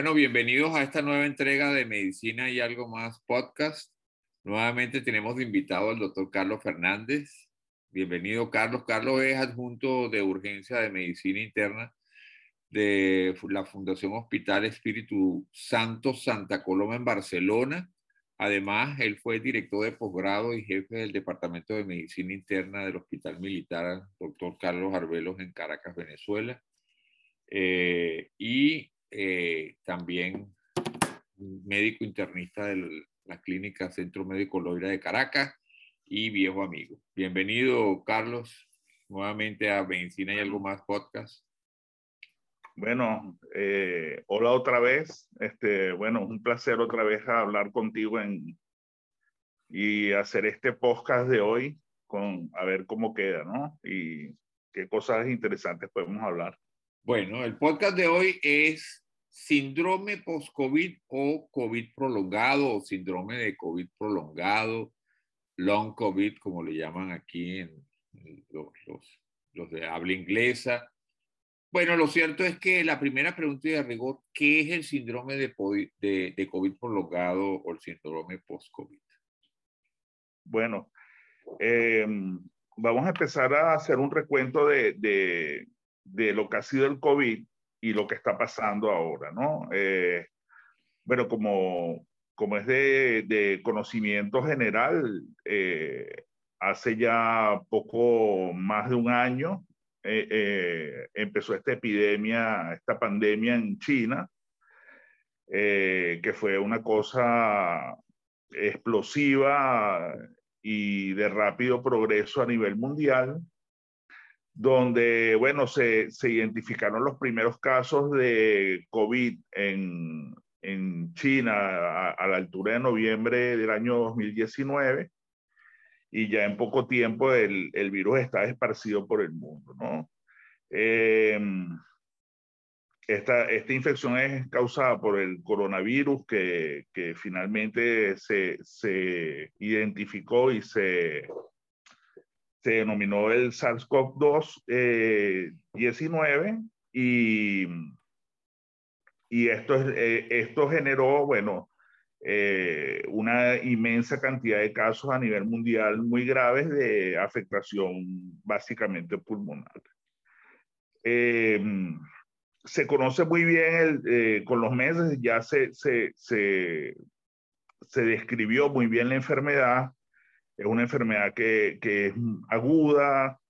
Bueno, 0.00 0.14
bienvenidos 0.14 0.74
a 0.74 0.82
esta 0.82 1.02
nueva 1.02 1.26
entrega 1.26 1.74
de 1.74 1.84
Medicina 1.84 2.48
y 2.48 2.58
algo 2.58 2.88
más 2.88 3.20
podcast. 3.26 3.92
Nuevamente 4.44 5.02
tenemos 5.02 5.36
de 5.36 5.42
invitado 5.42 5.90
al 5.90 5.98
doctor 5.98 6.30
Carlos 6.30 6.62
Fernández. 6.62 7.50
Bienvenido, 7.90 8.50
Carlos. 8.50 8.84
Carlos 8.86 9.20
es 9.20 9.36
adjunto 9.36 10.08
de 10.08 10.22
urgencia 10.22 10.78
de 10.78 10.88
medicina 10.88 11.40
interna 11.40 11.92
de 12.70 13.36
la 13.50 13.66
Fundación 13.66 14.14
Hospital 14.14 14.64
Espíritu 14.64 15.46
Santo 15.52 16.14
Santa 16.14 16.64
Coloma 16.64 16.96
en 16.96 17.04
Barcelona. 17.04 17.92
Además, 18.38 18.98
él 19.00 19.18
fue 19.18 19.38
director 19.38 19.84
de 19.84 19.92
posgrado 19.92 20.54
y 20.54 20.64
jefe 20.64 20.96
del 20.96 21.12
Departamento 21.12 21.74
de 21.74 21.84
Medicina 21.84 22.32
Interna 22.32 22.86
del 22.86 22.96
Hospital 22.96 23.38
Militar, 23.38 24.00
doctor 24.18 24.56
Carlos 24.58 24.94
Arbelos, 24.94 25.38
en 25.40 25.52
Caracas, 25.52 25.94
Venezuela. 25.94 26.58
Eh, 27.50 28.30
y 28.38 28.90
eh, 29.10 29.76
también 29.84 30.54
médico 31.36 32.04
internista 32.04 32.66
de 32.66 33.06
la 33.24 33.40
clínica 33.40 33.90
Centro 33.90 34.24
Médico 34.24 34.60
Loira 34.60 34.88
de 34.88 35.00
Caracas 35.00 35.54
y 36.04 36.30
viejo 36.30 36.62
amigo. 36.62 36.96
Bienvenido, 37.14 38.04
Carlos, 38.04 38.68
nuevamente 39.08 39.70
a 39.70 39.84
Medicina 39.84 40.34
y 40.34 40.38
algo 40.38 40.60
más 40.60 40.82
podcast. 40.82 41.44
Bueno, 42.76 43.38
eh, 43.54 44.22
hola 44.26 44.52
otra 44.52 44.80
vez. 44.80 45.28
Este, 45.40 45.92
bueno, 45.92 46.24
un 46.24 46.42
placer 46.42 46.80
otra 46.80 47.02
vez 47.02 47.26
hablar 47.28 47.72
contigo 47.72 48.20
en, 48.20 48.58
y 49.68 50.12
hacer 50.12 50.46
este 50.46 50.72
podcast 50.72 51.28
de 51.28 51.40
hoy 51.40 51.78
con 52.06 52.50
a 52.54 52.64
ver 52.64 52.86
cómo 52.86 53.14
queda, 53.14 53.44
¿no? 53.44 53.78
Y 53.84 54.34
qué 54.72 54.88
cosas 54.88 55.28
interesantes 55.28 55.90
podemos 55.90 56.22
hablar. 56.22 56.58
Bueno, 57.02 57.44
el 57.44 57.56
podcast 57.56 57.96
de 57.96 58.08
hoy 58.08 58.38
es 58.42 59.04
síndrome 59.30 60.18
post-COVID 60.18 60.98
o 61.06 61.48
COVID 61.50 61.94
prolongado 61.94 62.74
o 62.74 62.80
síndrome 62.80 63.38
de 63.38 63.56
COVID 63.56 63.88
prolongado, 63.96 64.92
long 65.56 65.94
COVID, 65.94 66.38
como 66.38 66.62
le 66.62 66.74
llaman 66.74 67.12
aquí 67.12 67.60
en 67.60 67.86
los, 68.50 68.72
los, 69.54 69.70
de 69.70 69.86
habla 69.86 70.12
inglesa. 70.12 70.90
Bueno, 71.72 71.96
lo 71.96 72.08
cierto 72.08 72.44
es 72.44 72.58
que 72.58 72.82
la 72.82 72.98
primera 72.98 73.36
pregunta 73.36 73.68
de 73.68 73.82
rigor, 73.84 74.20
¿qué 74.34 74.60
es 74.60 74.70
el 74.70 74.82
síndrome 74.82 75.36
de, 75.36 75.54
COVID 75.54 76.72
prolongado 76.80 77.44
o 77.44 77.72
el 77.72 77.78
síndrome 77.78 78.38
post-COVID? 78.38 78.98
Bueno, 80.44 80.90
eh, 81.60 82.04
vamos 82.76 83.06
a 83.06 83.10
empezar 83.10 83.54
a 83.54 83.74
hacer 83.74 83.98
un 83.98 84.10
recuento 84.10 84.66
de, 84.66 85.66
de 86.02 86.32
lo 86.32 86.48
que 86.48 86.56
ha 86.56 86.62
sido 86.62 86.86
el 86.86 86.98
COVID 86.98 87.44
y 87.80 87.92
lo 87.92 88.06
que 88.06 88.14
está 88.14 88.36
pasando 88.36 88.90
ahora, 88.90 89.32
¿no? 89.32 89.68
Eh, 89.72 90.26
bueno, 91.04 91.28
como, 91.28 92.06
como 92.34 92.56
es 92.56 92.66
de, 92.66 93.60
conocimiento 93.62 94.42
general, 94.42 95.22
eh, 95.44 96.24
hace 96.60 96.96
ya 96.96 97.60
poco 97.68 98.52
más 98.52 98.90
de 98.90 98.94
un 98.94 99.10
año 99.10 99.64
eh, 100.02 101.08
empezó 101.14 101.54
esta 101.54 101.72
epidemia, 101.72 102.72
esta 102.74 102.98
pandemia 102.98 103.54
en 103.54 103.78
China, 103.78 104.28
que 105.46 106.32
fue 106.32 106.58
una 106.58 106.80
cosa 106.80 107.96
explosiva 108.50 110.14
y 110.62 111.12
de 111.14 111.28
rápido 111.28 111.82
progreso 111.82 112.40
a 112.40 112.46
nivel 112.46 112.76
mundial 112.76 113.40
donde, 114.60 115.36
bueno, 115.36 115.66
se, 115.66 116.10
se, 116.10 116.30
identificaron 116.30 117.02
los 117.02 117.16
primeros 117.16 117.58
casos 117.58 118.10
de 118.10 118.86
COVID 118.90 119.38
en, 119.52 120.34
en 120.60 121.14
China 121.14 122.10
a, 122.10 122.26
la 122.26 122.36
altura 122.36 122.74
de 122.74 122.80
noviembre 122.80 123.56
del 123.56 123.70
año 123.70 123.96
2019 123.96 125.10
y 126.10 126.28
ya 126.28 126.44
en 126.44 126.58
poco 126.58 126.86
tiempo 126.86 127.32
el, 127.32 127.70
el 127.72 127.90
virus 127.90 128.18
está 128.18 128.44
esparcido 128.44 129.06
por 129.06 129.22
el 129.22 129.32
mundo, 129.32 129.74
¿no? 129.80 130.10
Eh, 130.68 131.40
esta, 133.06 133.44
esta, 133.44 133.72
infección 133.72 134.18
es 134.18 134.46
causada 134.50 135.00
por 135.00 135.18
el 135.18 135.42
coronavirus 135.42 136.26
que, 136.26 136.84
que 136.92 137.14
finalmente 137.14 138.14
se, 138.18 138.58
se 138.60 139.54
identificó 139.58 140.52
y 140.52 140.60
se 140.60 141.26
se 142.62 142.72
denominó 142.72 143.30
el 143.30 143.52
SARS-CoV-2 143.52 145.54
19 145.72 146.48
eh, 146.48 146.58
y, 146.92 147.66
y 149.30 149.48
esto, 149.48 149.88
eh, 149.90 150.26
esto 150.30 150.68
generó, 150.68 151.26
bueno, 151.26 151.70
eh, 152.22 153.02
una 153.08 153.56
inmensa 153.56 154.20
cantidad 154.20 154.58
de 154.58 154.74
casos 154.74 155.10
a 155.10 155.18
nivel 155.18 155.46
mundial 155.46 156.02
muy 156.02 156.26
graves 156.26 156.68
de 156.68 157.16
afectación 157.16 158.04
básicamente 158.44 159.16
pulmonar. 159.16 159.80
se 161.02 162.86
conoce 162.86 163.24
muy 163.24 163.44
bien 163.44 164.44
con 164.44 164.60
los 164.60 164.72
meses, 164.72 165.18
ya 165.22 165.40
se, 165.40 165.72
se, 165.72 166.12
se 166.14 168.02
describió 168.02 168.68
muy 168.68 168.86
bien 168.86 169.08
la 169.08 169.14
enfermedad 169.14 169.92
es 170.60 170.66
una 170.66 170.82
enfermedad 170.82 171.32
que, 171.32 171.78
que 171.80 172.08
es 172.08 172.14
aguda, 172.50 173.40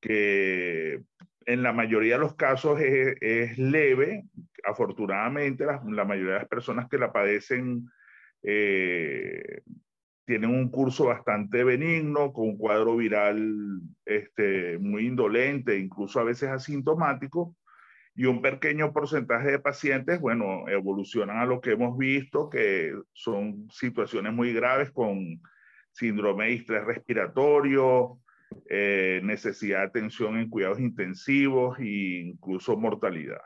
que 0.00 1.02
en 1.46 1.62
la 1.64 1.72
mayoría 1.72 2.14
de 2.14 2.20
los 2.20 2.36
casos 2.36 2.80
es, 2.80 3.16
es 3.20 3.58
leve. 3.58 4.22
Afortunadamente, 4.64 5.66
la, 5.66 5.82
la, 5.84 6.04
mayoría 6.04 6.34
de 6.34 6.38
las 6.38 6.48
personas 6.48 6.88
que 6.88 6.96
la 6.96 7.12
padecen 7.12 7.90
eh, 8.44 9.62
tienen 10.24 10.50
un 10.50 10.70
curso 10.70 11.06
bastante 11.06 11.64
benigno, 11.64 12.32
con 12.32 12.50
un 12.50 12.56
cuadro 12.56 12.96
viral 12.96 13.80
este, 14.04 14.78
muy 14.78 15.08
indolente, 15.08 15.76
incluso 15.76 16.20
a 16.20 16.24
veces 16.24 16.50
asintomático, 16.50 17.56
y 18.14 18.26
un 18.26 18.40
pequeño 18.40 18.92
porcentaje 18.92 19.50
de 19.50 19.58
pacientes, 19.58 20.20
bueno, 20.20 20.68
evolucionan 20.68 21.38
a 21.38 21.46
lo 21.46 21.60
que 21.60 21.72
hemos 21.72 21.98
visto, 21.98 22.48
que 22.48 22.94
son 23.12 23.68
situaciones 23.72 24.32
muy 24.32 24.52
graves 24.52 24.92
con 24.92 25.42
síndrome 25.94 26.46
de 26.46 26.54
estrés 26.54 26.84
respiratorio, 26.84 28.18
eh, 28.68 29.20
necesidad 29.22 29.80
de 29.80 29.86
atención 29.86 30.38
en 30.38 30.50
cuidados 30.50 30.80
intensivos 30.80 31.78
e 31.78 32.24
incluso 32.26 32.76
mortalidad. 32.76 33.40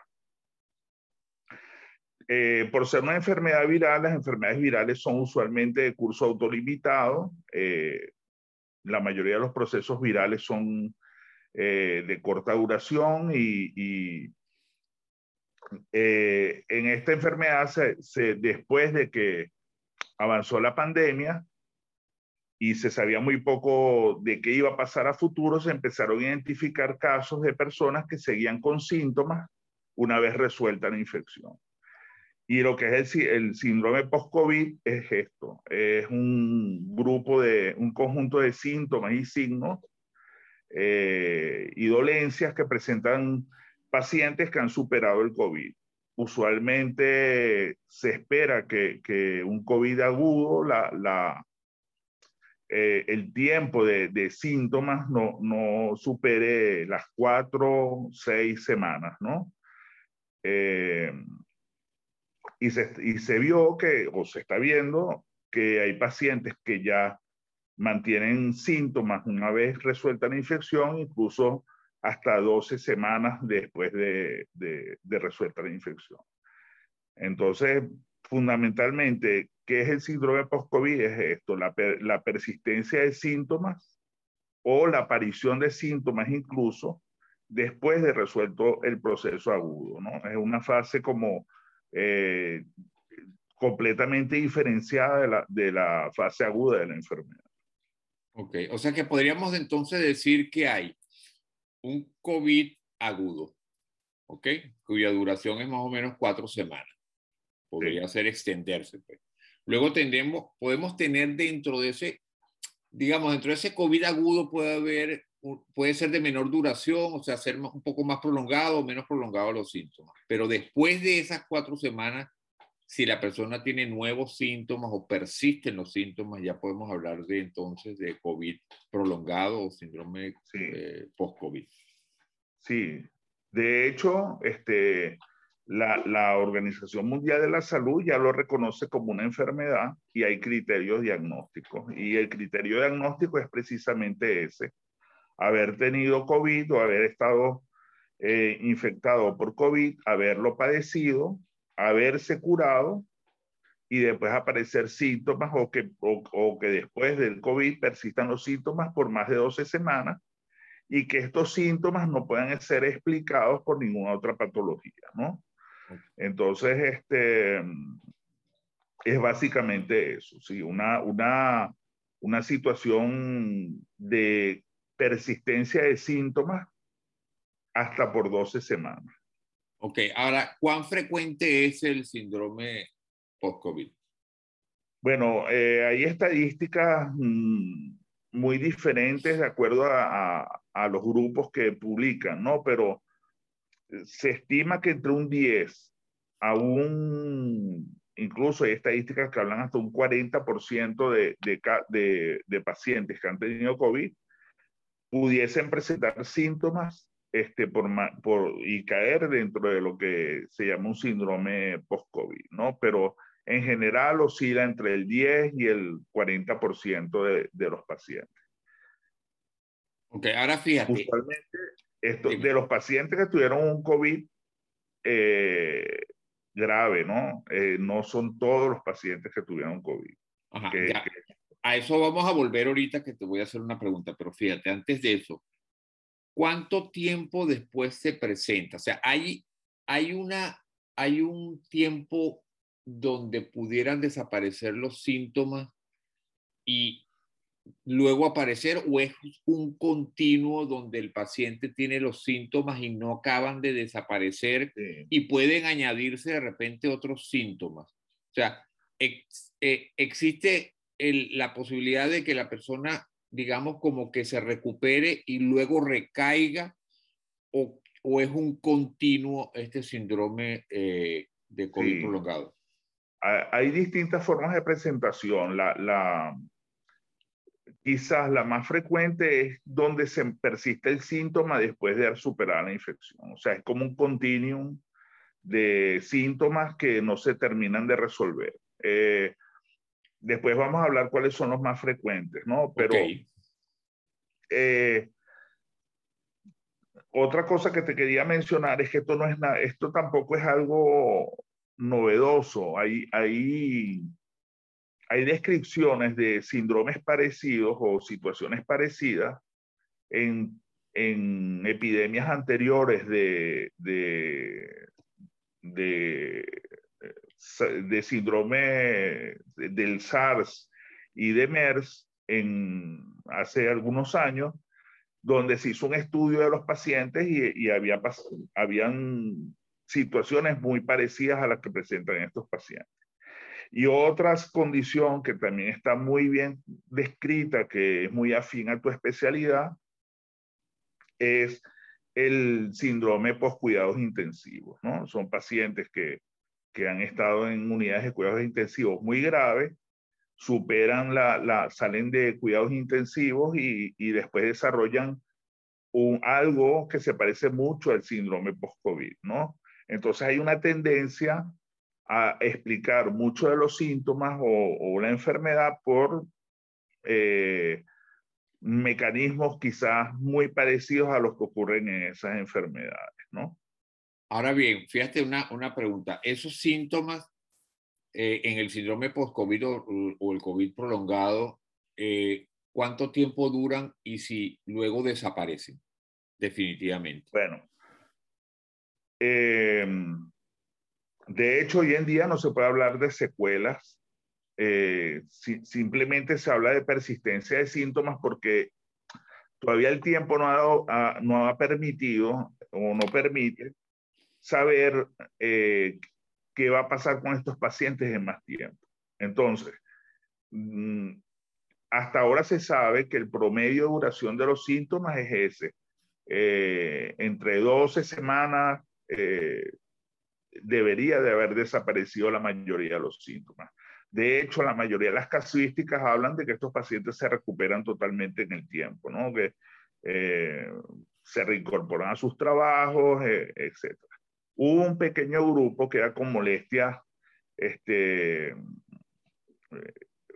Eh, 2.26 2.68
por 2.70 2.86
ser 2.86 3.02
una 3.02 3.16
enfermedad 3.16 3.66
viral, 3.66 4.02
las 4.02 4.14
enfermedades 4.14 4.60
virales 4.60 5.00
son 5.00 5.20
usualmente 5.20 5.82
de 5.82 5.94
curso 5.94 6.26
autolimitado. 6.26 7.32
Eh, 7.52 8.12
la 8.84 9.00
mayoría 9.00 9.34
de 9.34 9.40
los 9.40 9.52
procesos 9.52 10.00
virales 10.00 10.42
son 10.42 10.94
de 11.54 12.20
corta 12.22 12.52
duración 12.52 13.32
y, 13.34 14.32
en 15.90 16.86
esta 16.86 17.12
enfermedad, 17.12 17.68
después 18.36 18.92
de 18.92 19.10
que 19.10 19.50
avanzó 20.18 20.60
la 20.60 20.76
pandemia, 20.76 21.44
y 22.58 22.74
se 22.74 22.90
sabía 22.90 23.20
muy 23.20 23.40
poco 23.40 24.20
de 24.22 24.40
qué 24.40 24.52
iba 24.52 24.70
a 24.70 24.76
pasar 24.76 25.06
a 25.06 25.14
futuro, 25.14 25.60
se 25.60 25.70
empezaron 25.70 26.18
a 26.18 26.22
identificar 26.22 26.98
casos 26.98 27.40
de 27.42 27.54
personas 27.54 28.06
que 28.08 28.18
seguían 28.18 28.60
con 28.60 28.80
síntomas 28.80 29.48
una 29.94 30.18
vez 30.18 30.34
resuelta 30.34 30.90
la 30.90 30.98
infección. 30.98 31.52
Y 32.46 32.62
lo 32.62 32.76
que 32.76 32.98
es 32.98 33.14
el, 33.14 33.28
el 33.28 33.54
síndrome 33.54 34.06
post-COVID 34.06 34.78
es 34.84 35.12
esto, 35.12 35.62
es 35.68 36.08
un 36.08 36.96
grupo 36.96 37.40
de, 37.42 37.74
un 37.76 37.92
conjunto 37.92 38.40
de 38.40 38.52
síntomas 38.52 39.12
y 39.12 39.24
signos 39.24 39.80
eh, 40.70 41.70
y 41.76 41.86
dolencias 41.86 42.54
que 42.54 42.64
presentan 42.64 43.46
pacientes 43.90 44.50
que 44.50 44.58
han 44.58 44.70
superado 44.70 45.22
el 45.22 45.34
COVID. 45.34 45.74
Usualmente 46.16 47.78
se 47.86 48.10
espera 48.10 48.66
que, 48.66 49.00
que 49.04 49.44
un 49.44 49.64
COVID 49.64 50.00
agudo, 50.00 50.64
la, 50.64 50.90
la, 50.92 51.46
eh, 52.68 53.04
el 53.08 53.32
tiempo 53.32 53.84
de, 53.84 54.08
de, 54.08 54.30
síntomas 54.30 55.08
no, 55.08 55.38
no 55.40 55.96
supere 55.96 56.86
las 56.86 57.06
cuatro, 57.14 58.08
seis 58.12 58.64
semanas, 58.64 59.16
¿no? 59.20 59.50
Eh, 60.42 61.12
y, 62.60 62.70
se, 62.70 62.92
y 63.02 63.18
se 63.18 63.38
vio 63.38 63.76
que, 63.78 64.08
o 64.12 64.24
se 64.24 64.40
está 64.40 64.58
viendo, 64.58 65.24
que 65.50 65.80
hay 65.80 65.94
pacientes 65.94 66.54
que 66.62 66.82
ya 66.82 67.18
mantienen 67.78 68.52
síntomas 68.52 69.24
una 69.26 69.50
vez 69.50 69.82
resuelta 69.82 70.28
la 70.28 70.36
infección, 70.36 70.98
incluso 70.98 71.64
hasta 72.02 72.38
12 72.38 72.78
semanas 72.78 73.38
después 73.42 73.92
de, 73.92 74.46
de, 74.52 74.98
de 75.02 75.18
resuelta 75.18 75.62
la 75.62 75.70
infección. 75.70 76.20
Entonces, 77.16 77.84
fundamentalmente, 78.28 79.50
¿qué 79.66 79.80
es 79.82 79.88
el 79.88 80.00
síndrome 80.00 80.46
post-COVID? 80.46 81.00
Es 81.00 81.18
esto, 81.38 81.56
la, 81.56 81.74
la, 82.00 82.22
persistencia 82.22 83.00
de 83.00 83.12
síntomas 83.12 84.00
o 84.62 84.86
la 84.86 84.98
aparición 84.98 85.58
de 85.58 85.70
síntomas 85.70 86.28
incluso 86.28 87.02
después 87.48 88.02
de 88.02 88.12
resuelto 88.12 88.82
el 88.84 89.00
proceso 89.00 89.52
agudo, 89.52 90.00
¿no? 90.00 90.10
Es 90.30 90.36
una 90.36 90.60
fase 90.60 91.00
como 91.00 91.46
eh, 91.92 92.64
completamente 93.54 94.36
diferenciada 94.36 95.20
de 95.20 95.28
la, 95.28 95.46
de 95.48 95.72
la 95.72 96.10
fase 96.14 96.44
aguda 96.44 96.80
de 96.80 96.86
la 96.86 96.94
enfermedad. 96.94 97.44
Ok, 98.34 98.56
o 98.70 98.78
sea 98.78 98.92
que 98.92 99.04
podríamos 99.04 99.54
entonces 99.54 100.00
decir 100.00 100.50
que 100.50 100.68
hay 100.68 100.96
un 101.82 102.12
COVID 102.20 102.72
agudo. 103.00 103.54
Cuya 104.84 105.10
duración 105.10 105.58
es 105.62 105.68
más 105.68 105.80
o 105.80 105.88
menos 105.88 106.16
cuatro 106.18 106.46
semanas. 106.46 106.97
Podría 107.68 108.08
ser 108.08 108.26
extenderse. 108.26 109.00
Pues. 109.00 109.20
Luego 109.66 109.92
tendremos, 109.92 110.52
podemos 110.58 110.96
tener 110.96 111.36
dentro 111.36 111.80
de 111.80 111.90
ese, 111.90 112.22
digamos, 112.90 113.32
dentro 113.32 113.48
de 113.50 113.54
ese 113.56 113.74
COVID 113.74 114.04
agudo 114.04 114.50
puede 114.50 114.74
haber, 114.76 115.24
puede 115.74 115.94
ser 115.94 116.10
de 116.10 116.20
menor 116.20 116.50
duración, 116.50 117.12
o 117.12 117.22
sea, 117.22 117.36
ser 117.36 117.60
un 117.60 117.82
poco 117.82 118.04
más 118.04 118.18
prolongado 118.20 118.78
o 118.78 118.84
menos 118.84 119.06
prolongado 119.06 119.52
los 119.52 119.70
síntomas. 119.70 120.14
Pero 120.26 120.48
después 120.48 121.02
de 121.02 121.18
esas 121.18 121.44
cuatro 121.48 121.76
semanas, 121.76 122.28
si 122.86 123.04
la 123.04 123.20
persona 123.20 123.62
tiene 123.62 123.84
nuevos 123.84 124.38
síntomas 124.38 124.90
o 124.90 125.06
persisten 125.06 125.76
los 125.76 125.92
síntomas, 125.92 126.42
ya 126.42 126.58
podemos 126.58 126.90
hablar 126.90 127.26
de 127.26 127.40
entonces 127.40 127.98
de 127.98 128.18
COVID 128.18 128.56
prolongado 128.90 129.64
o 129.64 129.70
síndrome 129.70 130.32
eh, 130.54 131.08
post-COVID. 131.14 131.66
Sí, 132.60 133.02
de 133.52 133.88
hecho, 133.88 134.38
este, 134.42 135.18
la, 135.68 136.02
la, 136.06 136.36
Organización 136.38 137.06
Mundial 137.06 137.40
de 137.40 137.50
la 137.50 137.60
Salud 137.60 138.02
ya 138.04 138.18
lo 138.18 138.32
reconoce 138.32 138.88
como 138.88 139.12
una 139.12 139.22
enfermedad 139.22 139.92
y 140.12 140.24
hay 140.24 140.40
criterios 140.40 141.02
diagnósticos. 141.02 141.92
Y 141.96 142.16
el 142.16 142.28
criterio 142.28 142.78
diagnóstico 142.78 143.38
es 143.38 143.48
precisamente 143.48 144.42
ese, 144.42 144.72
haber 145.36 145.76
tenido 145.76 146.26
COVID 146.26 146.72
o 146.72 146.80
haber 146.80 147.02
estado 147.02 147.62
eh, 148.18 148.58
infectado 148.60 149.36
por 149.36 149.54
COVID, 149.54 149.98
haberlo 150.04 150.56
padecido 150.56 151.38
haberse 151.78 152.40
curado 152.40 153.04
y 153.88 154.00
después 154.00 154.32
aparecer 154.32 154.90
síntomas 154.90 155.50
o 155.54 155.70
que, 155.70 155.90
o, 156.00 156.58
que 156.58 156.66
después 156.66 157.16
del 157.16 157.40
COVID 157.40 157.80
persistan 157.80 158.28
los 158.28 158.44
síntomas 158.44 158.92
por 158.92 159.08
más 159.08 159.28
de 159.28 159.36
12 159.36 159.64
semanas 159.64 160.20
y 160.88 161.06
que 161.06 161.18
estos 161.18 161.54
síntomas 161.54 162.08
no 162.08 162.26
puedan 162.26 162.60
ser 162.60 162.84
explicados 162.84 163.62
por 163.62 163.78
ninguna 163.78 164.12
otra 164.12 164.36
patología, 164.36 164.92
¿no? 165.14 165.40
Entonces, 166.16 166.94
este, 166.94 167.58
es 169.04 169.20
básicamente 169.20 170.14
eso, 170.14 170.40
¿sí? 170.40 170.62
Una, 170.62 171.02
una, 171.02 171.74
una 172.20 172.42
situación 172.42 173.86
de 173.96 174.64
persistencia 174.96 175.82
de 175.82 175.96
síntomas 175.96 176.68
hasta 177.74 178.12
por 178.12 178.30
12 178.30 178.60
semanas. 178.60 179.14
Ok, 179.80 179.98
ahora, 180.16 180.56
¿cuán 180.58 180.84
frecuente 180.84 181.66
es 181.66 181.82
el 181.84 182.04
síndrome 182.04 182.88
post-COVID? 183.38 183.90
Bueno, 185.00 185.48
eh, 185.48 185.86
hay 185.86 186.02
estadísticas 186.02 187.08
mm, 187.14 187.96
muy 188.32 188.58
diferentes 188.58 189.38
de 189.38 189.46
acuerdo 189.46 189.84
a, 189.86 190.62
los 190.90 191.02
grupos 191.02 191.50
que 191.50 191.72
publican, 191.72 192.42
¿no? 192.42 192.62
Pero 192.62 193.02
se 194.04 194.30
estima 194.30 194.80
que 194.80 194.90
entre 194.90 195.12
un 195.12 195.28
10 195.28 195.94
a 196.40 196.54
un, 196.54 198.00
incluso 198.16 198.64
hay 198.64 198.72
estadísticas 198.72 199.30
que 199.30 199.40
hablan 199.40 199.60
hasta 199.60 199.78
un 199.78 199.92
40% 199.92 201.10
de, 201.10 201.36
de, 201.88 202.40
de 202.46 202.60
pacientes 202.60 203.20
que 203.20 203.28
han 203.28 203.38
tenido 203.38 203.76
COVID 203.76 204.12
pudiesen 205.10 205.70
presentar 205.70 206.24
síntomas 206.24 207.08
este, 207.32 207.68
por, 207.68 207.90
por, 208.22 208.54
y 208.66 208.84
caer 208.84 209.28
dentro 209.28 209.68
de 209.68 209.80
lo 209.80 209.98
que 209.98 210.44
se 210.50 210.66
llama 210.66 210.88
un 210.88 210.94
síndrome 210.94 211.78
post-COVID, 211.80 212.46
¿no? 212.50 212.78
Pero 212.80 213.16
en 213.46 213.64
general 213.64 214.20
oscila 214.20 214.64
entre 214.64 214.94
el 214.94 215.06
10 215.06 215.54
y 215.54 215.66
el 215.66 215.98
40% 216.12 217.24
de, 217.24 217.50
de 217.52 217.70
los 217.70 217.84
pacientes. 217.84 218.30
Ok, 220.10 220.26
ahora 220.36 220.58
fíjate. 220.58 220.92
Usualmente, 220.92 221.58
esto, 222.00 222.28
de 222.28 222.52
los 222.52 222.68
pacientes 222.68 223.18
que 223.18 223.26
tuvieron 223.26 223.68
un 223.68 223.82
COVID 223.82 224.24
eh, 225.04 226.00
grave, 226.54 227.04
¿no? 227.04 227.44
Eh, 227.50 227.76
no 227.78 228.02
son 228.02 228.38
todos 228.38 228.70
los 228.70 228.82
pacientes 228.82 229.32
que 229.34 229.42
tuvieron 229.42 229.82
COVID. 229.82 230.14
Ajá, 230.50 230.70
A 231.62 231.76
eso 231.76 231.98
vamos 231.98 232.24
a 232.24 232.32
volver 232.32 232.66
ahorita 232.66 233.04
que 233.04 233.14
te 233.14 233.24
voy 233.24 233.40
a 233.40 233.44
hacer 233.44 233.60
una 233.60 233.78
pregunta, 233.78 234.14
pero 234.16 234.32
fíjate, 234.32 234.70
antes 234.70 235.02
de 235.02 235.14
eso, 235.14 235.42
¿cuánto 236.34 236.90
tiempo 236.90 237.46
después 237.46 237.94
se 237.96 238.14
presenta? 238.14 238.76
O 238.76 238.80
sea, 238.80 239.00
hay, 239.02 239.44
hay, 239.86 240.12
una, 240.12 240.58
hay 240.96 241.20
un 241.20 241.62
tiempo 241.68 242.42
donde 242.86 243.42
pudieran 243.42 244.00
desaparecer 244.00 244.74
los 244.74 245.02
síntomas 245.02 245.68
y 246.66 247.07
luego 247.84 248.26
aparecer 248.26 248.82
o 248.88 249.00
es 249.00 249.14
un 249.44 249.76
continuo 249.76 250.66
donde 250.66 250.98
el 250.98 251.12
paciente 251.12 251.68
tiene 251.68 252.00
los 252.00 252.22
síntomas 252.22 252.80
y 252.80 252.90
no 252.90 253.12
acaban 253.12 253.60
de 253.60 253.72
desaparecer 253.72 254.72
y 254.76 255.20
pueden 255.28 255.66
añadirse 255.66 256.32
de 256.32 256.40
repente 256.40 256.88
otros 256.88 257.28
síntomas. 257.28 257.90
O 257.90 258.34
sea, 258.34 258.62
eh, 258.98 259.90
existe 259.96 260.74
la 260.98 261.54
posibilidad 261.54 262.08
de 262.08 262.24
que 262.24 262.34
la 262.34 262.48
persona 262.48 263.08
digamos, 263.30 263.78
como 263.80 264.10
que 264.10 264.24
se 264.24 264.40
recupere 264.40 265.22
y 265.26 265.38
luego 265.40 265.84
recaiga 265.84 266.74
o, 267.52 267.80
o 268.02 268.20
es 268.20 268.30
un 268.30 268.56
continuo 268.56 269.50
este 269.54 269.82
síndrome 269.82 270.66
eh, 270.70 271.28
de 271.48 271.70
COVID 271.70 272.00
prolongado? 272.00 272.54
Hay 273.20 273.72
distintas 273.72 274.24
formas 274.24 274.54
de 274.54 274.62
presentación. 274.62 275.56
La, 275.56 275.74
la, 275.74 276.36
quizás 277.82 278.30
la 278.30 278.44
más 278.44 278.66
frecuente 278.66 279.40
es 279.40 279.60
donde 279.64 280.06
se 280.06 280.24
persiste 280.24 280.90
el 280.90 281.00
síntoma 281.00 281.58
después 281.58 281.96
de 281.96 282.06
haber 282.06 282.18
superado 282.18 282.66
la 282.66 282.72
infección. 282.72 283.32
O 283.32 283.36
sea, 283.36 283.54
es 283.54 283.62
como 283.62 283.84
un 283.84 283.94
continuum 283.94 284.78
de 285.42 286.00
síntomas 286.02 286.76
que 286.76 287.00
no 287.00 287.16
se 287.16 287.34
terminan 287.34 287.86
de 287.86 287.96
resolver. 287.96 288.54
Eh, 288.82 289.34
Después 290.20 290.56
vamos 290.56 290.80
a 290.80 290.84
hablar 290.84 291.10
cuáles 291.10 291.34
son 291.34 291.50
los 291.50 291.60
más 291.60 291.80
frecuentes, 291.80 292.42
¿no? 292.44 292.72
Pero 292.74 292.94
eh, 294.50 295.10
otra 297.10 297.46
cosa 297.46 297.72
que 297.72 297.82
te 297.82 297.94
quería 297.94 298.24
mencionar 298.24 298.80
es 298.80 298.90
que 298.90 298.98
esto 298.98 299.14
no 299.14 299.26
es 299.26 299.38
nada, 299.38 299.60
esto 299.60 299.92
tampoco 299.92 300.36
es 300.36 300.44
algo 300.44 301.44
novedoso. 301.76 302.78
Hay, 302.78 303.06
hay, 303.12 304.02
hay 305.08 305.24
descripciones 305.24 306.16
de 306.16 306.42
síndromes 306.42 307.02
parecidos 307.02 307.76
o 307.80 308.00
situaciones 308.00 308.64
parecidas 308.64 309.40
en, 310.10 310.60
en 310.94 311.66
epidemias 311.66 312.28
anteriores 312.28 313.06
de, 313.06 313.72
de, 313.78 314.88
de 315.62 316.44
síndrome 318.02 319.36
del 319.56 320.00
SARS 320.00 320.70
y 321.14 321.32
de 321.32 321.46
MERS 321.46 322.08
en, 322.26 323.02
hace 323.26 323.68
algunos 323.68 324.14
años, 324.14 324.54
donde 325.22 325.58
se 325.58 325.70
hizo 325.70 325.86
un 325.86 325.94
estudio 325.94 326.40
de 326.40 326.50
los 326.50 326.64
pacientes 326.64 327.26
y, 327.28 327.70
había, 327.70 328.00
habían 328.54 329.54
situaciones 329.86 330.60
muy 330.60 330.80
parecidas 330.80 331.42
a 331.42 331.46
las 331.46 331.60
que 331.60 331.70
presentan 331.70 332.16
estos 332.16 332.48
pacientes. 332.48 332.97
Y 333.70 333.86
otra 333.86 334.34
condición 334.52 335.22
que 335.22 335.34
también 335.34 335.70
está 335.70 335.94
muy 335.94 336.28
bien 336.28 336.62
descrita, 336.86 337.68
que 337.68 338.06
es 338.06 338.12
muy 338.12 338.32
afín 338.32 338.70
a 338.70 338.80
tu 338.80 338.90
especialidad, 338.90 339.72
es 341.18 341.62
el 342.14 342.70
síndrome 342.72 343.34
post-cuidados 343.34 343.98
intensivos, 343.98 344.78
¿no? 344.82 345.06
Son 345.06 345.28
pacientes 345.28 345.88
que 345.90 346.20
que 346.78 346.88
han 346.88 347.02
estado 347.02 347.50
en 347.50 347.72
unidades 347.72 348.04
de 348.04 348.12
cuidados 348.12 348.40
intensivos 348.40 349.02
muy 349.02 349.20
graves, 349.20 349.76
superan 350.36 351.12
la, 351.12 351.38
la 351.38 351.68
salen 351.70 352.12
de 352.12 352.38
cuidados 352.38 352.70
intensivos 352.70 353.56
y, 353.56 353.96
y 353.98 354.12
después 354.12 354.44
desarrollan 354.44 355.20
un, 355.90 356.20
algo 356.22 356.86
que 356.86 357.00
se 357.00 357.14
parece 357.14 357.50
mucho 357.50 357.90
al 357.90 358.04
síndrome 358.04 358.54
post-COVID, 358.54 359.12
¿no? 359.22 359.58
Entonces 359.88 360.28
hay 360.28 360.38
una 360.38 360.60
tendencia 360.60 361.44
a 362.08 362.36
explicar 362.40 363.12
muchos 363.12 363.50
de 363.50 363.56
los 363.56 363.76
síntomas 363.76 364.38
o, 364.40 364.76
o 364.80 365.00
la 365.00 365.10
enfermedad 365.10 365.78
por 365.84 366.26
eh, 367.04 367.84
mecanismos 368.60 369.58
quizás 369.60 370.14
muy 370.14 370.48
parecidos 370.48 371.10
a 371.10 371.20
los 371.20 371.36
que 371.36 371.44
ocurren 371.44 371.88
en 371.88 372.02
esas 372.04 372.38
enfermedades, 372.38 373.26
¿no? 373.30 373.56
Ahora 374.30 374.52
bien, 374.52 374.86
fíjate 374.88 375.22
una, 375.22 375.48
una 375.52 375.74
pregunta. 375.74 376.20
¿Esos 376.22 376.58
síntomas 376.58 377.26
eh, 378.12 378.40
en 378.44 378.58
el 378.58 378.68
síndrome 378.68 379.10
post-COVID 379.10 379.66
o, 379.66 380.32
el 380.32 380.40
COVID 380.40 380.74
prolongado, 380.74 381.60
eh, 381.96 382.48
cuánto 382.72 383.10
tiempo 383.10 383.48
duran 383.48 383.92
y 384.02 384.18
si 384.18 384.60
luego 384.66 385.02
desaparecen 385.02 385.80
definitivamente? 386.38 387.28
Bueno, 387.32 387.70
em, 389.18 390.30
De 391.28 391.60
hecho, 391.60 391.80
hoy 391.80 391.94
en 391.94 392.06
día 392.06 392.26
no 392.26 392.38
se 392.38 392.50
puede 392.50 392.66
hablar 392.66 392.98
de 392.98 393.10
secuelas, 393.10 394.00
eh, 394.56 395.22
simplemente 395.62 396.38
se 396.38 396.50
habla 396.50 396.70
de 396.70 396.84
persistencia 396.84 397.58
de 397.58 397.66
síntomas 397.66 398.16
porque 398.20 398.70
todavía 399.58 399.90
el 399.90 400.00
tiempo 400.00 400.38
no 400.38 400.86
ha, 400.88 401.20
no 401.20 401.46
ha 401.46 401.56
permitido 401.56 402.52
o 402.70 402.94
no 402.94 403.06
permite 403.12 403.74
saber 404.40 405.06
eh, 405.38 406.00
qué 406.54 406.70
va 406.70 406.80
a 406.80 406.88
pasar 406.88 407.20
con 407.20 407.34
estos 407.34 407.56
pacientes 407.58 408.12
en 408.12 408.24
más 408.24 408.42
tiempo. 408.44 408.78
Entonces, 409.18 409.74
mm, 410.50 411.20
hasta 411.90 412.20
ahora 412.20 412.42
se 412.42 412.58
sabe 412.58 413.08
que 413.08 413.16
el 413.16 413.30
promedio 413.30 413.84
de 413.84 413.90
duración 413.90 414.36
de 414.36 414.46
los 414.46 414.64
síntomas 414.64 415.18
es 415.18 415.32
ese, 415.32 415.74
eh, 416.26 417.14
entre 417.18 417.58
12 417.60 418.02
semanas 418.02 418.82
eh, 419.08 419.70
debería 420.50 421.20
de 421.20 421.30
haber 421.30 421.54
desaparecido 421.54 422.30
la 422.30 422.40
mayoría 422.40 422.94
de 422.94 423.00
los 423.00 423.18
síntomas. 423.22 423.70
De 424.10 424.40
hecho, 424.40 424.62
la 424.62 424.74
mayoría 424.74 425.10
de 425.10 425.16
las 425.16 425.28
casuísticas 425.28 426.02
hablan 426.02 426.36
de 426.36 426.46
que 426.46 426.52
estos 426.52 426.72
pacientes 426.72 427.16
se 427.16 427.28
recuperan 427.28 427.84
totalmente 427.84 428.42
en 428.42 428.52
el 428.52 428.68
tiempo, 428.68 429.10
¿no? 429.10 429.32
que 429.32 429.54
eh, 430.02 430.70
se 431.22 431.44
reincorporan 431.44 432.10
a 432.10 432.16
sus 432.16 432.36
trabajos, 432.36 433.22
etc. 433.24 433.98
Hubo 434.54 434.82
un 434.82 434.96
pequeño 434.96 435.46
grupo 435.52 435.88
que 435.88 435.98
era 435.98 436.14
con 436.14 436.32
molestias 436.32 436.96
este, 437.56 438.54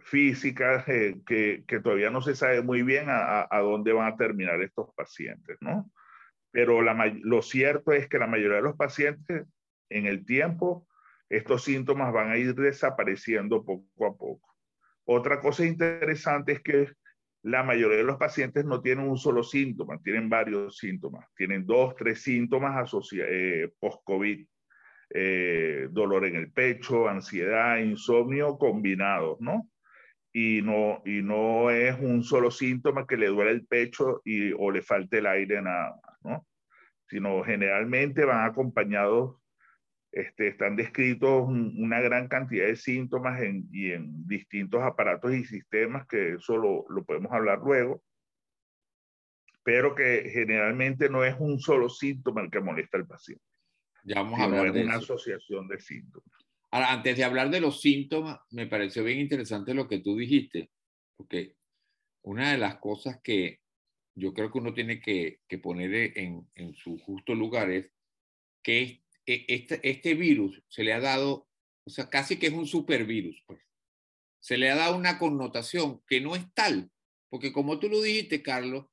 físicas 0.03 0.87
eh, 0.89 1.21
que, 1.27 1.65
que, 1.67 1.81
todavía 1.81 2.11
no 2.11 2.21
se 2.21 2.35
sabe 2.35 2.63
muy 2.63 2.83
bien 2.83 3.07
a, 3.09 3.47
dónde 3.61 3.93
van 3.93 4.13
a 4.13 4.17
terminar 4.17 4.61
estos 4.61 4.93
pacientes, 4.95 5.57
¿no? 5.61 5.91
Pero 6.51 6.83
lo 6.83 7.43
cierto 7.43 7.93
es 7.93 8.09
que 8.09 8.19
la 8.19 8.27
mayoría 8.27 8.57
de 8.57 8.63
los 8.63 8.77
pacientes 8.77 9.47
en 9.97 10.07
el 10.07 10.25
tiempo, 10.25 10.87
estos 11.29 11.65
síntomas 11.65 12.13
van 12.13 12.31
a 12.31 12.37
ir 12.37 12.55
desapareciendo 12.55 13.65
poco 13.65 14.07
a 14.07 14.17
poco. 14.17 14.55
Otra 15.05 15.41
cosa 15.41 15.65
interesante 15.65 16.53
es 16.53 16.61
que 16.61 16.89
la 17.43 17.63
mayoría 17.63 17.99
de 17.99 18.05
los 18.05 18.19
pacientes 18.19 18.65
no 18.65 18.81
tienen 18.81 19.09
un 19.09 19.19
solo 19.19 19.43
síntoma, 19.43 20.01
tienen 20.03 20.29
varios 20.29 20.77
síntomas, 20.79 21.27
tienen 21.37 21.67
dos, 21.67 21.97
tres 21.97 22.23
síntomas 22.23 22.93
eh, 23.13 23.71
post-COVID. 23.79 24.47
Eh, 25.15 25.89
dolor 25.91 26.25
en 26.25 26.37
el 26.37 26.51
pecho, 26.53 27.07
ansiedad, 27.07 27.77
insomnio 27.77 28.57
combinados, 28.57 29.39
¿no? 29.41 29.69
y 30.33 30.63
no, 30.63 31.03
y 31.05 31.23
no 31.23 31.71
es 31.71 31.99
un 32.01 32.23
solo 32.23 32.51
síntoma 32.51 33.07
que 33.07 33.17
le 33.17 33.27
duele 33.27 33.51
el 33.51 33.67
pecho 33.67 34.23
y, 34.25 34.53
o 34.53 34.71
le 34.71 34.81
falte 34.81 35.19
el 35.19 35.27
aire 35.27 35.61
nada 35.61 35.95
más, 36.03 36.19
¿no? 36.23 36.47
Sino 37.07 37.45
generalmente 37.45 38.25
van 38.25 38.49
acompañados, 38.49 39.37
este, 40.13 40.49
están 40.49 40.77
descritos 40.77 41.49
una 41.49 42.01
gran 42.01 42.29
cantidad 42.29 42.67
de 42.67 42.77
síntomas 42.77 43.41
en, 43.41 43.69
y 43.73 43.93
en 43.93 44.27
distintos 44.27 44.83
aparatos 44.83 45.33
y 45.35 45.45
sistemas, 45.45 46.07
que 46.07 46.35
eso 46.35 46.57
lo, 46.57 46.85
lo 46.91 47.05
podemos 47.05 47.33
hablar 47.33 47.61
luego, 47.61 48.03
pero 49.63 49.95
que 49.95 50.31
generalmente 50.33 51.09
no 51.09 51.25
es 51.25 51.35
un 51.39 51.59
solo 51.59 51.89
síntoma 51.89 52.43
el 52.43 52.51
que 52.51 52.61
molesta 52.61 52.99
al 52.99 53.07
paciente. 53.07 53.45
Ya 54.05 54.17
vamos 54.17 54.39
a 54.39 54.45
hablar 54.45 54.73
de 54.73 54.85
una 54.85 54.97
asociación 54.97 55.69
de 55.69 55.81
síntomas. 55.81 56.29
Ahora, 56.71 56.93
antes 56.93 57.17
de 57.17 57.25
hablar 57.25 57.51
de 57.51 57.61
los 57.61 57.81
síntomas, 57.81 58.41
me 58.51 58.67
pareció 58.67 59.05
bien 59.05 59.21
interesante 59.21 59.75
lo 59.75 59.89
que 59.89 60.01
tú 60.01 60.17
dijiste, 60.17 60.71
porque 61.17 61.57
una 62.23 62.53
de 62.53 62.59
las 62.59 62.77
cosas 62.77 63.21
que 63.23 63.61
yo 64.15 64.35
creo 64.35 64.51
que 64.51 64.59
uno 64.59 64.75
tiene 64.75 65.01
que, 65.01 65.41
poner 65.63 66.19
en, 66.19 66.75
su 66.75 66.99
justo 66.99 67.35
lugar 67.35 67.71
es 67.71 67.93
que 68.63 68.83
e, 68.83 69.02
este, 69.27 69.81
este, 69.89 70.15
virus 70.15 70.63
se 70.69 70.85
le 70.85 70.93
ha 70.93 71.01
dado, 71.01 71.49
o 71.85 71.91
sea, 71.91 72.09
casi 72.09 72.39
que 72.39 72.49
es 72.49 72.53
un 72.53 72.67
supervirus, 72.67 73.43
pues. 73.47 73.61
Se 74.41 74.59
le 74.59 74.71
ha 74.71 74.75
dado 74.75 74.97
una 74.97 75.19
connotación 75.19 76.03
que 76.09 76.21
no 76.21 76.35
es 76.35 76.45
tal, 76.53 76.91
porque 77.31 77.53
como 77.53 77.79
tú 77.79 77.89
lo 77.89 78.03
dijiste, 78.03 78.43
Carlos, 78.43 78.87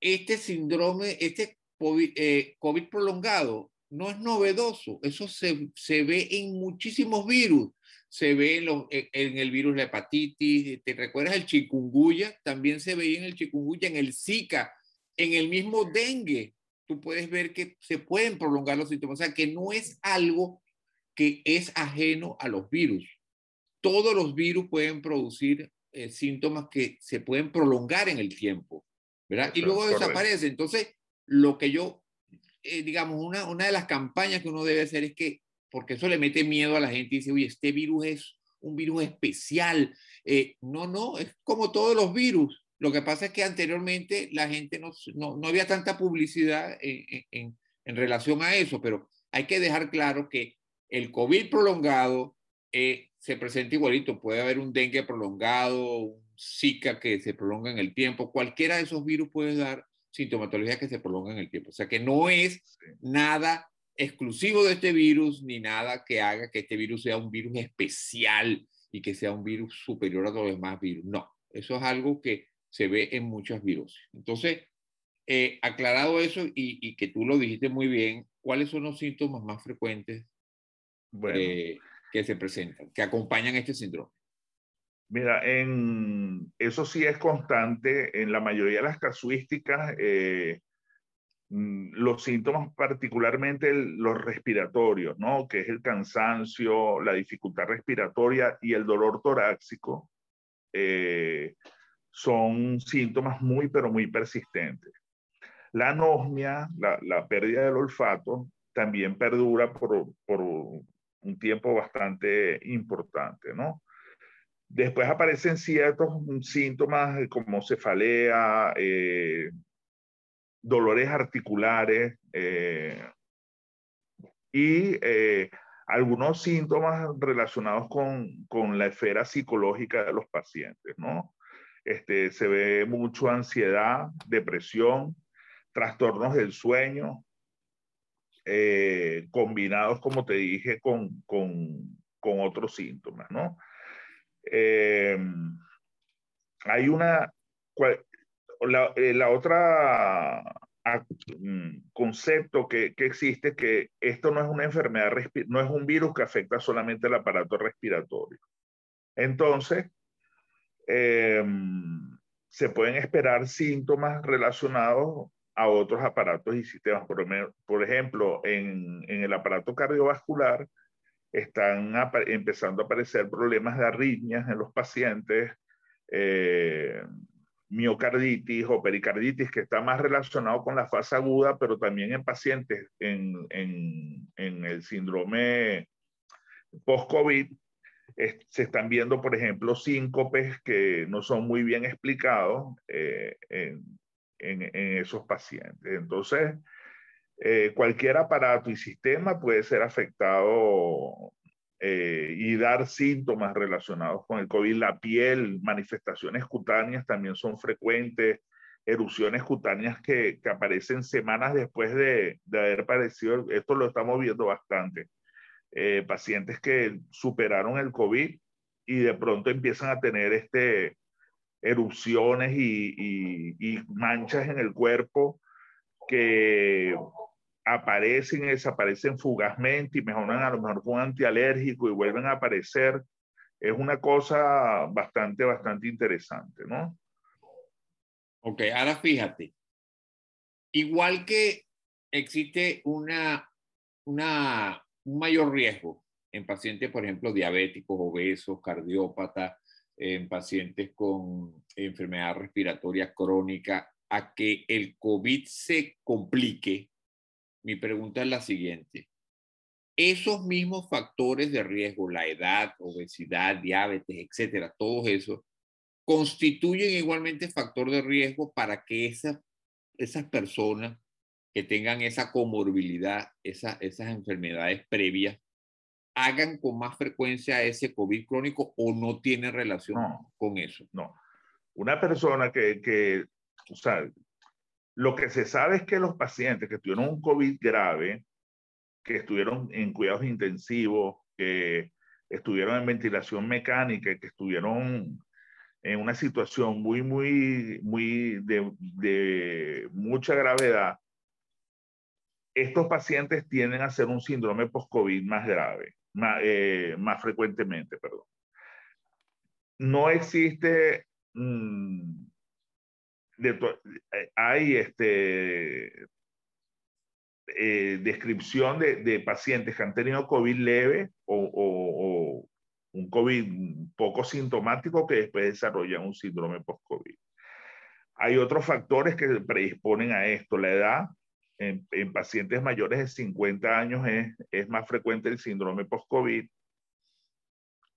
este 0.00 0.36
síndrome, 0.36 1.16
este 1.20 1.58
COVID 1.78 2.12
eh, 2.16 2.56
prolongado 2.90 3.70
no 3.90 4.10
es 4.10 4.18
novedoso, 4.18 4.98
eso 5.02 5.28
se, 5.28 5.68
se 5.76 6.02
ve 6.02 6.26
en 6.30 6.58
muchísimos 6.58 7.26
virus. 7.26 7.70
Se 8.08 8.34
ve 8.34 8.58
en, 8.58 8.86
en, 8.90 9.38
el 9.38 9.50
virus 9.50 9.74
de 9.76 9.84
hepatitis, 9.84 10.82
¿te 10.84 10.92
recuerdas 10.92 11.34
el 11.34 11.46
chikungunya? 11.46 12.36
También 12.42 12.80
se 12.80 12.94
veía 12.94 13.20
en 13.20 13.24
el 13.24 13.34
chikungunya, 13.34 13.88
en 13.88 13.96
el 13.96 14.12
Zika, 14.12 14.72
en 15.16 15.32
el 15.32 15.48
mismo 15.48 15.84
dengue. 15.84 16.54
Tú 16.92 17.00
puedes 17.00 17.30
ver 17.30 17.54
que 17.54 17.76
se 17.80 17.98
pueden 17.98 18.38
prolongar 18.38 18.76
los 18.76 18.90
síntomas, 18.90 19.20
o 19.20 19.24
sea, 19.24 19.32
que 19.32 19.46
no 19.46 19.72
es 19.72 19.98
algo 20.02 20.62
que 21.14 21.40
es 21.46 21.72
ajeno 21.74 22.36
a 22.38 22.48
los 22.48 22.68
virus. 22.68 23.08
Todos 23.80 24.14
los 24.14 24.34
virus 24.34 24.68
pueden 24.68 25.00
producir 25.00 25.72
eh, 25.92 26.10
síntomas 26.10 26.66
que 26.70 26.98
se 27.00 27.20
pueden 27.20 27.50
prolongar 27.50 28.08
en 28.08 28.18
el 28.18 28.34
tiempo, 28.36 28.84
¿verdad? 29.26 29.52
y 29.54 29.62
luego 29.62 29.86
desaparece. 29.86 30.46
Entonces, 30.48 30.94
lo 31.26 31.56
que 31.56 31.70
yo 31.70 32.02
eh, 32.62 32.82
digamos, 32.82 33.20
una, 33.20 33.48
una 33.48 33.66
de 33.66 33.72
las 33.72 33.86
campañas 33.86 34.42
que 34.42 34.48
uno 34.48 34.64
debe 34.64 34.82
hacer 34.82 35.02
es 35.02 35.14
que, 35.14 35.40
porque 35.70 35.94
eso 35.94 36.08
le 36.08 36.18
mete 36.18 36.44
miedo 36.44 36.76
a 36.76 36.80
la 36.80 36.90
gente 36.90 37.16
y 37.16 37.18
dice, 37.18 37.32
oye, 37.32 37.46
este 37.46 37.72
virus 37.72 38.04
es 38.06 38.36
un 38.60 38.76
virus 38.76 39.02
especial. 39.02 39.96
Eh, 40.24 40.56
no, 40.60 40.86
no, 40.86 41.18
es 41.18 41.34
como 41.42 41.72
todos 41.72 41.96
los 41.96 42.12
virus. 42.14 42.61
Lo 42.82 42.90
que 42.90 43.00
pasa 43.00 43.26
es 43.26 43.32
que 43.32 43.44
anteriormente 43.44 44.28
la 44.32 44.48
gente 44.48 44.80
no, 44.80 44.90
no, 45.14 45.36
no 45.36 45.46
había 45.46 45.68
tanta 45.68 45.96
publicidad 45.96 46.76
en, 46.80 47.24
en, 47.30 47.56
en, 47.84 47.96
relación 47.96 48.42
a 48.42 48.56
eso, 48.56 48.82
pero 48.82 49.08
hay 49.30 49.44
que 49.44 49.60
dejar 49.60 49.88
claro 49.88 50.28
que 50.28 50.56
el 50.88 51.12
COVID 51.12 51.48
prolongado 51.48 52.36
eh, 52.72 53.10
se 53.20 53.36
presenta 53.36 53.76
igualito. 53.76 54.20
Puede 54.20 54.40
haber 54.40 54.58
un 54.58 54.72
dengue 54.72 55.04
prolongado, 55.04 55.98
un 55.98 56.24
Zika 56.36 56.98
que 56.98 57.20
se 57.20 57.34
prolonga 57.34 57.70
en 57.70 57.78
el 57.78 57.94
tiempo. 57.94 58.32
Cualquiera 58.32 58.78
de 58.78 58.82
esos 58.82 59.04
virus 59.04 59.28
puede 59.30 59.54
dar 59.54 59.86
sintomatología 60.10 60.80
que 60.80 60.88
se 60.88 60.98
prolonga 60.98 61.30
en 61.30 61.38
el 61.38 61.52
tiempo. 61.52 61.70
O 61.70 61.72
sea 61.72 61.88
que 61.88 62.00
no 62.00 62.28
es 62.30 62.64
nada 63.00 63.70
exclusivo 63.94 64.64
de 64.64 64.72
este 64.72 64.92
virus 64.92 65.44
ni 65.44 65.60
nada 65.60 66.04
que 66.04 66.20
haga 66.20 66.50
que 66.50 66.58
este 66.58 66.76
virus 66.76 67.04
sea 67.04 67.16
un 67.16 67.30
virus 67.30 67.56
especial 67.58 68.66
y 68.90 69.00
que 69.00 69.14
sea 69.14 69.30
un 69.30 69.44
virus 69.44 69.72
superior 69.84 70.26
a 70.26 70.30
los 70.32 70.46
demás 70.46 70.80
virus. 70.80 71.04
No, 71.04 71.30
eso 71.52 71.76
es 71.76 71.82
algo 71.84 72.20
que 72.20 72.50
se 72.72 72.88
ve 72.88 73.10
en 73.12 73.24
muchos 73.24 73.62
virus. 73.62 74.08
Entonces, 74.14 74.66
eh, 75.26 75.58
aclarado 75.62 76.20
eso 76.20 76.40
y, 76.54 76.96
que 76.96 77.08
tú 77.08 77.26
lo 77.26 77.38
dijiste 77.38 77.68
muy 77.68 77.86
bien, 77.86 78.26
¿cuáles 78.40 78.70
son 78.70 78.84
los 78.84 78.98
síntomas 78.98 79.42
más 79.44 79.62
frecuentes 79.62 80.26
eh, 81.34 81.78
que 82.12 82.24
se 82.24 82.34
presentan, 82.34 82.90
que 82.90 83.02
acompañan 83.02 83.54
este 83.56 83.74
síndrome? 83.74 84.10
Mira, 85.10 85.44
en, 85.44 86.50
eso 86.58 86.86
sí 86.86 87.04
es 87.04 87.18
constante. 87.18 88.22
En 88.22 88.32
la 88.32 88.40
mayoría 88.40 88.78
de 88.78 88.84
las 88.88 88.98
casuísticas, 88.98 89.94
eh, 89.98 90.62
mm, 91.50 91.92
los 91.92 92.24
síntomas, 92.24 92.74
particularmente 92.74 93.70
los 93.74 94.18
respiratorios, 94.18 95.18
¿no? 95.18 95.46
Que 95.46 95.60
es 95.60 95.68
el 95.68 95.82
cansancio, 95.82 97.02
la 97.02 97.12
dificultad 97.12 97.66
respiratoria 97.66 98.56
y 98.62 98.72
el 98.72 98.86
dolor 98.86 99.20
torácico, 99.22 100.08
eh, 100.72 101.56
son 102.12 102.80
síntomas 102.80 103.40
muy, 103.40 103.68
pero 103.68 103.90
muy 103.90 104.06
persistentes. 104.06 104.92
La 105.72 105.90
anosmia, 105.90 106.68
la, 106.78 107.26
pérdida 107.26 107.64
del 107.64 107.76
olfato, 107.76 108.48
también 108.74 109.16
perdura 109.16 109.72
por, 109.72 110.06
por 110.26 110.40
un 110.40 111.38
tiempo 111.38 111.74
bastante 111.74 112.60
importante, 112.64 113.54
¿no? 113.54 113.82
Después 114.68 115.08
aparecen 115.08 115.56
ciertos 115.58 116.10
síntomas 116.42 117.18
como 117.28 117.60
cefalea, 117.62 118.72
eh, 118.76 119.50
dolores 120.62 121.08
articulares 121.08 122.18
eh, 122.32 123.02
y 124.50 124.96
eh, 125.02 125.50
algunos 125.86 126.42
síntomas 126.42 127.06
relacionados 127.18 127.88
con, 127.88 128.46
con, 128.46 128.78
la 128.78 128.86
esfera 128.86 129.24
psicológica 129.24 130.04
de 130.04 130.12
los 130.12 130.26
pacientes, 130.28 130.94
¿no? 130.96 131.34
Este, 131.84 132.30
se 132.30 132.46
ve 132.46 132.86
mucho 132.86 133.28
ansiedad, 133.28 134.08
depresión, 134.26 135.16
trastornos 135.72 136.34
del 136.34 136.52
sueño, 136.52 137.24
combinados, 139.30 140.00
como 140.00 140.24
te 140.24 140.34
dije, 140.34 140.80
con, 140.80 141.22
con, 141.26 141.98
con 142.18 142.40
otros 142.40 142.74
síntomas, 142.74 143.30
¿no? 143.30 143.58
Eh, 144.50 145.16
hay 146.64 146.88
una, 146.88 147.32
la, 148.60 148.92
eh, 148.96 149.14
la 149.14 149.30
otra 149.30 150.42
mm, 151.38 151.90
concepto 151.92 152.68
que, 152.68 152.94
que, 152.94 153.06
existe 153.06 153.54
que 153.54 153.90
esto 154.00 154.30
no 154.30 154.40
es 154.40 154.48
una 154.48 154.64
enfermedad, 154.64 155.12
no 155.46 155.60
es 155.60 155.70
un 155.70 155.86
virus 155.86 156.14
que 156.14 156.22
afecta 156.22 156.60
solamente 156.60 157.06
el 157.06 157.14
aparato 157.14 157.56
respiratorio. 157.58 158.38
Entonces, 159.16 159.90
eh, 160.86 161.44
se 162.48 162.68
pueden 162.68 162.96
esperar 162.96 163.48
síntomas 163.48 164.22
relacionados 164.22 165.30
a 165.54 165.68
otros 165.68 166.02
aparatos 166.02 166.54
y 166.54 166.64
sistemas. 166.64 167.06
Por, 167.06 167.26
por 167.66 167.82
ejemplo, 167.82 168.40
en, 168.44 169.04
el 169.08 169.32
aparato 169.32 169.74
cardiovascular 169.74 170.68
están 171.32 171.94
empezando 172.26 172.82
a 172.82 172.84
aparecer 172.84 173.30
problemas 173.30 173.78
de 173.78 173.86
arritmias 173.86 174.48
en 174.48 174.58
los 174.58 174.72
pacientes, 174.72 175.52
eh, 176.10 177.02
miocarditis 177.70 178.66
o 178.68 178.82
pericarditis, 178.82 179.50
que 179.50 179.60
está 179.60 179.80
más 179.80 179.98
relacionado 179.98 180.62
con 180.62 180.76
la 180.76 180.88
fase 180.88 181.16
aguda, 181.16 181.56
pero 181.56 181.78
también 181.78 182.12
en 182.12 182.22
pacientes 182.22 182.90
en, 182.98 183.46
en, 183.48 184.28
en 184.36 184.64
el 184.66 184.82
síndrome 184.82 185.88
post-COVID, 186.84 187.50
se 188.48 188.62
están 188.62 188.88
viendo, 188.88 189.20
por 189.20 189.34
ejemplo, 189.34 189.74
síncopes 189.74 190.60
que 190.62 191.06
no 191.08 191.22
son 191.22 191.46
muy 191.46 191.62
bien 191.62 191.84
explicados 191.84 192.74
eh, 192.88 193.36
en, 193.48 193.98
esos 194.38 195.24
pacientes. 195.24 195.78
Entonces, 195.84 196.56
eh, 197.38 197.72
cualquier 197.76 198.16
aparato 198.16 198.70
y 198.70 198.76
sistema 198.76 199.38
puede 199.38 199.62
ser 199.62 199.82
afectado 199.82 201.32
eh, 201.78 202.34
y 202.36 202.56
dar 202.56 202.88
síntomas 202.88 203.54
relacionados 203.54 204.26
con 204.26 204.40
el 204.40 204.48
COVID. 204.48 204.74
La 204.74 204.98
piel, 204.98 205.60
manifestaciones 205.62 206.44
cutáneas 206.46 207.06
también 207.06 207.36
son 207.36 207.56
frecuentes, 207.56 208.40
erupciones 208.84 209.42
cutáneas 209.42 210.00
que, 210.00 210.40
que 210.40 210.48
aparecen 210.48 211.02
semanas 211.04 211.54
después 211.54 211.94
de, 211.94 212.40
de, 212.44 212.58
haber 212.58 212.86
padecido, 212.86 213.46
esto 213.50 213.74
lo 213.74 213.86
estamos 213.86 214.20
viendo 214.20 214.46
bastante, 214.46 215.08
eh, 215.72 216.04
pacientes 216.06 216.60
que 216.60 217.00
superaron 217.10 217.78
el 217.78 217.92
COVID 217.92 218.38
y 218.86 218.98
de 218.98 219.14
pronto 219.14 219.50
empiezan 219.50 219.90
a 219.90 220.00
tener 220.00 220.32
este, 220.32 220.96
erupciones 221.62 222.52
y, 222.52 222.94
y, 222.96 223.56
y 223.58 223.82
manchas 223.88 224.48
en 224.48 224.58
el 224.58 224.72
cuerpo 224.72 225.40
que 226.08 226.94
aparecen 227.64 228.44
y 228.44 228.48
desaparecen 228.48 229.18
fugazmente 229.18 229.98
y 229.98 230.02
mejoran 230.02 230.42
a 230.42 230.50
lo 230.50 230.60
mejor 230.60 230.82
con 230.82 231.00
antialérgico 231.00 231.88
y 231.88 231.92
vuelven 231.92 232.26
a 232.26 232.32
aparecer. 232.32 233.02
Es 233.60 233.72
una 233.72 234.00
cosa 234.00 234.86
bastante, 234.90 235.44
bastante 235.44 235.86
interesante, 235.86 236.64
¿no? 236.66 236.98
Ok, 238.40 238.62
ahora 238.74 238.96
fíjate, 238.96 239.54
igual 240.72 241.24
que 241.24 241.64
existe 242.10 242.82
una, 242.84 243.48
una, 244.04 244.84
un 245.04 245.18
mayor 245.18 245.52
riesgo 245.52 246.04
en 246.32 246.46
pacientes, 246.46 246.90
por 246.90 247.04
ejemplo, 247.04 247.32
diabéticos, 247.32 247.96
obesos, 248.00 248.60
cardiópatas, 248.62 249.54
en 249.96 250.28
pacientes 250.28 250.92
con 250.94 251.64
enfermedad 251.76 252.36
respiratoria 252.36 253.12
crónica, 253.12 253.92
a 254.08 254.34
que 254.34 254.64
el 254.68 254.96
COVID 254.98 255.44
se 255.46 255.98
complique 256.02 256.90
mi 257.62 257.76
pregunta 257.76 258.22
es 258.22 258.28
la 258.28 258.40
siguiente. 258.40 259.08
Esos 259.96 260.44
mismos 260.44 260.88
factores 260.88 261.52
de 261.52 261.62
riesgo, 261.62 262.10
la 262.10 262.26
edad, 262.26 262.72
obesidad, 262.78 263.56
diabetes, 263.56 264.16
etcétera, 264.16 264.74
todos 264.76 265.06
esos, 265.06 265.40
constituyen 266.04 266.90
igualmente 266.92 267.48
factor 267.48 267.90
de 267.90 268.02
riesgo 268.02 268.52
para 268.52 268.84
que 268.84 269.06
esas, 269.06 269.38
esas 269.96 270.24
personas 270.28 270.98
que 271.54 271.62
tengan 271.62 272.02
esa 272.02 272.32
comorbilidad, 272.32 273.28
esa, 273.42 273.72
esas 273.80 274.08
enfermedades 274.08 274.86
previas, 274.88 275.38
hagan 276.14 276.58
con 276.58 276.78
más 276.78 276.96
frecuencia 276.96 277.62
ese 277.62 277.94
COVID 277.94 278.26
crónico 278.26 278.74
o 278.76 278.94
no 278.94 279.20
tiene 279.20 279.50
relación 279.50 279.98
con 280.36 280.58
eso. 280.58 280.86
No. 280.92 281.14
Una 281.74 282.00
persona 282.00 282.52
que, 282.52 282.80
que 282.80 283.24
o 283.70 283.74
sea, 283.74 284.06
lo 284.94 285.14
que 285.14 285.30
se 285.30 285.44
sabe 285.46 285.76
es 285.76 285.82
que 285.84 285.98
los 285.98 286.16
pacientes 286.16 286.68
que 286.68 286.78
tuvieron 286.78 287.08
un 287.08 287.20
COVID 287.20 287.56
grave, 287.60 288.24
que 289.02 289.16
estuvieron 289.16 289.68
en 289.72 289.92
cuidados 289.92 290.24
intensivos, 290.24 291.16
que 291.36 291.92
estuvieron 292.28 292.80
en 292.80 292.86
ventilación 292.86 293.48
mecánica, 293.48 294.18
que 294.18 294.26
estuvieron 294.26 295.18
en 295.82 296.00
una 296.00 296.14
situación 296.14 296.80
muy, 296.80 297.02
muy, 297.02 297.80
muy 297.82 298.40
de, 298.44 298.70
de 298.78 299.88
mucha 299.92 300.34
gravedad, 300.34 300.98
estos 302.54 302.86
pacientes 302.86 303.48
tienden 303.48 303.82
a 303.82 303.86
hacer 303.86 304.06
un 304.06 304.20
síndrome 304.20 304.68
post-COVID 304.68 305.24
más 305.24 305.46
grave, 305.46 305.94
más, 306.12 306.38
eh, 306.42 306.96
más, 306.98 307.20
frecuentemente, 307.20 307.96
perdón. 307.98 308.22
No 309.78 310.10
existe 310.10 311.06
eh, 313.44 314.30
hay 314.36 314.76
este, 314.76 316.06
eh, 317.58 317.98
descripción 318.02 318.78
de, 318.78 319.20
pacientes 319.24 319.76
que 319.76 319.82
han 319.82 319.94
tenido 319.94 320.26
COVID 320.26 320.56
leve 320.56 321.10
o, 321.24 322.48
un 322.94 323.08
COVID 323.08 323.94
poco 323.96 324.22
sintomático 324.22 325.06
que 325.06 325.14
después 325.14 325.46
desarrollan 325.46 326.02
un 326.02 326.14
síndrome 326.14 326.60
post-COVID. 326.60 327.14
Hay 328.16 328.36
otros 328.36 328.66
factores 328.66 329.16
que 329.16 329.26
predisponen 329.40 330.12
a 330.12 330.26
esto. 330.26 330.58
La 330.58 330.70
edad, 330.70 331.08
en, 331.62 332.12
pacientes 332.12 332.62
mayores 332.62 332.98
de 332.98 333.06
50 333.06 333.78
años 333.78 334.06
es, 334.06 334.34
es 334.50 334.68
más 334.68 334.86
frecuente 334.86 335.28
el 335.28 335.38
síndrome 335.38 335.84
post-COVID. 335.84 336.48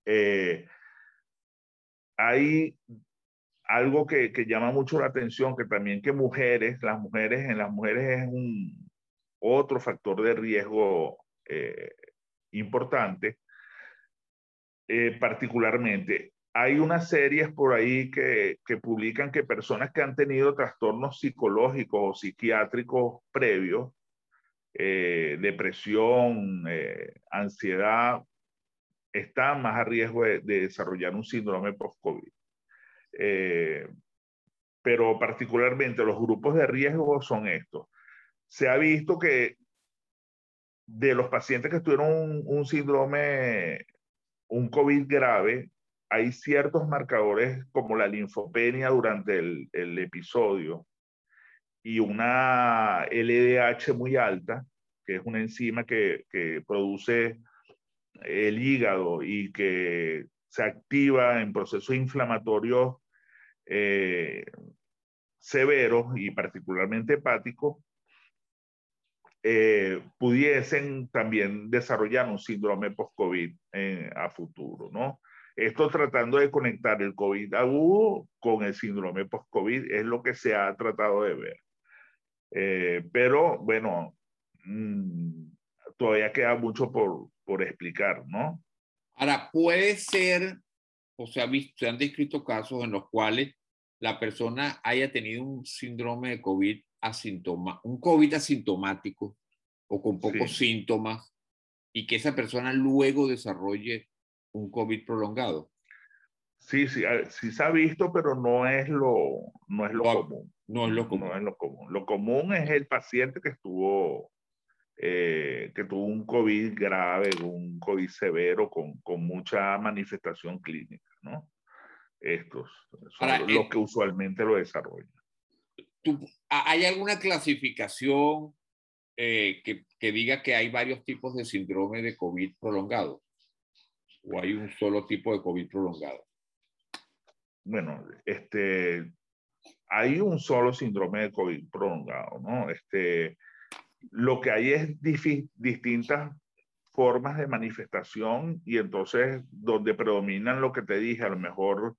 Eh, 0.06 0.68
hay 2.16 2.78
algo 3.64 4.06
que, 4.06 4.32
que, 4.32 4.46
llama 4.46 4.70
mucho 4.70 5.00
la 5.00 5.06
atención, 5.06 5.56
que 5.56 5.64
también 5.64 6.00
que 6.00 6.12
mujeres, 6.12 6.82
las 6.82 6.98
mujeres, 6.98 7.48
en 7.48 7.58
las 7.58 7.70
mujeres 7.70 8.22
es 8.22 8.28
un 8.28 8.88
otro 9.40 9.80
factor 9.80 10.22
de 10.22 10.34
riesgo 10.34 11.18
eh, 11.48 11.94
importante, 12.52 13.38
eh, 14.88 15.16
particularmente. 15.18 16.32
Hay 16.58 16.78
unas 16.78 17.10
series 17.10 17.52
por 17.52 17.74
ahí 17.74 18.10
que, 18.10 18.58
que, 18.64 18.78
publican 18.78 19.30
que 19.30 19.44
personas 19.44 19.92
que 19.92 20.00
han 20.00 20.16
tenido 20.16 20.54
trastornos 20.54 21.20
psicológicos 21.20 22.00
o 22.02 22.14
psiquiátricos 22.14 23.22
previos, 23.30 23.92
eh, 24.72 25.36
depresión, 25.40 26.64
ansiedad, 27.30 28.22
están 29.12 29.62
más 29.62 29.76
a 29.76 29.84
riesgo 29.84 30.24
de, 30.24 30.40
de 30.40 30.60
desarrollar 30.62 31.14
un 31.14 31.24
síndrome 31.24 31.74
post-COVID. 31.74 32.32
Eh, 33.18 33.88
pero 34.82 35.18
particularmente 35.18 36.04
los 36.04 36.18
grupos 36.18 36.54
de 36.54 36.66
riesgo 36.66 37.20
son 37.20 37.48
estos. 37.48 37.88
Se 38.46 38.68
ha 38.68 38.76
visto 38.76 39.18
que 39.18 39.56
de 40.86 41.14
los 41.14 41.28
pacientes 41.28 41.70
que 41.70 41.80
tuvieron 41.80 42.42
un, 42.46 42.64
síndrome, 42.66 43.86
un 44.48 44.68
COVID 44.68 45.06
grave, 45.08 45.70
hay 46.08 46.32
ciertos 46.32 46.88
marcadores 46.88 47.64
como 47.72 47.96
la 47.96 48.06
linfopenia 48.06 48.88
durante 48.88 49.38
el, 49.38 49.98
episodio 49.98 50.86
y 51.82 51.98
una 51.98 53.06
LDH 53.10 53.94
muy 53.94 54.16
alta, 54.16 54.64
que 55.04 55.16
es 55.16 55.22
una 55.24 55.40
enzima 55.40 55.84
que, 55.84 56.24
que 56.30 56.62
produce 56.66 57.40
el 58.22 58.62
hígado 58.62 59.22
y 59.22 59.52
que 59.52 60.26
se 60.48 60.62
activa 60.62 61.40
en 61.42 61.52
procesos 61.52 61.94
inflamatorios 61.94 62.96
eh, 63.66 64.44
severos 65.38 66.06
y 66.16 66.30
particularmente 66.30 67.14
hepáticos, 67.14 67.76
eh, 69.42 70.02
pudiesen 70.18 71.08
también 71.08 71.70
desarrollar 71.70 72.28
un 72.28 72.38
síndrome 72.38 72.90
post-COVID 72.90 73.54
eh, 73.72 74.10
a 74.16 74.28
futuro, 74.28 74.90
¿no? 74.90 75.20
Esto 75.56 75.88
tratando 75.88 76.38
de 76.38 76.50
conectar 76.50 77.00
el 77.00 77.14
COVID 77.14 77.54
agudo 77.54 78.28
con 78.38 78.62
el 78.62 78.74
síndrome 78.74 79.24
post-COVID 79.24 79.90
es 79.90 80.04
lo 80.04 80.22
que 80.22 80.34
se 80.34 80.54
ha 80.54 80.74
tratado 80.76 81.22
de 81.22 81.34
ver. 81.34 83.04
pero 83.10 83.58
bueno, 83.58 84.14
mm, 84.64 85.46
todavía 85.96 86.32
queda 86.32 86.54
mucho 86.56 86.92
por, 86.92 87.30
por 87.44 87.62
explicar, 87.62 88.24
¿no? 88.26 88.62
Ahora, 89.14 89.48
puede 89.50 89.96
ser 89.96 90.58
o 91.16 91.26
se, 91.26 91.40
ha 91.40 91.46
visto, 91.46 91.74
se 91.78 91.88
han 91.88 91.98
descrito 91.98 92.44
casos 92.44 92.84
en 92.84 92.92
los 92.92 93.08
cuales 93.08 93.54
la 93.98 94.20
persona 94.20 94.80
haya 94.84 95.10
tenido 95.10 95.42
un 95.42 95.64
síndrome 95.64 96.30
de 96.30 96.42
COVID 96.42 96.82
asintoma, 97.00 97.80
un 97.84 97.98
COVID 97.98 98.34
asintomático 98.34 99.36
o 99.88 100.02
con 100.02 100.20
pocos 100.20 100.56
síntomas 100.56 101.32
y 101.92 102.06
que 102.06 102.16
esa 102.16 102.34
persona 102.34 102.72
luego 102.72 103.26
desarrolle 103.26 104.08
un 104.56 104.70
COVID 104.70 105.04
prolongado. 105.06 105.70
Sí, 106.58 106.88
sí, 106.88 107.04
sí 107.30 107.52
se 107.52 107.62
ha 107.62 107.70
visto, 107.70 108.12
pero 108.12 108.34
no 108.34 108.66
es 108.66 108.88
lo, 108.88 109.52
no 109.68 109.86
es 109.86 109.92
lo 109.92 110.02
común. 110.02 110.52
No 110.66 110.86
es 110.86 110.92
lo 110.92 111.08
común. 111.08 111.28
No 111.28 111.36
es 111.36 111.42
lo 111.42 111.56
común. 111.56 111.92
Lo 111.92 112.06
común 112.06 112.54
es 112.54 112.68
el 112.70 112.86
paciente 112.86 113.40
que 113.40 113.50
estuvo 113.50 114.32
eh, 114.98 115.72
que 115.74 115.84
tuvo 115.84 116.06
un 116.06 116.24
COVID 116.24 116.72
grave, 116.74 117.28
un 117.42 117.78
COVID 117.78 118.08
severo 118.08 118.70
con, 118.70 118.94
con 119.02 119.26
mucha 119.26 119.76
manifestación 119.76 120.58
clínica, 120.58 121.10
¿no? 121.20 121.50
Estos 122.18 122.70
son 123.18 123.28
los 123.28 123.50
eh, 123.50 123.68
que 123.70 123.76
usualmente 123.76 124.42
lo 124.42 124.56
desarrollan. 124.56 125.10
¿Hay 126.48 126.86
alguna 126.86 127.18
clasificación 127.18 128.54
eh, 129.18 129.60
que, 129.62 129.84
que, 129.98 130.12
diga 130.12 130.42
que 130.42 130.54
hay 130.54 130.70
varios 130.70 131.04
tipos 131.04 131.36
de 131.36 131.44
síndrome 131.44 132.00
de 132.00 132.16
COVID 132.16 132.54
prolongado? 132.58 133.22
¿O 134.26 134.40
hay 134.40 134.54
un 134.54 134.68
solo 134.70 135.06
tipo 135.06 135.32
de 135.32 135.42
COVID 135.42 135.68
prolongado? 135.68 136.24
Bueno, 137.64 138.04
este, 138.24 139.12
hay 139.88 140.20
un 140.20 140.38
solo 140.38 140.72
síndrome 140.72 141.22
de 141.22 141.32
COVID 141.32 141.70
prolongado, 141.70 142.40
¿no? 142.40 142.70
Este, 142.70 143.38
lo 144.10 144.40
que 144.40 144.50
hay 144.50 144.72
es 144.72 145.00
distintas 145.54 146.36
formas 146.92 147.36
de 147.36 147.46
manifestación 147.46 148.62
y 148.64 148.78
entonces 148.78 149.42
donde 149.50 149.94
predominan 149.94 150.60
lo 150.60 150.72
que 150.72 150.82
te 150.82 150.98
dije, 150.98 151.24
a 151.24 151.28
lo 151.28 151.38
mejor 151.38 151.96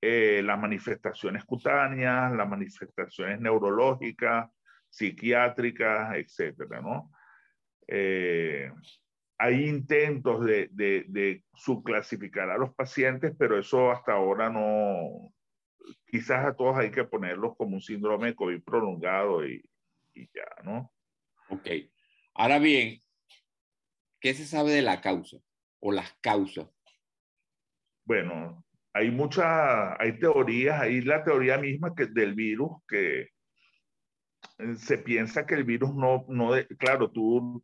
eh, 0.00 0.42
las 0.44 0.58
manifestaciones 0.58 1.44
cutáneas, 1.44 2.32
las 2.32 2.48
manifestaciones 2.48 3.40
neurológicas, 3.40 4.48
psiquiátricas, 4.88 6.14
etcétera, 6.14 6.80
¿no? 6.80 7.10
Eh, 7.86 8.70
hay 9.38 9.68
intentos 9.68 10.44
de, 10.44 10.68
de, 10.72 11.44
subclasificar 11.54 12.50
a 12.50 12.58
los 12.58 12.74
pacientes, 12.74 13.34
pero 13.38 13.58
eso 13.58 13.92
hasta 13.92 14.12
ahora 14.12 14.50
no, 14.50 15.32
quizás 16.06 16.44
a 16.44 16.56
todos 16.56 16.76
hay 16.76 16.90
que 16.90 17.04
ponerlos 17.04 17.56
como 17.56 17.76
un 17.76 17.80
síndrome 17.80 18.28
de 18.28 18.34
COVID 18.34 18.62
prolongado 18.62 19.46
y, 19.46 19.62
y 20.14 20.26
ya, 20.34 20.62
¿no? 20.64 20.92
Ok. 21.50 21.68
Ahora 22.34 22.58
bien, 22.58 23.00
¿qué 24.20 24.34
se 24.34 24.44
sabe 24.44 24.72
de 24.72 24.82
la 24.82 25.00
causa 25.00 25.38
o 25.80 25.92
las 25.92 26.12
causas? 26.20 26.68
Bueno, 28.04 28.64
hay 28.92 29.10
muchas, 29.12 29.96
hay 30.00 30.18
teorías, 30.18 30.80
hay 30.80 31.00
la 31.02 31.22
teoría 31.22 31.58
misma 31.58 31.94
que 31.94 32.06
del 32.06 32.34
virus 32.34 32.72
que 32.88 33.20
eh, 34.58 34.74
se 34.76 34.98
piensa 34.98 35.46
que 35.46 35.54
el 35.54 35.64
virus 35.64 35.94
no, 35.94 36.24
no 36.28 36.50
claro, 36.78 37.10
tú 37.10 37.62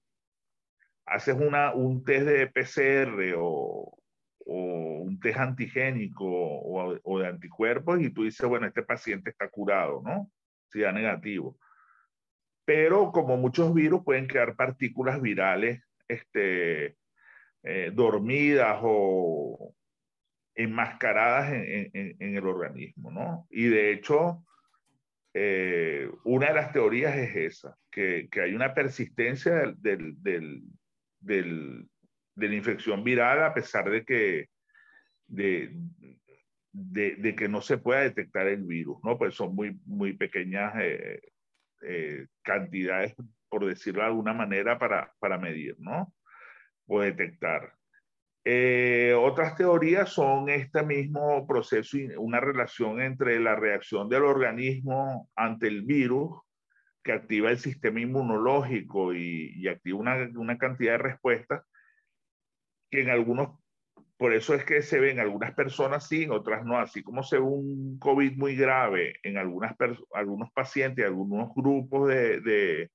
haces 1.07 1.35
una, 1.35 1.75
un 1.75 2.05
test 2.05 2.27
de 2.27 2.47
PCR 2.47 3.35
o, 3.37 3.99
o 4.47 5.03
un 5.03 5.19
test 5.21 5.39
antigénico 5.39 6.25
o, 6.27 7.19
de 7.19 7.27
anticuerpos 7.27 8.01
y 8.01 8.11
tú 8.11 8.25
dices, 8.25 8.47
bueno, 8.49 8.67
este 8.67 8.83
paciente 8.83 9.31
está 9.31 9.49
curado, 9.49 10.03
¿no? 10.05 10.31
Si 10.71 10.81
da 10.81 10.93
negativo. 10.93 11.59
Pero 12.65 13.13
como 13.13 13.37
muchos 13.37 13.75
virus 13.75 14.03
pueden 14.05 14.27
quedar 14.27 14.57
partículas 14.57 15.21
virales 15.21 15.83
este, 16.09 16.97
eh, 17.63 17.91
dormidas 17.93 18.79
o 18.83 19.75
enmascaradas 20.55 21.53
en, 21.53 22.17
el 22.19 22.47
organismo, 22.47 23.11
¿no? 23.11 23.47
Y 23.51 23.67
de 23.67 23.93
hecho, 23.93 24.45
eh, 25.35 26.09
una 26.25 26.49
de 26.49 26.55
las 26.55 26.73
teorías 26.73 27.17
es 27.17 27.35
esa, 27.35 27.77
que, 27.91 28.29
que 28.31 28.41
hay 28.41 28.55
una 28.55 28.73
persistencia 28.73 29.75
del, 29.77 30.63
de 31.25 32.49
la 32.49 32.55
infección 32.55 33.05
viral 33.05 33.43
a 33.43 33.55
pesar 33.55 33.91
de 33.91 34.05
que, 34.05 34.49
de, 35.27 35.73
de, 36.73 37.37
que 37.37 37.49
no 37.49 37.61
se 37.61 37.79
pueda 37.79 38.01
detectar 38.01 38.47
el 38.47 38.65
virus, 38.65 38.99
¿no? 39.05 39.17
Pues 39.17 39.35
son 39.35 39.55
muy, 39.55 39.79
muy 39.87 40.15
pequeñas 40.15 40.75
eh, 40.81 41.21
eh, 41.83 42.27
cantidades, 42.43 43.15
por 43.49 43.67
decirlo 43.67 44.01
de 44.03 44.09
alguna 44.09 44.33
manera, 44.33 44.79
para, 44.79 45.13
para 45.19 45.39
medir, 45.39 45.77
¿no? 45.79 46.13
O 46.87 47.01
detectar. 47.01 47.75
Eh, 48.47 49.15
otras 49.17 49.57
teorías 49.57 50.11
son 50.11 50.51
este 50.51 50.83
mismo 50.83 51.47
proceso, 51.47 51.97
una 52.19 52.41
relación 52.41 53.01
entre 53.01 53.41
la 53.41 53.57
reacción 53.57 54.09
del 54.09 54.25
organismo 54.25 55.31
ante 55.35 55.69
el 55.69 55.83
virus 55.83 56.44
que 57.05 57.13
activa 57.13 57.51
el 57.51 57.59
sistema 57.59 58.01
inmunológico 58.01 59.15
y, 59.15 59.69
activa 59.69 59.99
una, 59.99 60.31
una, 60.37 60.59
cantidad 60.59 60.93
de 60.93 60.99
respuestas 60.99 61.63
que 62.91 63.03
en 63.03 63.11
algunos, 63.11 63.61
por 64.17 64.33
eso 64.33 64.55
es 64.55 64.65
que 64.65 64.83
se 64.83 64.99
ven 64.99 65.21
algunas 65.21 65.55
personas 65.55 66.09
sí, 66.09 66.27
otras 66.29 66.65
no, 66.65 66.79
así 66.79 67.03
como 67.03 67.23
se 67.23 67.37
ve 67.37 67.43
un 67.45 67.99
COVID 67.99 68.37
muy 68.37 68.57
grave 68.57 69.17
en 69.23 69.37
algunas 69.37 69.77
algunos 70.15 70.51
pacientes, 70.53 71.05
algunos 71.05 71.55
grupos 71.55 72.09
de, 72.09 72.41
de, 72.41 72.91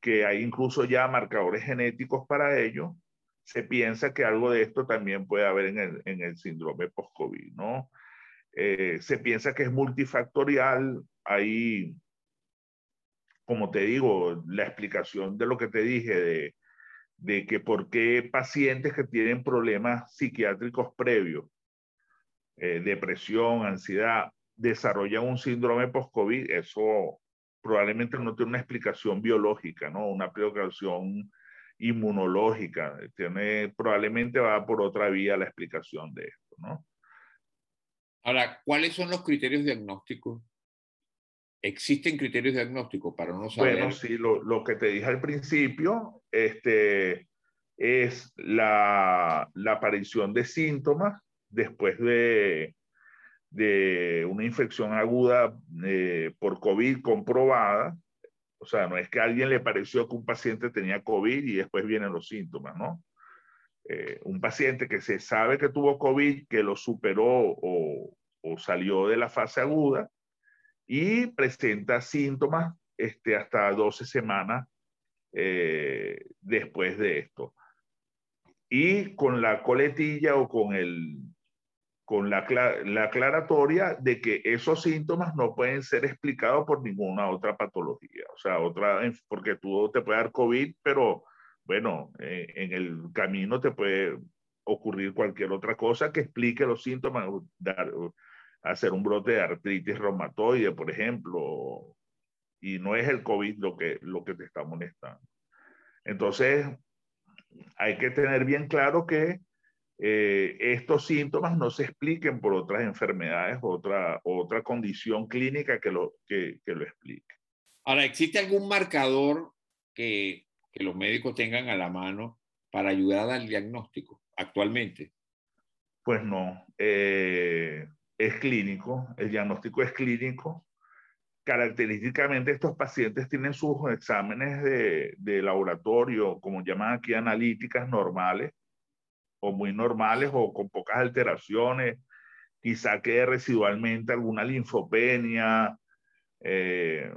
que 0.00 0.24
hay 0.26 0.42
incluso 0.42 0.84
ya 0.84 1.08
marcadores 1.08 1.64
genéticos 1.64 2.26
para 2.26 2.58
ello, 2.58 2.96
se 3.44 3.62
piensa 3.62 4.14
que 4.14 4.24
algo 4.24 4.50
de 4.50 4.62
esto 4.62 4.86
también 4.86 5.26
puede 5.26 5.46
haber 5.46 5.66
en 5.66 5.78
el, 5.78 6.02
en 6.06 6.22
el 6.22 6.36
síndrome 6.36 6.88
post-COVID, 6.88 7.54
¿no? 7.54 7.90
Eh, 8.52 8.98
se 9.00 9.18
piensa 9.18 9.54
que 9.54 9.64
es 9.64 9.72
multifactorial, 9.72 11.02
hay, 11.24 11.96
como 13.44 13.70
te 13.70 13.80
digo, 13.80 14.42
la 14.46 14.64
explicación 14.64 15.36
de 15.36 15.46
lo 15.46 15.56
que 15.56 15.68
te 15.68 15.82
dije, 15.82 16.54
de, 17.18 17.46
que 17.46 17.60
por 17.60 17.90
qué 17.90 18.28
pacientes 18.30 18.92
que 18.92 19.04
tienen 19.04 19.44
problemas 19.44 20.16
psiquiátricos 20.16 20.94
previos, 20.96 21.44
eh, 22.56 22.80
depresión, 22.84 23.66
ansiedad, 23.66 24.30
desarrollan 24.56 25.24
un 25.24 25.38
síndrome 25.38 25.88
post-COVID, 25.88 26.50
eso 26.50 27.20
probablemente 27.62 28.18
no 28.18 28.34
tiene 28.34 28.50
una 28.50 28.58
explicación 28.58 29.22
biológica, 29.22 29.90
¿no? 29.90 30.08
Una 30.08 30.26
explicación 30.26 31.30
inmunológica. 31.78 32.96
Tiene, 33.16 33.72
probablemente 33.76 34.38
va 34.38 34.64
por 34.64 34.80
otra 34.82 35.08
vía 35.08 35.36
la 35.36 35.46
explicación 35.46 36.12
de 36.14 36.24
esto, 36.24 36.56
¿no? 36.58 36.86
Ahora, 38.22 38.60
¿cuáles 38.64 38.94
son 38.94 39.10
los 39.10 39.22
criterios 39.22 39.64
diagnósticos? 39.64 40.42
¿Existen 41.64 42.18
criterios 42.18 42.52
diagnósticos 42.52 43.14
para 43.16 43.32
no 43.32 43.48
saber? 43.48 43.76
Bueno, 43.76 43.90
sí, 43.90 44.18
lo, 44.18 44.62
que 44.62 44.74
te 44.74 44.88
dije 44.88 45.06
al 45.06 45.22
principio 45.22 46.22
este, 46.30 47.26
es 47.78 48.34
la, 48.36 49.48
la 49.54 49.72
aparición 49.72 50.34
de 50.34 50.44
síntomas 50.44 51.22
después 51.48 51.98
de, 51.98 52.74
de 53.48 54.26
una 54.28 54.44
infección 54.44 54.92
aguda 54.92 55.58
eh, 55.86 56.34
por 56.38 56.60
COVID 56.60 57.00
comprobada, 57.00 57.96
o 58.58 58.66
sea, 58.66 58.86
no 58.86 58.98
es 58.98 59.08
que 59.08 59.20
a 59.20 59.24
alguien 59.24 59.48
le 59.48 59.60
pareció 59.60 60.06
que 60.06 60.16
un 60.16 60.26
paciente 60.26 60.68
tenía 60.68 61.02
COVID 61.02 61.44
y 61.44 61.54
después 61.54 61.86
vienen 61.86 62.12
los 62.12 62.28
síntomas, 62.28 62.76
¿no? 62.76 63.02
Eh, 63.88 64.20
un 64.24 64.38
paciente 64.38 64.86
que 64.86 65.00
se 65.00 65.18
sabe 65.18 65.56
que 65.56 65.70
tuvo 65.70 65.98
COVID, 65.98 66.46
que 66.46 66.62
lo 66.62 66.76
superó 66.76 67.24
o, 67.26 68.14
o 68.42 68.58
salió 68.58 69.08
de 69.08 69.16
la 69.16 69.30
fase 69.30 69.62
aguda 69.62 70.10
y 70.86 71.28
presenta 71.28 72.00
síntomas 72.00 72.74
este, 72.96 73.36
hasta 73.36 73.70
12 73.72 74.04
semanas 74.04 74.68
eh, 75.32 76.26
después 76.40 76.98
de 76.98 77.18
esto. 77.18 77.54
Y 78.68 79.14
con 79.14 79.40
la 79.40 79.62
coletilla 79.62 80.36
o 80.36 80.48
con 80.48 80.74
el, 80.74 81.18
con 82.04 82.28
la, 82.28 82.46
la 82.84 83.04
aclaratoria 83.04 83.96
de 84.00 84.20
que 84.20 84.42
esos 84.44 84.82
síntomas 84.82 85.34
no 85.34 85.54
pueden 85.54 85.82
ser 85.82 86.04
explicados 86.04 86.66
por 86.66 86.82
ninguna 86.82 87.28
otra 87.28 87.56
patología. 87.56 88.24
O 88.34 88.38
sea, 88.38 88.58
otra, 88.58 89.00
porque 89.28 89.56
tú 89.56 89.90
te 89.92 90.02
puede 90.02 90.18
dar 90.18 90.32
COVID, 90.32 90.74
pero 90.82 91.24
bueno, 91.64 92.12
eh, 92.18 92.46
en 92.56 92.72
el 92.72 93.12
camino 93.12 93.60
te 93.60 93.70
puede 93.70 94.18
ocurrir 94.64 95.14
cualquier 95.14 95.52
otra 95.52 95.76
cosa 95.76 96.12
que 96.12 96.20
explique 96.20 96.66
los 96.66 96.82
síntomas, 96.82 97.28
dar, 97.58 97.90
hacer 98.64 98.92
un 98.92 99.02
brote 99.02 99.32
de 99.32 99.42
artritis 99.42 99.98
reumatoide, 99.98 100.72
por 100.72 100.90
ejemplo, 100.90 101.96
y 102.60 102.78
no 102.78 102.96
es 102.96 103.06
el 103.08 103.22
COVID 103.22 103.58
lo 103.58 103.76
que, 103.76 103.98
lo 104.00 104.24
que 104.24 104.34
te 104.34 104.44
está 104.44 104.64
molestando. 104.64 105.20
Entonces, 106.04 106.66
hay 107.76 107.98
que 107.98 108.10
tener 108.10 108.44
bien 108.44 108.66
claro 108.66 109.06
que 109.06 109.40
eh, 109.98 110.56
estos 110.58 111.06
síntomas 111.06 111.56
no 111.56 111.70
se 111.70 111.84
expliquen 111.84 112.40
por 112.40 112.54
otras 112.54 112.82
enfermedades, 112.82 113.58
otra, 113.62 114.20
otra 114.24 114.62
condición 114.62 115.28
clínica 115.28 115.78
que 115.78 115.90
lo, 115.90 116.14
que, 116.26 116.58
que 116.64 116.74
lo 116.74 116.84
explique. 116.84 117.34
Ahora, 117.84 118.04
¿existe 118.04 118.38
algún 118.38 118.66
marcador 118.66 119.52
que, 119.94 120.46
que, 120.72 120.82
los 120.82 120.96
médicos 120.96 121.34
tengan 121.34 121.68
a 121.68 121.76
la 121.76 121.90
mano 121.90 122.40
para 122.72 122.88
ayudar 122.88 123.28
al 123.30 123.46
diagnóstico 123.46 124.22
actualmente? 124.36 125.12
Pues 126.02 126.24
no, 126.24 126.66
eh, 126.78 127.86
es 128.18 128.34
clínico, 128.36 129.08
el 129.16 129.30
diagnóstico 129.30 129.82
es 129.82 129.92
clínico. 129.92 130.66
Característicamente 131.44 132.52
estos 132.52 132.76
pacientes 132.76 133.28
tienen 133.28 133.52
sus 133.52 133.76
exámenes 133.92 134.62
de, 134.62 135.14
de 135.18 135.42
laboratorio, 135.42 136.40
como 136.40 136.62
llaman 136.62 136.94
aquí, 136.94 137.14
analíticas 137.14 137.88
normales, 137.88 138.52
o 139.40 139.52
muy 139.52 139.72
normales 139.72 140.30
o 140.32 140.52
con 140.54 140.70
pocas 140.70 140.96
alteraciones, 140.96 141.98
quizá 142.60 143.02
quede 143.02 143.26
residualmente 143.26 144.12
alguna 144.12 144.42
linfopenia, 144.42 145.76
eh, 146.40 147.12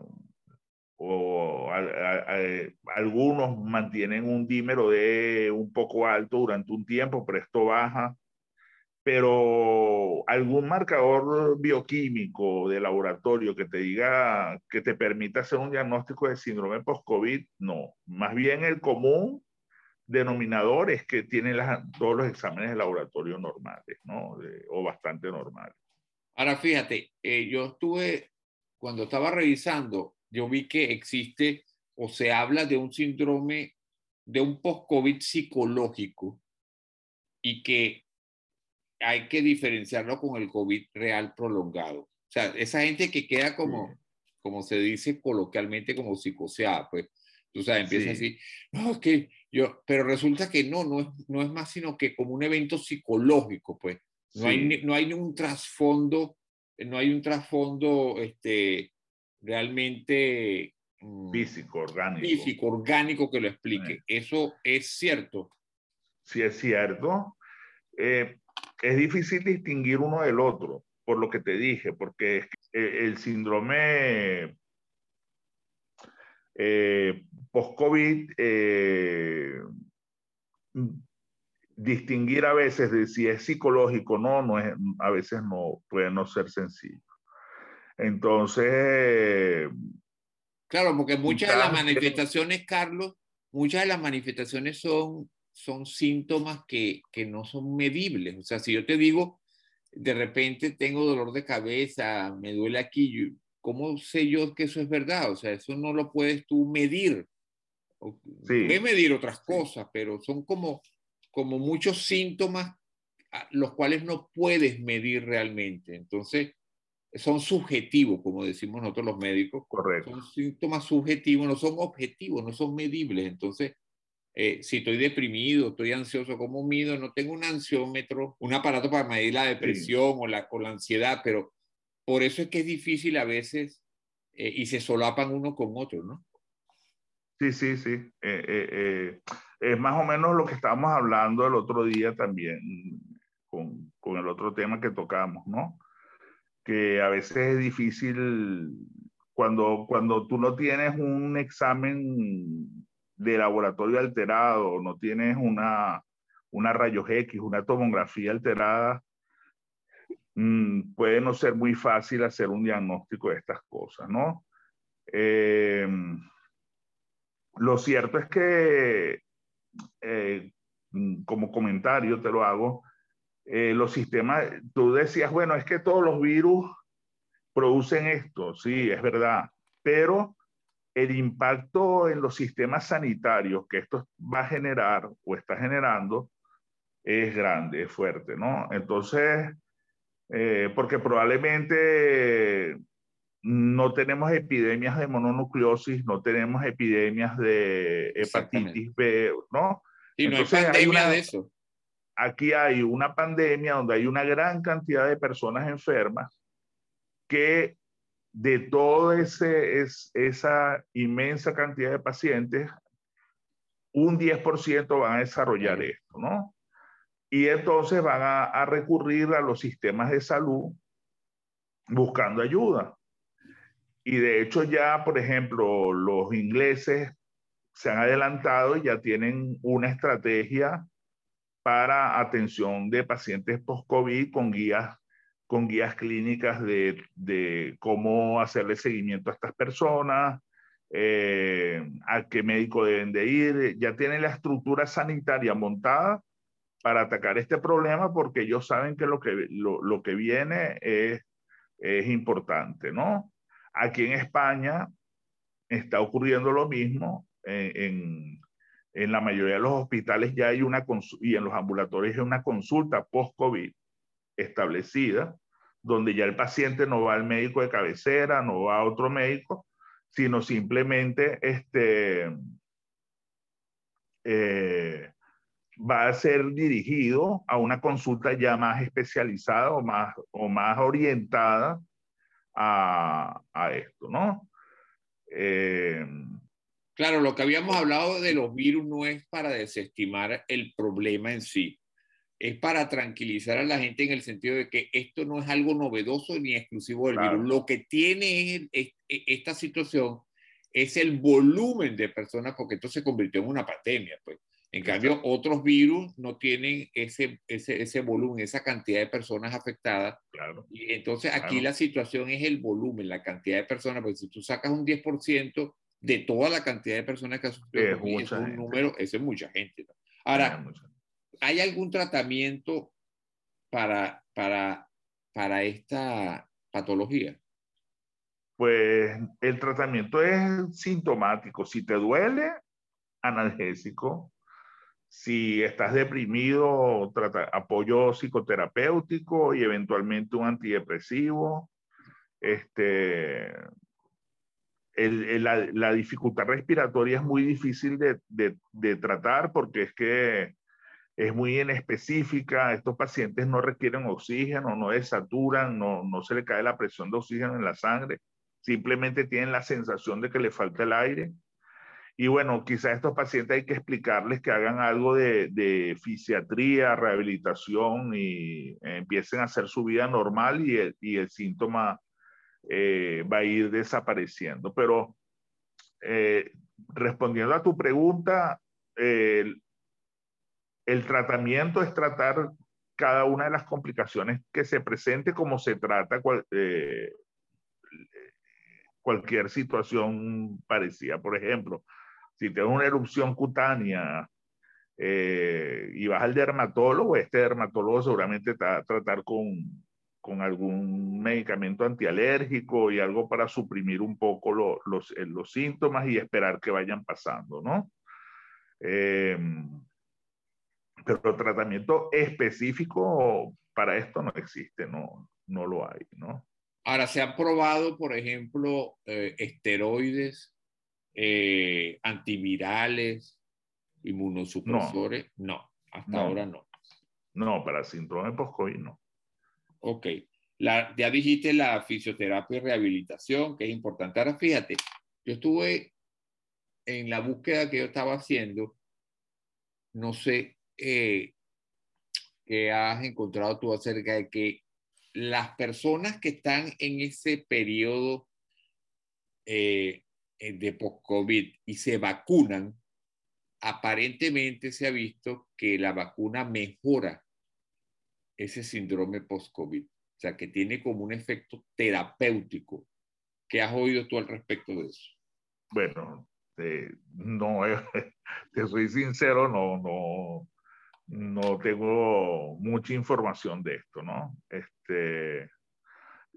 o 0.97 1.71
algunos 2.95 3.57
mantienen 3.57 4.27
un 4.27 4.47
dímero 4.47 4.89
de 4.89 5.51
un 5.51 5.71
poco 5.71 6.07
alto 6.07 6.37
durante 6.37 6.73
un 6.73 6.85
tiempo, 6.85 7.25
pero 7.25 7.37
esto 7.37 7.65
baja. 7.65 8.15
Pero 9.07 10.27
algún 10.27 10.67
marcador 10.67 11.61
bioquímico 11.61 12.67
de 12.67 12.81
laboratorio 12.81 13.55
que 13.55 13.63
te 13.63 13.77
diga, 13.77 14.61
que 14.69 14.81
te 14.81 14.95
permita 14.95 15.39
hacer 15.39 15.59
un 15.59 15.71
diagnóstico 15.71 16.27
de 16.27 16.35
síndrome 16.35 16.83
post-COVID, 16.83 17.45
no. 17.59 17.93
Más 18.05 18.35
bien 18.35 18.65
el 18.65 18.81
común 18.81 19.41
denominador 20.05 20.91
es 20.91 21.07
que 21.07 21.23
tiene 21.23 21.53
todos 21.97 22.17
los 22.17 22.27
exámenes 22.27 22.71
de 22.71 22.75
laboratorio 22.75 23.37
normales, 23.37 23.97
¿no? 24.03 24.35
o 24.71 24.83
bastante 24.83 25.31
normales. 25.31 25.77
Ahora, 26.35 26.57
fíjate, 26.57 27.13
eh, 27.23 27.47
yo 27.47 27.67
estuve, 27.67 28.33
cuando 28.77 29.03
estaba 29.03 29.31
revisando, 29.31 30.17
yo 30.29 30.49
vi 30.49 30.67
que 30.67 30.91
existe 30.91 31.63
o 31.95 32.09
se 32.09 32.33
habla 32.33 32.65
de 32.65 32.75
un 32.75 32.91
síndrome, 32.91 33.73
de 34.25 34.41
un 34.41 34.61
post-COVID 34.61 35.21
psicológico 35.21 36.41
y 37.41 37.63
que 37.63 38.06
hay 38.99 39.27
que 39.27 39.41
diferenciarlo 39.41 40.19
con 40.19 40.41
el 40.41 40.49
COVID 40.49 40.87
real 40.93 41.33
prolongado. 41.35 42.01
O 42.01 42.31
sea, 42.31 42.47
esa 42.57 42.81
gente 42.81 43.09
que 43.09 43.27
queda 43.27 43.55
como, 43.55 43.95
como 44.41 44.63
se 44.63 44.79
dice 44.79 45.21
coloquialmente, 45.21 45.95
como 45.95 46.15
psicoseada, 46.15 46.89
pues, 46.89 47.09
tú 47.53 47.63
sabes, 47.63 47.83
empieza 47.83 48.11
así, 48.11 48.37
no, 48.71 48.91
es 48.91 48.97
que 48.99 49.29
yo, 49.51 49.81
pero 49.85 50.03
resulta 50.03 50.49
que 50.49 50.63
no, 50.63 50.83
no 50.83 50.99
es, 50.99 51.07
no 51.27 51.41
es 51.41 51.49
más 51.49 51.71
sino 51.71 51.97
que 51.97 52.15
como 52.15 52.33
un 52.33 52.43
evento 52.43 52.77
psicológico, 52.77 53.77
pues, 53.79 53.99
no, 54.35 54.47
hay, 54.47 54.81
no 54.83 54.93
hay 54.93 55.13
un 55.13 55.33
trasfondo, 55.33 56.37
no 56.77 56.97
hay 56.97 57.11
un 57.11 57.21
trasfondo 57.21 58.17
este, 58.19 58.91
realmente 59.41 60.75
mm, 60.99 61.31
físico, 61.31 61.79
orgánico. 61.79 62.27
Físico, 62.27 62.67
orgánico 62.67 63.31
que 63.31 63.39
lo 63.39 63.47
explique. 63.47 64.01
Eso 64.05 64.55
es 64.63 64.91
cierto. 64.91 65.49
Sí, 66.23 66.41
es 66.41 66.59
cierto. 66.59 67.37
Eh, 67.97 68.37
es 68.81 68.97
difícil 68.97 69.43
distinguir 69.43 69.99
uno 69.99 70.21
del 70.21 70.39
otro, 70.39 70.83
por 71.05 71.17
lo 71.17 71.29
que 71.29 71.39
te 71.39 71.57
dije, 71.57 71.93
porque 71.93 72.47
el 72.73 73.17
síndrome 73.17 74.57
eh, 76.55 77.23
post-COVID, 77.51 78.31
eh, 78.37 79.61
distinguir 81.75 82.45
a 82.45 82.53
veces 82.53 82.91
de 82.91 83.07
si 83.07 83.27
es 83.27 83.43
psicológico 83.43 84.17
no, 84.17 84.41
no 84.41 84.59
es, 84.59 84.73
a 84.99 85.11
veces 85.11 85.41
no 85.43 85.83
puede 85.87 86.09
no 86.09 86.25
ser 86.25 86.49
sencillo. 86.49 87.01
Entonces... 87.97 89.69
Claro, 90.67 90.97
porque 90.97 91.17
muchas 91.17 91.51
de 91.51 91.57
las 91.57 91.71
manifestaciones, 91.71 92.65
Carlos, 92.65 93.13
muchas 93.51 93.81
de 93.83 93.87
las 93.87 94.01
manifestaciones 94.01 94.81
son, 94.81 95.29
son 95.57 95.87
síntomas 95.87 96.59
que, 96.67 97.01
que 97.11 97.25
no 97.25 97.43
son 97.43 97.75
medibles. 97.75 98.37
O 98.37 98.43
sea, 98.43 98.59
si 98.59 98.73
yo 98.73 98.85
te 98.85 98.95
digo, 98.95 99.41
de 99.91 100.13
repente 100.13 100.71
tengo 100.71 101.03
dolor 101.03 101.33
de 101.33 101.43
cabeza, 101.43 102.35
me 102.39 102.53
duele 102.53 102.77
aquí, 102.77 103.35
¿cómo 103.59 103.97
sé 103.97 104.27
yo 104.27 104.53
que 104.53 104.65
eso 104.65 104.79
es 104.79 104.87
verdad? 104.87 105.31
O 105.31 105.35
sea, 105.35 105.51
eso 105.51 105.75
no 105.75 105.93
lo 105.93 106.11
puedes 106.11 106.45
tú 106.45 106.67
medir. 106.67 107.27
Sí. 107.99 108.65
Puedes 108.65 108.81
medir 108.83 109.11
otras 109.13 109.39
cosas, 109.39 109.87
pero 109.91 110.21
son 110.21 110.45
como, 110.45 110.83
como 111.31 111.57
muchos 111.57 112.05
síntomas 112.05 112.75
los 113.49 113.73
cuales 113.73 114.03
no 114.03 114.29
puedes 114.35 114.79
medir 114.79 115.25
realmente. 115.25 115.95
Entonces, 115.95 116.53
son 117.13 117.39
subjetivos, 117.39 118.21
como 118.21 118.45
decimos 118.45 118.81
nosotros 118.83 119.07
los 119.07 119.17
médicos. 119.17 119.63
Correcto. 119.67 120.11
Son 120.11 120.23
síntomas 120.23 120.83
subjetivos, 120.83 121.47
no 121.47 121.55
son 121.55 121.73
objetivos, 121.77 122.43
no 122.43 122.53
son 122.53 122.75
medibles. 122.75 123.25
Entonces, 123.25 123.73
eh, 124.39 124.61
si 124.61 124.77
estoy 124.77 124.97
deprimido, 124.97 125.69
estoy 125.69 125.93
ansioso, 125.93 126.37
como 126.37 126.63
mido, 126.63 126.95
no 126.99 127.11
tengo 127.11 127.33
un 127.33 127.43
ansiómetro, 127.43 128.35
un 128.37 128.53
aparato 128.53 128.91
para 128.91 129.07
medir 129.07 129.33
la 129.33 129.45
depresión 129.45 130.13
o, 130.17 130.27
la, 130.27 130.47
la 130.59 130.69
ansiedad, 130.69 131.21
pero 131.23 131.53
por 132.05 132.21
eso 132.21 132.43
es 132.43 132.49
que 132.49 132.59
es 132.59 132.65
difícil 132.67 133.17
a 133.17 133.25
veces 133.25 133.81
eh, 134.33 134.53
y 134.55 134.67
se 134.67 134.79
solapan 134.79 135.33
uno 135.33 135.55
con 135.55 135.71
otro, 135.73 136.03
¿no? 136.03 136.23
Sí, 137.39 137.51
sí, 137.51 137.77
sí. 137.77 138.11
Eh, 138.21 139.19
es 139.59 139.79
más 139.79 139.99
o 139.99 140.05
menos 140.05 140.35
lo 140.35 140.45
que 140.45 140.53
estábamos 140.53 140.91
hablando 140.91 141.47
el 141.47 141.55
otro 141.55 141.83
día 141.85 142.15
también 142.15 142.59
con, 143.49 143.91
con 143.99 144.17
el 144.17 144.27
otro 144.27 144.53
tema 144.53 144.79
que 144.79 144.91
tocamos, 144.91 145.47
¿no? 145.47 145.79
que 146.67 147.01
a 147.01 147.07
veces 147.07 147.37
es 147.37 147.59
difícil 147.59 148.73
cuando, 149.33 149.85
cuando 149.87 150.27
tú 150.27 150.37
no 150.37 150.53
tienes 150.57 150.99
un 150.99 151.37
examen 151.37 152.86
de 153.17 153.37
laboratorio 153.37 153.99
alterado, 153.99 154.81
no 154.81 154.97
tienes 154.97 155.35
una, 155.37 156.01
una 156.51 156.73
rayos 156.73 157.09
X, 157.09 157.39
una 157.41 157.65
tomografía 157.65 158.31
alterada, 158.31 159.03
mm, 160.35 160.93
puede 160.93 161.19
no 161.19 161.33
ser 161.33 161.55
muy 161.55 161.73
fácil 161.73 162.23
hacer 162.23 162.49
un 162.49 162.63
diagnóstico 162.63 163.29
de 163.29 163.37
estas 163.37 163.61
cosas, 163.67 164.07
¿no? 164.07 164.45
Eh, 165.11 165.87
lo 167.57 167.77
cierto 167.77 168.19
es 168.19 168.29
que, 168.29 169.23
eh, 170.01 170.51
como 171.25 171.51
comentario 171.51 172.21
te 172.21 172.31
lo 172.31 172.43
hago, 172.43 172.83
eh, 173.45 173.73
los 173.73 173.93
sistemas, 173.93 174.45
tú 174.73 174.93
decías, 174.93 175.31
bueno, 175.31 175.55
es 175.55 175.65
que 175.65 175.79
todos 175.79 176.03
los 176.03 176.21
virus 176.21 176.69
producen 177.53 178.07
esto, 178.07 178.53
sí, 178.53 178.91
es 178.91 179.01
verdad, 179.01 179.49
pero 179.81 180.36
el 180.97 181.15
impacto 181.15 182.09
en 182.09 182.21
los 182.21 182.35
sistemas 182.35 182.87
sanitarios 182.87 183.67
que 183.69 183.79
esto 183.79 184.07
va 184.21 184.41
a 184.41 184.47
generar 184.47 185.09
o 185.23 185.35
está 185.35 185.57
generando 185.57 186.29
es 187.03 187.35
grande, 187.35 187.83
es 187.83 187.91
fuerte, 187.91 188.35
¿no? 188.35 188.67
Entonces, 188.71 189.55
eh, 190.29 190.71
porque 190.75 190.99
probablemente 190.99 192.77
no 193.43 193.93
tenemos 193.93 194.31
epidemias 194.31 194.97
de 194.97 195.07
mononucleosis, 195.07 196.03
no 196.03 196.21
tenemos 196.21 196.65
epidemias 196.65 197.37
de 197.37 198.11
hepatitis 198.15 198.93
B, 198.95 199.31
¿no? 199.51 199.83
Y 200.17 200.27
no 200.27 200.37
hay 200.37 200.45
pandemia 200.45 201.09
de 201.09 201.19
eso 201.19 201.51
aquí 202.17 202.51
hay 202.51 202.81
una 202.81 203.13
pandemia 203.13 203.75
donde 203.75 203.95
hay 203.95 204.07
una 204.07 204.23
gran 204.23 204.61
cantidad 204.61 205.07
de 205.07 205.17
personas 205.17 205.69
enfermas 205.69 206.37
que 207.29 207.77
de 208.39 208.59
toda 208.59 209.19
esa 209.19 210.85
inmensa 210.93 211.55
cantidad 211.55 211.89
de 211.89 211.97
pacientes, 211.97 212.69
un 213.93 214.19
10% 214.19 214.99
van 214.99 215.13
a 215.13 215.19
desarrollar 215.19 215.81
esto, 215.81 216.19
¿no? 216.19 216.53
Y 217.31 217.47
entonces 217.47 217.99
van 218.03 218.21
a, 218.21 218.65
recurrir 218.65 219.29
a 219.33 219.41
los 219.41 219.59
sistemas 219.59 220.11
de 220.11 220.21
salud 220.21 220.71
buscando 221.87 222.43
ayuda. 222.43 222.95
Y 224.03 224.17
de 224.17 224.41
hecho 224.41 224.63
ya, 224.63 225.03
por 225.03 225.17
ejemplo, 225.17 225.91
los 225.91 226.31
ingleses 226.31 227.11
se 227.73 227.89
han 227.89 227.97
adelantado 227.97 228.77
y 228.77 228.83
ya 228.83 229.01
tienen 229.01 229.57
una 229.63 229.89
estrategia 229.89 230.85
para 231.63 232.19
atención 232.19 232.91
de 232.91 233.03
pacientes 233.03 233.59
post-COVID 233.61 234.31
con 234.31 234.51
guías, 234.51 234.95
con 235.47 235.67
guías 235.67 235.95
clínicas 235.95 236.61
de, 236.61 237.01
de, 237.15 237.77
cómo 237.79 238.41
hacerle 238.41 238.75
seguimiento 238.75 239.29
a 239.29 239.33
estas 239.33 239.55
personas, 239.55 240.41
eh, 240.89 241.89
a 242.05 242.27
qué 242.27 242.43
médico 242.43 242.85
deben 242.85 243.13
de 243.13 243.25
ir. 243.25 243.77
Ya 243.79 243.95
tienen 243.95 244.21
la 244.21 244.29
estructura 244.29 244.85
sanitaria 244.85 245.53
montada 245.53 246.21
para 246.83 247.01
atacar 247.01 247.37
este 247.37 247.57
problema 247.57 248.13
porque 248.13 248.41
ellos 248.41 248.67
saben 248.67 248.97
que 248.97 249.07
lo 249.07 249.19
que, 249.19 249.47
lo, 249.49 249.81
lo 249.81 250.03
que 250.03 250.15
viene 250.15 250.77
es, 250.81 251.25
es 251.79 252.07
importante, 252.07 252.91
¿no? 252.91 253.31
Aquí 253.73 254.05
en 254.05 254.13
España 254.13 254.87
está 255.69 256.01
ocurriendo 256.01 256.51
lo 256.51 256.67
mismo 256.67 257.27
en, 257.43 258.41
en 258.93 259.11
la 259.11 259.21
mayoría 259.21 259.55
de 259.55 259.61
los 259.61 259.83
hospitales 259.83 260.33
ya 260.35 260.47
hay 260.47 260.61
una 260.61 260.85
y 261.21 261.35
en 261.35 261.43
los 261.43 261.53
ambulatorios 261.53 262.15
hay 262.15 262.21
una 262.21 262.41
consulta 262.41 263.03
post-COVID 263.03 263.71
establecida, 264.37 265.35
donde 265.81 266.13
ya 266.13 266.25
el 266.25 266.35
paciente 266.35 266.87
no 266.87 267.01
va 267.01 267.15
al 267.15 267.23
médico 267.25 267.61
de 267.61 267.69
cabecera, 267.69 268.41
no 268.41 268.63
va 268.63 268.77
a 268.79 268.83
otro 268.83 269.09
médico, 269.09 269.65
sino 270.09 270.41
simplemente 270.41 271.39
este, 271.41 272.31
eh, 274.23 275.11
va 275.79 276.07
a 276.07 276.13
ser 276.13 276.45
dirigido 276.53 277.43
a 277.47 277.57
una 277.57 277.81
consulta 277.81 278.33
ya 278.33 278.57
más 278.57 278.81
especializada 278.81 279.71
o 279.71 279.81
más, 279.81 280.15
o 280.31 280.47
más 280.47 280.77
orientada 280.79 281.81
a, 282.55 283.41
a 283.53 283.71
esto, 283.73 284.09
¿no? 284.09 284.49
Eh, 285.31 286.05
Claro, 286.97 287.21
lo 287.21 287.35
que 287.35 287.43
habíamos 287.43 287.75
hablado 287.75 288.19
de 288.19 288.33
los 288.33 288.55
virus 288.55 288.83
no 288.83 289.05
es 289.05 289.23
para 289.27 289.49
desestimar 289.49 290.43
el 290.47 290.73
problema 290.75 291.31
en 291.31 291.41
sí, 291.41 291.79
es 292.39 292.57
para 292.57 292.87
tranquilizar 292.87 293.57
a 293.57 293.63
la 293.63 293.79
gente 293.79 294.03
en 294.03 294.11
el 294.11 294.21
sentido 294.21 294.55
de 294.55 294.69
que 294.69 294.89
esto 294.93 295.25
no 295.25 295.39
es 295.39 295.49
algo 295.49 295.73
novedoso 295.73 296.39
ni 296.39 296.55
exclusivo 296.55 297.07
del 297.07 297.19
virus. 297.19 297.47
Lo 297.47 297.65
que 297.65 297.79
tiene 297.89 298.69
e, 298.71 298.93
esta 299.07 299.53
situación 299.53 300.19
es 300.71 300.97
el 300.97 301.19
volumen 301.19 301.95
de 301.95 302.09
personas, 302.09 302.53
porque 302.55 302.75
esto 302.75 302.89
se 302.89 303.03
convirtió 303.03 303.41
en 303.41 303.47
una 303.47 303.65
pandemia. 303.65 304.19
Pues. 304.23 304.37
En 304.71 304.83
cambio, 304.83 305.19
otros 305.23 305.63
virus 305.63 306.15
no 306.17 306.37
tienen 306.37 306.89
ese, 306.93 307.39
ese, 307.47 307.81
ese, 307.81 308.01
volumen, 308.01 308.43
esa 308.43 308.63
cantidad 308.63 308.99
de 308.99 309.07
personas 309.07 309.55
afectadas. 309.55 310.19
Claro. 310.29 310.67
Y 310.69 310.93
entonces 310.93 311.33
aquí 311.33 311.61
la 311.61 311.73
situación 311.73 312.29
es 312.29 312.43
el 312.43 312.57
volumen, 312.57 313.07
la 313.07 313.23
cantidad 313.23 313.57
de 313.57 313.63
personas, 313.63 314.03
porque 314.03 314.17
si 314.17 314.27
tú 314.27 314.41
sacas 314.41 314.71
un 314.71 314.85
10%, 314.85 315.73
de 315.99 316.19
toda 316.19 316.49
la 316.49 316.63
cantidad 316.63 316.95
de 316.95 317.03
personas 317.03 317.39
que 317.39 317.47
ha 317.47 317.51
sufrido 317.51 317.95
es, 317.95 317.99
mucha 317.99 318.23
es 318.23 318.31
un 318.31 318.45
gente. 318.45 318.57
número, 318.57 318.97
eso 318.97 319.17
es 319.17 319.23
mucha 319.23 319.49
gente. 319.49 319.85
Ahora, 320.25 320.63
¿hay 321.41 321.59
algún 321.59 321.91
tratamiento 321.91 322.91
para, 323.69 324.23
para, 324.33 324.89
para 325.33 325.63
esta 325.63 326.49
patología? 326.71 327.39
Pues 328.55 329.19
el 329.41 329.59
tratamiento 329.59 330.21
es 330.23 330.79
sintomático. 330.79 331.65
Si 331.65 331.85
te 331.85 331.93
duele, 331.93 332.51
analgésico. 333.21 334.31
Si 335.09 335.63
estás 335.63 335.93
deprimido, 335.93 337.11
trata, 337.13 337.49
apoyo 337.53 338.13
psicoterapéutico 338.13 339.53
y 339.53 339.63
eventualmente 339.63 340.35
un 340.35 340.47
antidepresivo. 340.47 341.69
Este, 342.41 343.53
la, 344.97 345.93
dificultad 345.93 346.45
respiratoria 346.45 347.17
es 347.17 347.23
muy 347.23 347.43
difícil 347.43 347.97
de, 347.97 348.19
de, 348.27 348.95
tratar 348.95 349.51
porque 349.51 349.83
es 349.83 349.93
que 349.93 350.55
es 351.17 351.33
muy 351.33 351.59
inespecífica. 351.59 352.73
Estos 352.73 352.95
pacientes 352.95 353.47
no 353.47 353.59
requieren 353.59 354.05
oxígeno, 354.05 354.75
no 354.75 354.91
desaturan, 354.91 355.77
no, 355.77 356.03
no 356.03 356.21
se 356.21 356.35
le 356.35 356.45
cae 356.45 356.63
la 356.63 356.77
presión 356.77 357.09
de 357.09 357.17
oxígeno 357.17 357.55
en 357.55 357.65
la 357.65 357.73
sangre. 357.73 358.19
Simplemente 358.61 359.25
tienen 359.25 359.51
la 359.51 359.63
sensación 359.63 360.21
de 360.21 360.29
que 360.29 360.39
le 360.39 360.51
falta 360.51 360.83
el 360.83 360.93
aire. 360.93 361.33
Y 362.17 362.27
bueno, 362.27 362.63
quizás 362.63 362.95
estos 362.95 363.15
pacientes 363.15 363.55
hay 363.55 363.65
que 363.65 363.73
explicarles 363.73 364.41
que 364.41 364.51
hagan 364.51 364.79
algo 364.79 365.15
de, 365.15 365.49
de 365.49 365.97
fisiatría, 366.01 366.95
rehabilitación 366.95 368.11
y 368.15 368.77
empiecen 368.81 369.39
a 369.39 369.43
hacer 369.43 369.67
su 369.67 369.83
vida 369.83 370.07
normal 370.07 370.67
y 370.67 370.77
el, 370.77 370.95
y 370.99 371.17
el 371.17 371.29
síntoma 371.29 371.99
eh, 372.69 373.23
va 373.31 373.37
a 373.37 373.43
ir 373.43 373.71
desapareciendo. 373.71 374.73
Pero 374.73 375.15
eh, 376.01 376.51
respondiendo 376.89 377.53
a 377.53 377.63
tu 377.63 377.75
pregunta, 377.75 378.59
eh, 378.95 379.53
el, 380.87 381.05
tratamiento 381.05 381.83
es 381.83 381.93
tratar 381.93 382.49
cada 382.95 383.25
una 383.25 383.45
de 383.45 383.51
las 383.51 383.63
complicaciones 383.63 384.41
que 384.51 384.65
se 384.65 384.81
presente 384.81 385.33
como 385.33 385.59
se 385.59 385.75
trata 385.75 386.19
eh, 386.51 387.11
cualquier 389.01 389.49
situación 389.49 390.61
parecida. 390.67 391.21
Por 391.21 391.37
ejemplo, 391.37 391.83
si 392.35 392.49
tienes 392.49 392.71
una 392.71 392.85
erupción 392.85 393.35
cutánea 393.35 394.27
eh, 394.97 395.91
y 395.93 396.07
vas 396.07 396.23
al 396.23 396.33
dermatólogo, 396.33 397.15
este 397.15 397.37
dermatólogo 397.37 398.01
seguramente 398.01 398.55
te 398.55 398.65
a 398.65 398.83
tratar 398.83 399.23
con, 399.23 399.85
con 400.19 400.41
algún 400.41 401.21
medicamento 401.21 401.85
antialérgico 401.85 402.91
y 402.91 402.99
algo 402.99 403.29
para 403.29 403.47
suprimir 403.47 404.01
un 404.01 404.17
poco 404.17 404.51
lo, 404.53 404.79
los, 404.85 405.13
los, 405.17 405.51
síntomas 405.51 406.07
y 406.07 406.17
esperar 406.17 406.59
que 406.59 406.71
vayan 406.71 407.05
pasando, 407.05 407.61
¿no? 407.61 407.91
Eh, 408.79 409.37
pero 411.05 411.35
tratamiento 411.35 412.09
específico 412.11 413.55
para 413.73 413.97
esto 413.97 414.21
no 414.21 414.31
existe, 414.35 414.87
no, 414.87 415.29
no 415.47 415.65
lo 415.65 415.89
hay, 415.89 416.05
¿no? 416.11 416.45
Ahora, 416.83 417.05
se 417.05 417.21
han 417.21 417.35
probado, 417.35 417.97
por 417.97 418.15
ejemplo, 418.15 418.97
eh, 419.05 419.35
esteroides, 419.37 420.55
eh, 421.13 421.99
antivirales, 422.01 423.37
inmunosupresores. 424.03 425.31
No, 425.35 425.55
no 425.55 425.71
hasta 425.91 426.11
no. 426.11 426.19
ahora 426.19 426.45
no. 426.45 426.67
No, 427.33 427.63
para 427.63 427.83
síndrome 427.83 428.31
post-COVID 428.31 428.77
no. 428.77 428.99
Ok. 429.79 430.07
La, 430.59 430.95
ya 430.95 431.11
dijiste 431.11 431.53
la 431.53 431.81
fisioterapia 431.83 432.57
y 432.57 432.61
rehabilitación, 432.61 433.57
que 433.57 433.65
es 433.65 433.71
importante. 433.71 434.19
Ahora 434.19 434.37
fíjate, 434.37 434.75
yo 435.25 435.33
estuve 435.33 435.93
en 436.85 437.09
la 437.09 437.19
búsqueda 437.19 437.69
que 437.69 437.77
yo 437.77 437.85
estaba 437.85 438.13
haciendo, 438.13 438.75
no 439.93 440.13
sé 440.13 440.56
eh, 440.77 441.33
qué 442.45 442.71
has 442.71 443.03
encontrado 443.03 443.59
tú 443.59 443.73
acerca 443.73 444.15
de 444.15 444.29
que 444.29 444.63
las 445.13 445.55
personas 445.55 446.19
que 446.19 446.29
están 446.29 446.73
en 446.79 447.01
ese 447.01 447.45
periodo 447.47 448.27
eh, 449.45 450.03
de 450.39 450.73
post-COVID 450.73 451.53
y 451.65 451.73
se 451.75 451.97
vacunan, 451.97 452.79
aparentemente 453.61 454.71
se 454.71 454.87
ha 454.87 454.91
visto 454.91 455.47
que 455.57 455.79
la 455.79 455.93
vacuna 455.93 456.45
mejora 456.45 457.23
ese 458.37 458.63
síndrome 458.63 459.21
post-COVID. 459.21 459.83
O 459.83 460.19
sea, 460.19 460.37
que 460.37 460.47
tiene 460.47 460.81
como 460.81 461.03
un 461.03 461.13
efecto 461.13 461.65
terapéutico. 461.75 462.87
¿Qué 463.47 463.61
has 463.61 463.73
oído 463.73 464.07
tú 464.07 464.17
al 464.17 464.27
respecto 464.27 464.73
de 464.73 464.87
eso? 464.87 465.11
Bueno, 465.71 466.27
eh, 466.57 466.91
no, 467.13 467.65
eh, 467.65 467.83
te 468.53 468.67
soy 468.67 468.89
sincero, 468.89 469.47
no, 469.47 469.77
no, 469.77 470.47
no 471.07 471.57
tengo 471.57 472.57
mucha 472.59 472.93
información 472.93 473.63
de 473.63 473.75
esto, 473.75 474.03
¿no? 474.03 474.35
Este, 474.49 475.49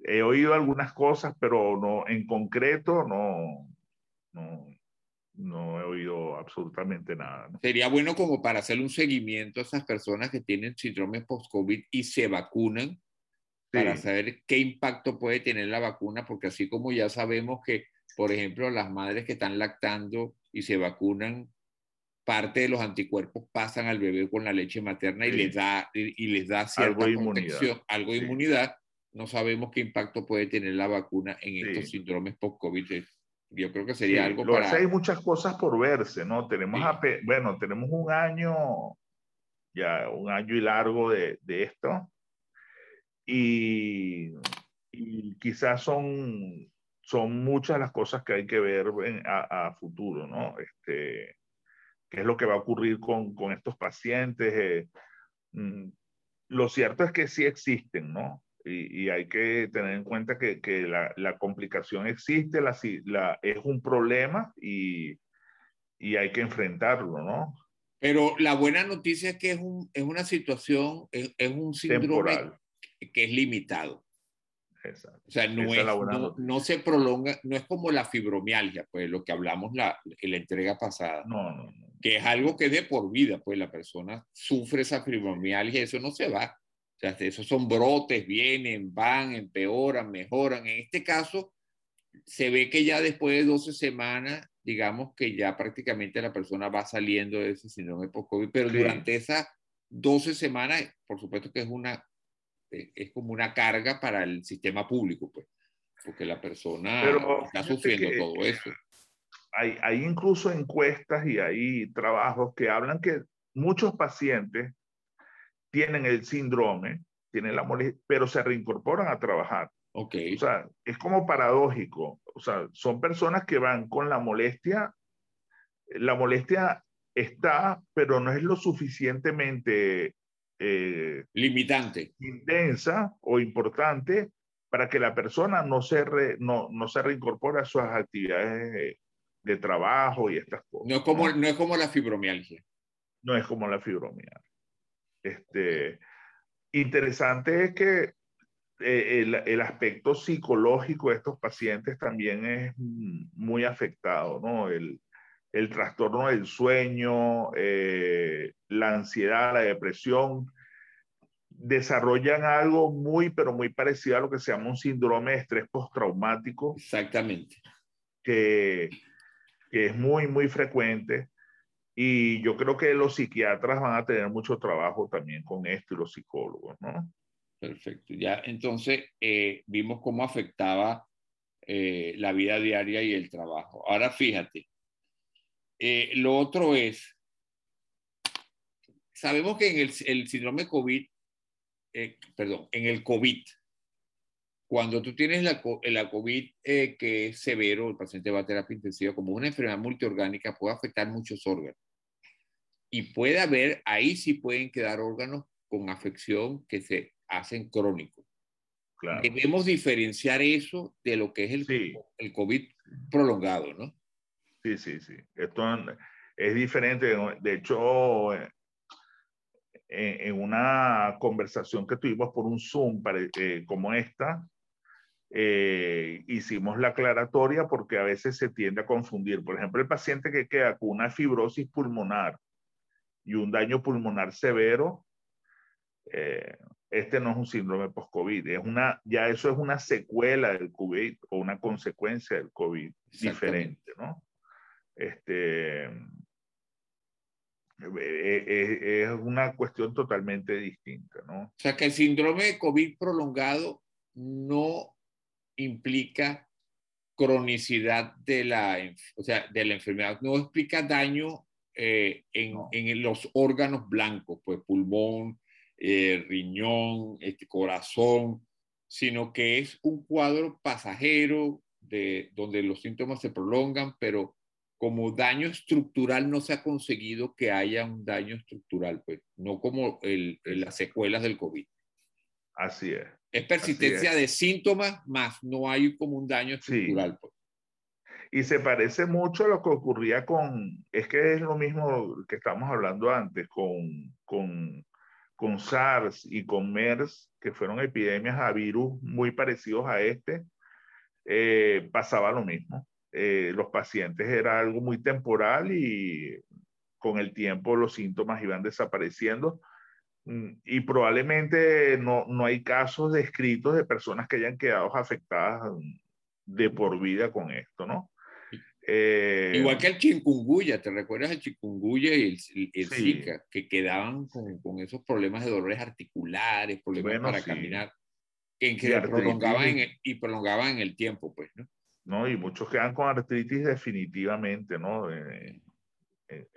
he 0.04 0.22
oído 0.22 0.54
algunas 0.54 0.92
cosas, 0.92 1.34
pero 1.38 1.76
no, 1.76 2.06
en 2.06 2.26
concreto 2.26 3.04
no, 3.04 3.68
no, 4.32 4.66
no 5.34 5.80
he 5.80 5.84
oído 5.84 6.36
absolutamente 6.36 7.16
nada. 7.16 7.48
¿no? 7.48 7.58
Sería 7.60 7.88
bueno 7.88 8.14
como 8.14 8.40
para 8.40 8.60
hacer 8.60 8.80
un 8.80 8.90
seguimiento 8.90 9.60
a 9.60 9.64
esas 9.64 9.84
personas 9.84 10.30
que 10.30 10.40
tienen 10.40 10.76
síndrome 10.76 11.22
post-COVID 11.22 11.84
y 11.90 12.04
se 12.04 12.28
vacunan 12.28 12.90
sí. 12.90 13.00
para 13.72 13.96
saber 13.96 14.42
qué 14.46 14.58
impacto 14.58 15.18
puede 15.18 15.40
tener 15.40 15.66
la 15.68 15.80
vacuna, 15.80 16.24
porque 16.24 16.48
así 16.48 16.68
como 16.68 16.92
ya 16.92 17.08
sabemos 17.08 17.60
que, 17.64 17.86
por 18.16 18.32
ejemplo, 18.32 18.70
las 18.70 18.90
madres 18.90 19.24
que 19.24 19.32
están 19.32 19.58
lactando 19.58 20.34
y 20.52 20.62
se 20.62 20.76
vacunan, 20.76 21.48
parte 22.30 22.60
de 22.60 22.68
los 22.68 22.80
anticuerpos 22.80 23.48
pasan 23.50 23.86
al 23.86 23.98
bebé 23.98 24.30
con 24.30 24.44
la 24.44 24.52
leche 24.52 24.80
materna 24.80 25.24
sí. 25.24 25.32
y 25.32 25.34
les 25.34 25.54
da 25.54 25.90
y, 25.92 26.24
y 26.24 26.28
les 26.28 26.46
da 26.46 26.68
cierta 26.68 27.04
algo 27.04 27.22
protección, 27.24 27.60
inmunidad. 27.60 27.82
algo 27.88 28.12
de 28.12 28.18
sí. 28.18 28.24
inmunidad. 28.24 28.76
No 29.12 29.26
sabemos 29.26 29.72
qué 29.72 29.80
impacto 29.80 30.24
puede 30.24 30.46
tener 30.46 30.74
la 30.74 30.86
vacuna 30.86 31.36
en 31.42 31.66
estos 31.66 31.90
síndromes 31.90 32.36
post-COVID. 32.36 33.02
Yo 33.50 33.72
creo 33.72 33.84
que 33.84 33.96
sería 33.96 34.26
algo 34.26 34.44
lo 34.44 34.52
para... 34.52 34.70
Hay 34.70 34.86
muchas 34.86 35.18
cosas 35.22 35.56
por 35.56 35.76
verse, 35.76 36.24
¿no? 36.24 36.46
Tenemos, 36.46 36.80
bueno, 37.24 37.58
tenemos 37.58 37.88
un 37.90 38.12
año, 38.12 38.54
ya 39.74 40.08
un 40.08 40.30
año 40.30 40.54
y 40.54 40.60
largo 40.60 41.10
de, 41.10 41.40
de 41.42 41.64
esto. 41.64 42.12
Y, 43.26 44.30
y 44.92 45.36
quizás 45.40 45.82
son, 45.82 46.70
son 47.00 47.42
muchas 47.42 47.80
las 47.80 47.90
cosas 47.90 48.22
que 48.22 48.34
hay 48.34 48.46
que 48.46 48.60
ver 48.60 48.86
en, 49.04 49.26
a, 49.26 49.66
a, 49.66 49.74
futuro, 49.74 50.28
¿no? 50.28 50.54
Este, 50.60 51.39
¿Qué 52.10 52.20
es 52.20 52.26
lo 52.26 52.36
que 52.36 52.44
va 52.44 52.54
a 52.54 52.58
ocurrir 52.58 52.98
con, 52.98 53.34
con 53.34 53.52
estos 53.52 53.76
pacientes? 53.76 54.52
Eh, 54.54 54.88
mm, 55.52 55.88
lo 56.48 56.68
cierto 56.68 57.04
es 57.04 57.12
que 57.12 57.28
sí 57.28 57.44
existen, 57.44 58.12
¿no? 58.12 58.42
Y, 58.64 59.04
y, 59.04 59.08
hay 59.08 59.26
que 59.26 59.70
tener 59.72 59.94
en 59.94 60.04
cuenta 60.04 60.36
que, 60.36 60.60
que 60.60 60.82
la, 60.82 61.14
la, 61.16 61.38
complicación 61.38 62.06
existe, 62.06 62.60
la, 62.60 62.76
la, 63.06 63.38
es 63.40 63.56
un 63.64 63.80
problema 63.80 64.52
y, 64.60 65.18
y, 65.98 66.16
hay 66.16 66.30
que 66.30 66.42
enfrentarlo, 66.42 67.22
¿no? 67.22 67.54
Pero 68.00 68.34
la 68.38 68.54
buena 68.54 68.84
noticia 68.84 69.30
es 69.30 69.38
que 69.38 69.52
es, 69.52 69.58
un, 69.58 69.88
es 69.94 70.02
una 70.02 70.24
situación, 70.24 71.06
es, 71.10 71.34
es 71.38 71.50
un 71.50 71.72
síndrome 71.72 72.34
Temporal. 72.36 72.58
que 73.14 73.24
es 73.24 73.30
limitado. 73.30 74.04
Exacto. 74.84 75.22
O 75.26 75.30
sea, 75.30 75.46
no, 75.46 75.72
es, 75.72 75.84
no, 75.84 76.34
no, 76.36 76.60
se 76.60 76.80
prolonga, 76.80 77.38
no 77.44 77.56
es 77.56 77.64
como 77.64 77.90
la 77.90 78.04
fibromialgia, 78.04 78.86
pues 78.90 79.08
lo 79.08 79.24
que 79.24 79.32
hablamos 79.32 79.72
la, 79.74 79.98
en 80.04 80.30
la 80.30 80.36
entrega 80.36 80.76
pasada. 80.76 81.22
No, 81.26 81.50
no, 81.54 81.70
no. 81.70 81.89
Que 82.00 82.16
es 82.16 82.24
algo 82.24 82.56
que 82.56 82.68
de 82.68 82.82
por 82.82 83.10
vida, 83.10 83.38
pues 83.38 83.58
la 83.58 83.70
persona 83.70 84.24
sufre 84.32 84.82
esa 84.82 85.02
fibromialgia, 85.04 85.82
eso 85.82 85.98
no 85.98 86.10
se 86.10 86.28
va. 86.28 86.56
O 86.96 86.98
sea, 86.98 87.10
esos 87.18 87.46
son 87.46 87.68
brotes, 87.68 88.26
vienen, 88.26 88.92
van, 88.92 89.34
empeoran, 89.34 90.10
mejoran. 90.10 90.66
En 90.66 90.80
este 90.80 91.02
caso, 91.02 91.54
se 92.26 92.50
ve 92.50 92.70
que 92.70 92.84
ya 92.84 93.00
después 93.00 93.38
de 93.38 93.44
12 93.44 93.72
semanas, 93.72 94.46
digamos 94.62 95.14
que 95.14 95.34
ya 95.34 95.56
prácticamente 95.56 96.20
la 96.20 96.32
persona 96.32 96.68
va 96.68 96.84
saliendo 96.84 97.38
de 97.38 97.50
ese 97.50 97.68
síndrome 97.68 98.08
post-COVID, 98.08 98.50
pero 98.52 98.70
sí. 98.70 98.78
durante 98.78 99.14
esas 99.14 99.46
12 99.88 100.34
semanas, 100.34 100.82
por 101.06 101.18
supuesto 101.18 101.50
que 101.52 101.60
es 101.60 101.68
una, 101.68 102.04
es 102.70 103.12
como 103.12 103.32
una 103.32 103.52
carga 103.54 104.00
para 104.00 104.22
el 104.22 104.44
sistema 104.44 104.86
público, 104.86 105.30
pues, 105.32 105.46
porque 106.04 106.24
la 106.24 106.40
persona 106.40 107.02
pero, 107.04 107.44
está 107.44 107.62
sufriendo 107.62 108.10
todo 108.16 108.44
eso. 108.44 108.70
Hay, 109.52 109.76
hay 109.82 110.04
incluso 110.04 110.50
encuestas 110.50 111.26
y 111.26 111.38
hay 111.38 111.92
trabajos 111.92 112.54
que 112.54 112.70
hablan 112.70 113.00
que 113.00 113.22
muchos 113.54 113.96
pacientes 113.96 114.74
tienen 115.70 116.06
el 116.06 116.24
síndrome, 116.24 117.04
tienen 117.32 117.56
la 117.56 117.64
molestia, 117.64 118.00
pero 118.06 118.26
se 118.26 118.42
reincorporan 118.42 119.08
a 119.08 119.18
trabajar. 119.18 119.70
Ok. 119.92 120.14
O 120.34 120.38
sea, 120.38 120.68
es 120.84 120.98
como 120.98 121.26
paradójico. 121.26 122.20
O 122.24 122.40
sea, 122.40 122.68
son 122.72 123.00
personas 123.00 123.44
que 123.44 123.58
van 123.58 123.88
con 123.88 124.08
la 124.08 124.18
molestia. 124.18 124.94
La 125.86 126.14
molestia 126.14 126.84
está, 127.14 127.82
pero 127.94 128.20
no 128.20 128.32
es 128.32 128.42
lo 128.42 128.56
suficientemente 128.56 130.14
eh, 130.58 131.24
limitante, 131.32 132.14
intensa 132.20 133.14
o 133.20 133.40
importante 133.40 134.30
para 134.68 134.88
que 134.88 135.00
la 135.00 135.14
persona 135.14 135.62
no 135.62 135.82
se, 135.82 136.04
re, 136.04 136.36
no, 136.38 136.68
no 136.70 136.86
se 136.86 137.02
reincorpore 137.02 137.60
a 137.60 137.64
sus 137.64 137.82
actividades 137.82 138.98
de 139.42 139.56
trabajo 139.56 140.30
y 140.30 140.36
estas 140.36 140.62
cosas. 140.70 140.88
No 140.88 140.96
es 140.96 141.02
como, 141.02 141.28
¿no? 141.28 141.46
es 141.46 141.54
como 141.54 141.76
la 141.76 141.88
fibromialgia. 141.88 142.62
No 143.22 143.36
es 143.36 143.46
como 143.46 143.68
la 143.68 143.80
fibromialgia. 143.80 144.42
Este, 145.22 145.98
interesante 146.72 147.64
es 147.64 147.74
que 147.74 148.14
eh, 148.80 149.20
el, 149.20 149.34
el, 149.34 149.60
aspecto 149.60 150.14
psicológico 150.14 151.10
de 151.10 151.16
estos 151.16 151.38
pacientes 151.38 151.98
también 151.98 152.46
es 152.46 152.74
muy 152.78 153.64
afectado, 153.64 154.40
¿no? 154.40 154.70
El, 154.70 155.00
el 155.52 155.68
trastorno 155.68 156.28
del 156.28 156.46
sueño, 156.46 157.50
eh, 157.56 158.52
la 158.68 158.94
ansiedad, 158.94 159.52
la 159.52 159.60
depresión, 159.60 160.46
desarrollan 161.48 162.44
algo 162.44 162.92
muy, 162.92 163.30
pero 163.30 163.52
muy 163.52 163.68
parecido 163.68 164.16
a 164.16 164.20
lo 164.20 164.30
que 164.30 164.38
se 164.38 164.52
llama 164.52 164.70
un 164.70 164.76
síndrome 164.76 165.32
de 165.32 165.38
estrés 165.38 165.68
postraumático. 165.70 166.74
Exactamente. 166.76 167.56
Que, 168.22 168.88
que 169.70 169.86
es 169.86 169.96
muy, 169.96 170.26
muy 170.26 170.48
frecuente. 170.48 171.28
Y 171.94 172.42
yo 172.42 172.56
creo 172.56 172.76
que 172.76 172.94
los 172.94 173.14
psiquiatras 173.14 173.80
van 173.80 173.96
a 173.96 174.06
tener 174.06 174.28
mucho 174.28 174.58
trabajo 174.58 175.08
también 175.10 175.42
con 175.42 175.66
esto 175.66 175.94
y 175.94 175.98
los 175.98 176.12
psicólogos, 176.12 176.76
¿no? 176.80 177.12
Perfecto. 177.58 178.14
Ya 178.14 178.40
entonces 178.44 179.04
eh, 179.20 179.62
vimos 179.66 180.00
cómo 180.02 180.24
afectaba 180.24 181.06
eh, 181.60 182.14
la 182.16 182.32
vida 182.32 182.58
diaria 182.58 183.02
y 183.02 183.12
el 183.12 183.28
trabajo. 183.28 183.86
Ahora 183.86 184.10
fíjate, 184.10 184.66
eh, 185.78 186.10
lo 186.14 186.38
otro 186.38 186.74
es, 186.74 187.16
sabemos 189.12 189.58
que 189.58 189.70
en 189.70 189.78
el, 189.80 189.92
el 190.06 190.28
síndrome 190.28 190.66
COVID, 190.66 191.06
perdón, 192.34 192.68
en 192.72 192.86
el 192.86 193.02
COVID, 193.02 193.44
cuando 194.70 195.02
tú 195.02 195.16
tienes 195.16 195.42
la, 195.42 195.60
la 195.82 196.08
COVID 196.08 196.50
que 196.62 197.26
es 197.26 197.40
severo, 197.40 197.90
el 197.90 197.96
paciente 197.96 198.30
va 198.30 198.38
a 198.38 198.46
terapia 198.46 198.76
intensiva, 198.76 199.12
como 199.16 199.32
una 199.32 199.48
enfermedad 199.48 199.78
multiorgánica, 199.78 200.54
puede 200.54 200.76
afectar 200.76 201.08
muchos 201.08 201.44
órganos. 201.44 201.76
Y 202.88 203.12
puede 203.12 203.40
haber, 203.40 203.82
ahí 203.84 204.14
sí 204.14 204.34
pueden 204.34 204.70
quedar 204.70 205.00
órganos 205.00 205.44
con 205.66 205.90
afección 205.90 206.64
que 206.68 206.80
se 206.82 207.14
hacen 207.26 207.68
crónicos. 207.68 208.24
Claro. 208.96 209.22
Debemos 209.22 209.64
diferenciar 209.64 210.40
eso 210.40 210.94
de 211.02 211.16
lo 211.16 211.34
que 211.34 211.46
es 211.46 211.50
el, 211.50 211.66
sí. 211.66 211.92
el 212.18 212.32
COVID 212.32 212.68
prolongado, 213.10 213.74
¿no? 213.74 213.92
Sí, 214.62 214.78
sí, 214.78 215.00
sí. 215.00 215.14
Esto 215.34 215.64
es 216.36 216.54
diferente. 216.54 217.16
De 217.40 217.54
hecho, 217.54 218.34
en, 218.34 218.48
en 219.88 220.40
una 220.40 221.16
conversación 221.18 221.88
que 221.88 221.96
tuvimos 221.96 222.32
por 222.32 222.46
un 222.46 222.60
Zoom 222.60 223.02
para, 223.02 223.18
eh, 223.36 223.64
como 223.66 223.92
esta, 223.92 224.46
eh, 225.30 226.24
hicimos 226.26 226.78
la 226.78 226.88
aclaratoria 226.88 227.68
porque 227.68 227.98
a 227.98 228.02
veces 228.02 228.36
se 228.36 228.48
tiende 228.48 228.82
a 228.82 228.86
confundir. 228.86 229.44
Por 229.44 229.56
ejemplo, 229.56 229.80
el 229.80 229.88
paciente 229.88 230.30
que 230.30 230.48
queda 230.48 230.76
con 230.76 230.90
una 230.90 231.10
fibrosis 231.10 231.68
pulmonar 231.68 232.38
y 233.24 233.34
un 233.34 233.50
daño 233.50 233.82
pulmonar 233.82 234.32
severo, 234.32 235.06
eh, 236.12 236.56
este 236.90 237.20
no 237.20 237.30
es 237.30 237.36
un 237.36 237.46
síndrome 237.46 237.90
post-COVID, 237.90 238.48
es 238.48 238.58
una, 238.58 239.00
ya 239.04 239.28
eso 239.28 239.50
es 239.50 239.56
una 239.56 239.78
secuela 239.78 240.52
del 240.52 240.72
COVID 240.72 241.16
o 241.28 241.38
una 241.38 241.60
consecuencia 241.60 242.36
del 242.36 242.50
COVID 242.50 242.92
diferente, 243.12 243.92
¿no? 243.96 244.22
Este, 244.96 245.84
eh, 245.84 245.90
eh, 248.46 249.04
es, 249.04 249.10
una 249.10 249.54
cuestión 249.54 249.94
totalmente 249.94 250.54
distinta, 250.54 251.20
¿no? 251.26 251.42
O 251.42 251.52
sea 251.56 251.76
que 251.76 251.86
el 251.86 251.92
síndrome 251.92 252.44
de 252.44 252.58
COVID 252.58 252.98
prolongado 252.98 253.82
no 254.14 254.92
implica 255.60 256.48
cronicidad 257.16 258.14
de 258.16 258.44
la, 258.44 258.78
o 259.16 259.22
sea, 259.22 259.46
de 259.52 259.64
la 259.64 259.74
enfermedad, 259.74 260.20
no 260.22 260.36
explica 260.38 260.82
daño 260.82 261.46
eh, 261.74 262.24
en, 262.32 262.54
no. 262.54 262.68
en, 262.72 263.02
los 263.02 263.28
órganos 263.34 263.88
blancos, 263.88 264.40
pues 264.44 264.60
pulmón, 264.66 265.38
eh, 265.76 266.24
riñón, 266.28 267.18
este, 267.20 267.46
corazón, 267.46 268.46
sino 268.88 269.32
que 269.32 269.58
es 269.58 269.78
un 269.82 270.04
cuadro 270.04 270.58
pasajero 270.62 271.62
de, 271.80 272.30
donde 272.32 272.62
los 272.62 272.82
síntomas 272.82 273.20
se 273.20 273.30
prolongan, 273.30 273.94
pero 273.98 274.36
como 274.78 275.12
daño 275.12 275.48
estructural 275.48 276.30
no 276.30 276.40
se 276.40 276.54
ha 276.54 276.62
conseguido 276.62 277.34
que 277.34 277.50
haya 277.50 277.84
un 277.84 278.04
daño 278.04 278.36
estructural, 278.36 279.02
pues 279.04 279.20
no 279.36 279.60
como 279.60 279.98
el, 280.02 280.40
las 280.44 280.76
secuelas 280.76 281.22
del 281.22 281.36
COVID. 281.36 281.66
Así 282.54 282.92
es. 282.92 283.19
Es 283.32 283.46
persistencia 283.46 284.10
es. 284.10 284.16
de 284.16 284.28
síntomas, 284.28 285.06
más 285.06 285.42
no 285.42 285.70
hay 285.70 285.96
como 285.96 286.18
un 286.18 286.26
daño 286.26 286.56
estructural. 286.56 287.12
Sí. 287.12 287.18
Pues. 287.20 287.34
Y 288.32 288.44
se 288.44 288.60
parece 288.60 289.06
mucho 289.06 289.44
a 289.44 289.48
lo 289.48 289.62
que 289.62 289.70
ocurría 289.70 290.24
con, 290.24 290.84
es 290.92 291.08
que 291.08 291.34
es 291.34 291.40
lo 291.40 291.56
mismo 291.56 292.24
que 292.28 292.36
estamos 292.36 292.70
hablando 292.70 293.10
antes, 293.10 293.48
con, 293.48 294.14
con 294.24 294.84
con 295.40 295.58
SARS 295.58 296.26
y 296.30 296.44
con 296.44 296.70
MERS, 296.70 297.32
que 297.40 297.50
fueron 297.50 297.80
epidemias 297.80 298.38
a 298.38 298.52
virus 298.52 299.00
muy 299.00 299.30
parecidos 299.30 299.86
a 299.86 300.02
este, 300.02 300.44
eh, 301.24 301.88
pasaba 301.90 302.30
lo 302.30 302.44
mismo. 302.44 302.86
Eh, 303.10 303.50
los 303.54 303.68
pacientes 303.68 304.28
era 304.28 304.60
algo 304.60 304.82
muy 304.82 305.02
temporal 305.02 305.72
y 305.72 306.38
con 306.98 307.18
el 307.18 307.32
tiempo 307.32 307.74
los 307.74 307.94
síntomas 307.94 308.42
iban 308.42 308.62
desapareciendo 308.62 309.62
y 310.64 310.80
probablemente 310.80 311.98
no, 311.98 312.24
no 312.28 312.44
hay 312.44 312.62
casos 312.62 313.12
descritos 313.12 313.74
de 313.74 313.84
personas 313.84 314.28
que 314.28 314.36
hayan 314.36 314.58
quedado 314.58 314.94
afectadas 314.94 315.72
de 316.44 316.70
por 316.70 317.00
vida 317.00 317.32
con 317.32 317.50
esto, 317.50 317.86
¿no? 317.86 318.10
Eh, 318.86 319.52
Igual 319.56 319.78
que 319.78 319.88
el 319.88 319.98
chikungunya, 319.98 320.80
¿te 320.80 320.90
recuerdas 320.90 321.30
el 321.32 321.40
chikungunya 321.40 322.14
y 322.14 322.22
el, 322.22 322.70
el 322.72 322.86
sí. 322.86 323.02
Zika? 323.02 323.44
Que 323.50 323.68
quedaban 323.68 324.26
con, 324.26 324.58
con, 324.60 324.78
esos 324.78 325.04
problemas 325.04 325.44
de 325.44 325.50
dolores 325.50 325.80
articulares, 325.80 326.80
problemas 326.82 327.12
bueno, 327.12 327.28
para 327.28 327.40
sí. 327.40 327.50
caminar, 327.50 327.92
que, 328.58 328.76
que 328.76 328.88
y 328.88 329.00
prolongaban 329.00 329.68
en 329.68 329.78
el, 329.80 329.98
y 330.02 330.14
prolongaban 330.14 330.78
el 330.78 330.96
tiempo, 330.96 331.34
pues, 331.34 331.50
¿no? 331.54 331.68
No, 332.04 332.28
y 332.28 332.36
muchos 332.36 332.70
quedan 332.70 332.94
con 332.94 333.08
artritis 333.08 333.64
definitivamente, 333.64 334.78
¿no? 334.78 335.12
En, 335.12 335.62
en, 336.28 336.48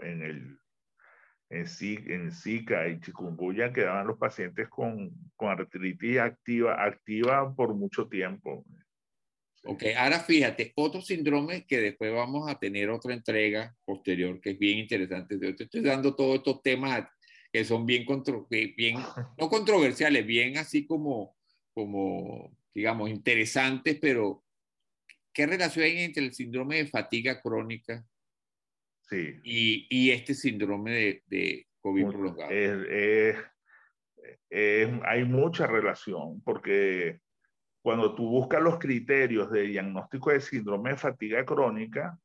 en 0.00 0.22
el 0.22 0.58
en, 1.52 1.66
en 2.10 2.32
Zika 2.32 2.88
y 2.88 3.00
chikungunya 3.00 3.72
quedaban 3.72 4.06
los 4.06 4.18
pacientes 4.18 4.68
con, 4.68 5.10
con 5.36 5.50
artritis 5.50 6.18
activa, 6.18 6.82
activa 6.82 7.54
por 7.54 7.74
mucho 7.74 8.08
tiempo. 8.08 8.64
Ok, 9.64 9.84
ahora 9.96 10.18
fíjate, 10.20 10.72
otro 10.74 11.00
síndrome 11.02 11.66
que 11.66 11.78
después 11.78 12.12
vamos 12.12 12.50
a 12.50 12.58
tener 12.58 12.90
otra 12.90 13.14
entrega 13.14 13.76
posterior 13.84 14.40
que 14.40 14.50
es 14.50 14.58
bien 14.58 14.78
interesante. 14.78 15.38
Yo 15.40 15.54
te 15.54 15.64
estoy 15.64 15.82
dando 15.82 16.16
todos 16.16 16.36
estos 16.36 16.62
temas 16.62 17.06
que 17.52 17.64
son 17.64 17.84
bien, 17.84 18.04
contro 18.04 18.48
bien 18.50 18.96
no 19.38 19.48
controversiales, 19.48 20.26
bien 20.26 20.56
así 20.56 20.86
como, 20.86 21.36
como, 21.74 22.56
digamos, 22.74 23.10
interesantes, 23.10 23.98
pero 24.00 24.42
¿qué 25.32 25.46
relación 25.46 25.84
hay 25.84 25.98
entre 25.98 26.24
el 26.24 26.32
síndrome 26.32 26.78
de 26.78 26.86
fatiga 26.86 27.40
crónica 27.40 28.04
sí. 29.16 29.40
y, 29.44 29.86
y 29.90 30.10
este 30.10 30.34
síndrome 30.34 30.90
de, 30.92 31.22
de 31.26 31.66
COVID 31.80 32.08
prolongado? 32.08 32.50
Es, 32.50 32.86
es, 32.90 33.36
es, 34.50 34.90
hay 35.04 35.24
mucha 35.24 35.66
relación 35.66 36.42
porque 36.42 37.20
cuando 37.82 38.14
tú 38.14 38.28
buscas 38.28 38.62
los 38.62 38.78
criterios 38.78 39.50
de 39.50 39.62
diagnóstico 39.62 40.30
de 40.30 40.40
síndrome 40.40 40.90
de 40.90 40.96
fatiga 40.96 41.44
crónica, 41.44 42.16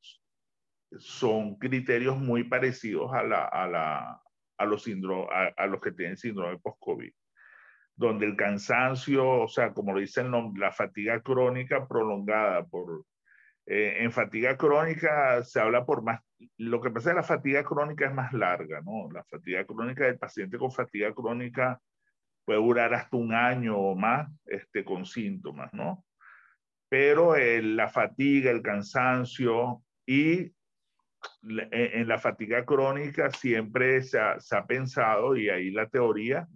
son 0.98 1.56
criterios 1.58 2.16
muy 2.16 2.44
parecidos 2.44 3.12
a, 3.12 3.22
la, 3.22 3.44
a, 3.44 3.66
la, 3.66 4.22
a, 4.56 4.64
los, 4.64 4.86
a, 4.86 5.52
a 5.56 5.66
los 5.66 5.80
que 5.80 5.92
tienen 5.92 6.16
síndrome 6.16 6.58
post-COVID, 6.58 7.12
donde 7.96 8.26
el 8.26 8.36
cansancio, 8.36 9.42
o 9.42 9.48
sea, 9.48 9.74
como 9.74 9.92
lo 9.92 10.00
dice 10.00 10.20
el 10.20 10.30
nombre, 10.30 10.60
la 10.60 10.72
fatiga 10.72 11.20
crónica 11.20 11.86
prolongada 11.86 12.64
por... 12.64 13.04
Eh, 13.70 14.02
en 14.02 14.10
fatiga 14.12 14.56
crónica 14.56 15.42
se 15.44 15.60
habla 15.60 15.84
por 15.84 16.02
más, 16.02 16.22
lo 16.56 16.80
que 16.80 16.90
pasa 16.90 17.10
es 17.10 17.12
que 17.12 17.20
la 17.20 17.22
fatiga 17.22 17.64
crónica 17.64 18.06
es 18.06 18.14
más 18.14 18.32
larga, 18.32 18.80
¿no? 18.80 19.10
La 19.12 19.22
fatiga 19.24 19.66
crónica 19.66 20.06
del 20.06 20.18
paciente 20.18 20.56
con 20.56 20.72
fatiga 20.72 21.12
crónica 21.12 21.78
puede 22.46 22.60
durar 22.60 22.94
hasta 22.94 23.18
un 23.18 23.34
año 23.34 23.76
o 23.76 23.94
más 23.94 24.32
este, 24.46 24.86
con 24.86 25.04
síntomas, 25.04 25.70
¿no? 25.74 26.02
Pero 26.88 27.36
eh, 27.36 27.60
la 27.60 27.88
fatiga, 27.88 28.50
el 28.50 28.62
cansancio 28.62 29.82
y 30.06 30.50
en, 31.42 31.68
en 31.70 32.08
la 32.08 32.16
fatiga 32.16 32.64
crónica 32.64 33.30
siempre 33.30 34.00
se 34.00 34.18
ha, 34.18 34.40
se 34.40 34.56
ha, 34.56 34.64
pensado, 34.64 35.36
y 35.36 35.50
ahí 35.50 35.70
la 35.70 35.90
teoría 35.90 36.48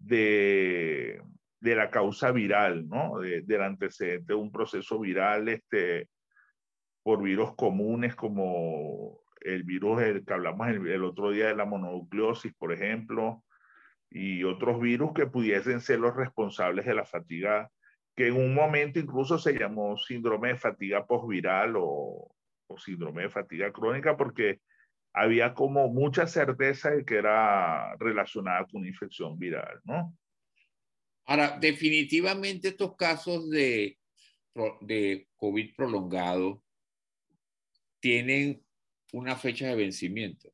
de, 0.00 1.22
de 1.60 1.76
la 1.76 1.90
causa 1.90 2.32
viral, 2.32 2.88
¿no? 2.88 3.20
De, 3.20 3.42
del 3.42 3.62
antecedente 3.62 4.32
de 4.32 4.34
un 4.34 4.50
proceso 4.50 4.98
viral 4.98 5.48
este, 5.48 6.08
por 7.06 7.22
virus 7.22 7.54
comunes 7.54 8.16
como 8.16 9.20
el 9.40 9.62
virus 9.62 10.02
el 10.02 10.24
que 10.24 10.32
hablamos 10.32 10.66
el, 10.66 10.88
el 10.88 11.04
otro 11.04 11.30
día 11.30 11.46
de 11.46 11.54
la 11.54 11.64
mononucleosis, 11.64 12.52
por 12.54 12.72
ejemplo, 12.72 13.44
y 14.10 14.42
otros 14.42 14.80
virus 14.80 15.12
que 15.14 15.26
pudiesen 15.26 15.80
ser 15.80 16.00
los 16.00 16.16
responsables 16.16 16.84
de 16.84 16.96
la 16.96 17.04
fatiga, 17.04 17.70
que 18.16 18.26
en 18.26 18.34
un 18.34 18.52
momento 18.56 18.98
incluso 18.98 19.38
se 19.38 19.56
llamó 19.56 19.96
síndrome 19.96 20.48
de 20.48 20.56
fatiga 20.56 21.06
postviral 21.06 21.76
o, 21.76 22.34
o 22.66 22.76
síndrome 22.76 23.22
de 23.22 23.30
fatiga 23.30 23.70
crónica 23.70 24.16
porque 24.16 24.58
había 25.12 25.54
como 25.54 25.86
mucha 25.86 26.26
certeza 26.26 26.90
de 26.90 27.04
que 27.04 27.18
era 27.18 27.94
relacionada 27.98 28.66
con 28.66 28.80
una 28.80 28.88
infección 28.88 29.38
viral, 29.38 29.78
¿no? 29.84 30.12
Ahora, 31.24 31.56
definitivamente 31.60 32.66
estos 32.66 32.96
casos 32.96 33.48
de, 33.48 33.96
de 34.80 35.28
COVID 35.36 35.76
prolongado 35.76 36.64
tienen 38.06 38.64
una 39.14 39.34
fecha 39.34 39.66
de 39.66 39.74
vencimiento. 39.74 40.52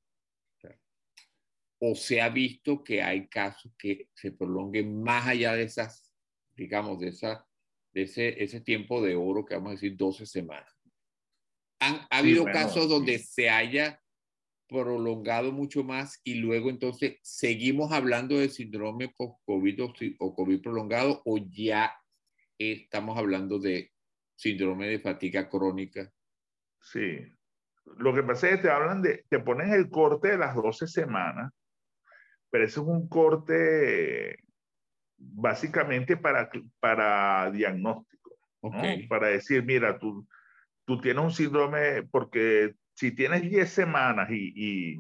O 1.85 1.95
se 1.95 2.23
ha 2.23 2.31
visto 2.31 2.83
que 2.83 3.03
hay 3.03 3.29
casos 3.29 3.73
que 3.77 4.09
se 4.15 4.33
prolonguen 4.33 5.03
más 5.03 5.27
allá 5.27 5.55
de 5.55 5.65
esas, 5.65 6.11
digamos, 6.55 6.99
de, 7.01 7.09
esa, 7.09 7.47
de 7.93 8.03
ese, 8.03 8.43
ese 8.43 8.63
tiempo 8.63 9.03
de 9.03 9.17
oro 9.17 9.45
que 9.45 9.55
vamos 9.55 9.71
a 9.71 9.75
decir 9.75 9.97
12 9.97 10.25
semanas. 10.25 10.73
Han, 11.81 11.97
ha 12.09 12.19
habido 12.19 12.45
casos 12.45 12.89
donde 12.89 13.19
se 13.19 13.51
haya 13.51 14.01
prolongado 14.67 15.53
mucho 15.53 15.85
más 15.85 16.21
y 16.25 16.37
luego 16.37 16.71
entonces 16.71 17.19
seguimos 17.23 17.93
hablando 17.93 18.39
de 18.39 18.49
síndrome 18.49 19.13
post-COVID 19.15 19.83
o, 20.21 20.35
COVID 20.35 20.63
prolongado 20.63 21.21
o 21.27 21.37
ya 21.37 21.93
estamos 22.57 23.19
hablando 23.19 23.59
de 23.59 23.91
síndrome 24.37 24.87
de 24.87 25.01
fatiga 25.01 25.51
crónica. 25.51 26.11
Sí. 26.81 27.19
Lo 27.85 28.15
que 28.15 28.23
pasa 28.23 28.49
es 28.49 28.57
que 28.57 28.63
te 28.63 28.71
hablan 28.71 29.03
de, 29.03 29.25
te 29.29 29.41
ponen 29.41 29.73
el 29.73 29.91
corte 29.91 30.29
de 30.29 30.39
las 30.39 30.55
12 30.55 30.87
semanas, 30.87 31.53
pero 32.51 32.65
eso 32.65 32.83
es 32.83 32.87
un 32.87 33.09
corte 33.09 34.39
básicamente 35.17 36.17
para, 36.17 36.51
para 36.81 37.51
diagnóstico, 37.51 38.37
para 39.09 39.29
decir, 39.29 39.65
mira, 39.65 39.99
tú, 39.99 40.27
tú 40.85 41.01
tienes 41.01 41.25
un 41.25 41.33
síndrome 41.33 42.03
porque 42.05 42.75
si 42.95 43.13
tienes 43.13 43.43
10 43.43 43.69
semanas 43.71 44.29
y, 44.31 44.99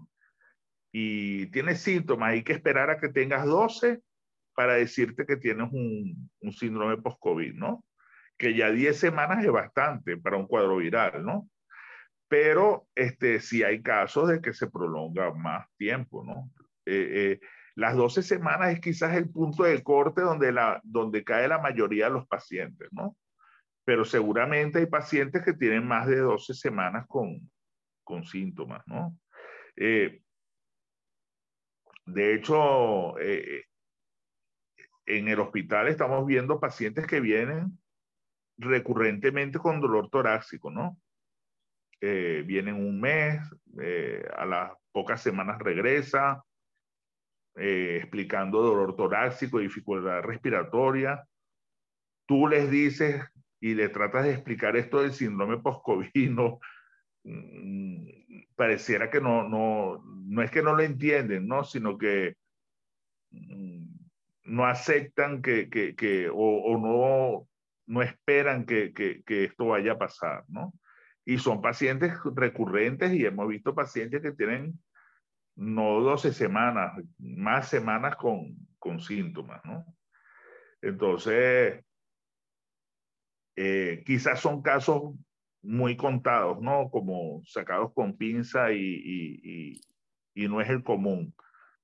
y, 0.93 1.47
tienes 1.47 1.80
síntomas, 1.80 2.30
hay 2.30 2.43
que 2.43 2.53
esperar 2.53 2.91
a 2.91 2.99
que 2.99 3.09
tengas 3.09 3.47
12 3.47 4.01
para 4.55 4.74
decirte 4.74 5.26
que 5.26 5.37
tienes 5.37 5.70
un, 5.72 6.30
un 6.41 6.53
síndrome 6.53 6.99
post-COVID, 6.99 7.55
¿no? 7.55 7.85
Que 8.37 8.55
ya 8.55 8.70
10 8.70 8.99
semanas 8.99 9.45
es 9.45 9.51
bastante 9.51 10.16
para 10.16 10.37
un 10.37 10.47
cuadro 10.47 10.76
viral, 10.76 11.24
¿no? 11.24 11.49
Pero 12.33 12.89
este, 12.95 13.41
sí 13.41 13.62
hay 13.62 13.83
casos 13.83 14.26
de 14.26 14.41
que 14.41 14.55
se 14.55 14.66
prolonga 14.66 15.35
más 15.35 15.68
tiempo, 15.76 16.24
¿no? 16.24 16.51
Eh, 16.87 17.11
eh, 17.14 17.41
las 17.74 17.95
12 17.95 18.22
semanas 18.22 18.72
es 18.72 18.80
quizás 18.80 19.14
el 19.14 19.28
punto 19.28 19.64
de 19.64 19.83
corte 19.83 20.22
donde, 20.22 20.51
la, 20.51 20.80
donde 20.83 21.24
cae 21.24 21.47
la 21.47 21.59
mayoría 21.59 22.07
de 22.07 22.12
los 22.12 22.26
pacientes, 22.26 22.89
¿no? 22.91 23.18
Pero 23.85 24.07
seguramente 24.07 24.78
hay 24.78 24.87
pacientes 24.87 25.45
que 25.45 25.53
tienen 25.53 25.87
más 25.87 26.07
de 26.07 26.20
12 26.20 26.55
semanas 26.55 27.05
con, 27.07 27.51
con 28.03 28.24
síntomas, 28.24 28.83
¿no? 28.87 29.14
Eh, 29.76 30.22
de 32.07 32.35
hecho, 32.35 33.18
en 35.05 35.28
el 35.28 35.39
hospital 35.39 35.89
estamos 35.89 36.24
viendo 36.24 36.59
pacientes 36.59 37.07
que 37.07 37.20
vienen 37.20 37.78
recurrentemente 38.57 39.59
con 39.59 39.83
dolor 39.83 40.09
torácico, 40.09 40.70
¿no? 40.70 40.97
Eh, 42.05 42.42
vienen 42.44 42.74
un 42.74 43.00
mes, 43.00 43.40
a 44.36 44.44
las 44.44 44.72
pocas 44.90 45.22
semanas 45.22 45.59
regresa, 45.61 46.44
explicando 47.55 48.61
dolor 48.61 48.96
torácico, 48.96 49.61
dificultad 49.61 50.20
respiratoria. 50.22 51.24
Tú 52.26 52.48
les 52.48 52.70
dices 52.70 53.22
y 53.61 53.74
le 53.74 53.88
tratas 53.88 54.24
de 54.24 54.32
explicar 54.32 54.76
esto 54.76 55.00
del 55.00 55.12
síndrome 55.12 55.59
post-COVID, 55.59 56.30
¿no? 56.30 56.61
Mm, 57.24 58.05
pareciera 58.57 59.09
que 59.09 59.20
no, 59.20 59.48
no, 59.48 60.03
no 60.26 60.42
es 60.42 60.50
que 60.50 60.61
no 60.61 60.74
lo 60.74 60.82
entienden, 60.82 61.46
¿no? 61.46 61.62
Sino 61.62 61.96
que 61.96 62.34
mm, 63.30 63.84
no 64.46 64.66
aceptan 64.66 65.40
que, 65.40 65.70
que, 65.70 65.94
que 65.94 66.28
o, 66.28 66.34
o, 66.34 66.78
no, 66.78 67.48
no 67.86 68.03
esperan 68.03 68.66
que, 68.66 68.92
que, 68.92 69.22
que, 69.22 69.44
esto 69.44 69.66
vaya 69.66 69.92
a 69.92 69.98
pasar, 69.98 70.42
¿no? 70.48 70.72
Y 71.25 71.39
son 71.39 71.62
pacientes 71.62 72.14
recurrentes 72.35 73.12
y 73.12 73.25
hemos 73.25 73.49
visto 73.49 73.75
pacientes 73.75 74.23
que 74.23 74.33
tienen 74.33 74.79
no 75.55 76.01
12 76.01 76.33
semanas, 76.33 76.93
más 77.18 77.68
semanas 77.68 78.16
con, 78.16 78.57
con 78.79 79.01
síntomas, 79.01 79.61
¿no? 79.64 79.85
Entonces, 80.81 81.85
eh, 83.57 84.03
quizás 84.05 84.41
son 84.41 84.62
casos 84.62 85.14
muy 85.62 85.97
contados, 85.97 86.61
¿no? 86.61 86.91
Como 86.91 87.43
sacados 87.45 87.93
con 87.95 88.16
pinza 88.16 88.73
y, 88.73 88.81
y, 88.81 89.81
y, 90.35 90.49
no 90.49 90.61
es 90.61 90.68
el 90.68 90.83
común. 90.83 91.35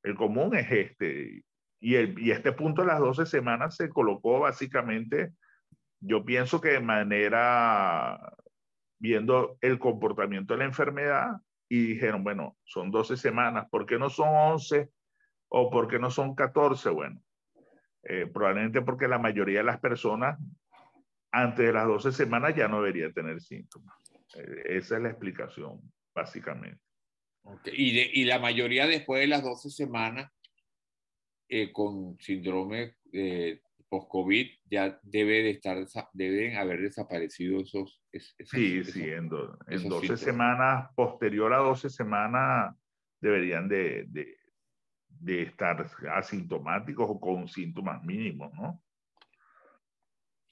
El 0.02 0.16
común 0.16 0.56
es 0.56 0.70
este. 0.70 1.44
Y, 1.80 1.94
el, 1.94 2.18
y 2.18 2.32
este 2.32 2.52
punto 2.52 2.82
de 2.82 2.88
las 2.88 2.98
12 2.98 3.26
semanas 3.26 3.76
se 3.76 3.88
colocó 3.88 4.40
básicamente, 4.40 5.32
yo 6.00 6.24
pienso 6.24 6.60
que 6.60 6.70
de 6.70 6.80
manera, 6.80 8.18
viendo 8.98 9.58
el 9.60 9.78
comportamiento 9.78 10.54
de 10.54 10.58
la 10.58 10.64
enfermedad, 10.66 11.36
y 11.68 11.94
dijeron, 11.94 12.24
bueno, 12.24 12.56
son 12.64 12.90
12 12.90 13.16
semanas, 13.16 13.68
¿por 13.70 13.84
qué 13.86 13.98
no 13.98 14.08
son 14.08 14.28
11 14.28 14.90
o 15.48 15.70
por 15.70 15.88
qué 15.88 15.98
no 15.98 16.10
son 16.10 16.34
14? 16.34 16.88
Bueno, 16.90 17.22
eh, 18.04 18.26
probablemente 18.26 18.80
porque 18.80 19.06
la 19.06 19.18
mayoría 19.18 19.58
de 19.58 19.64
las 19.64 19.78
personas 19.78 20.38
antes 21.30 21.66
de 21.66 21.72
las 21.72 21.86
12 21.86 22.12
semanas 22.12 22.54
ya 22.56 22.68
no 22.68 22.78
debería 22.80 23.12
tener 23.12 23.40
síntomas. 23.40 23.94
Eh, 24.34 24.76
esa 24.76 24.96
es 24.96 25.02
la 25.02 25.10
explicación, 25.10 25.80
básicamente. 26.14 26.80
Y, 27.72 28.20
y, 28.20 28.24
la 28.24 28.38
mayoría 28.38 28.86
después 28.86 29.20
de 29.20 29.26
las 29.26 29.42
12 29.42 29.70
semanas 29.70 30.30
eh, 31.48 31.72
con 31.72 32.18
síndrome 32.18 32.96
post-COVID 33.88 34.46
ya 34.70 34.98
debe 35.02 35.42
de 35.42 35.50
estar, 35.50 35.86
deben 36.12 36.56
haber 36.56 36.82
desaparecido 36.82 37.60
esos. 37.60 38.02
sí, 38.12 38.84
sí, 38.84 39.04
en, 39.08 39.28
12 39.28 40.16
semanas, 40.16 40.90
posterior 40.94 41.52
a 41.52 41.58
12 41.58 41.90
semanas, 41.90 42.74
deberían 43.20 43.68
de, 43.68 44.04
de, 44.08 44.36
de 45.08 45.42
estar 45.42 45.90
asintomáticos 46.12 47.08
o 47.08 47.20
con 47.20 47.48
síntomas 47.48 48.02
mínimos, 48.04 48.52
¿no? 48.54 48.82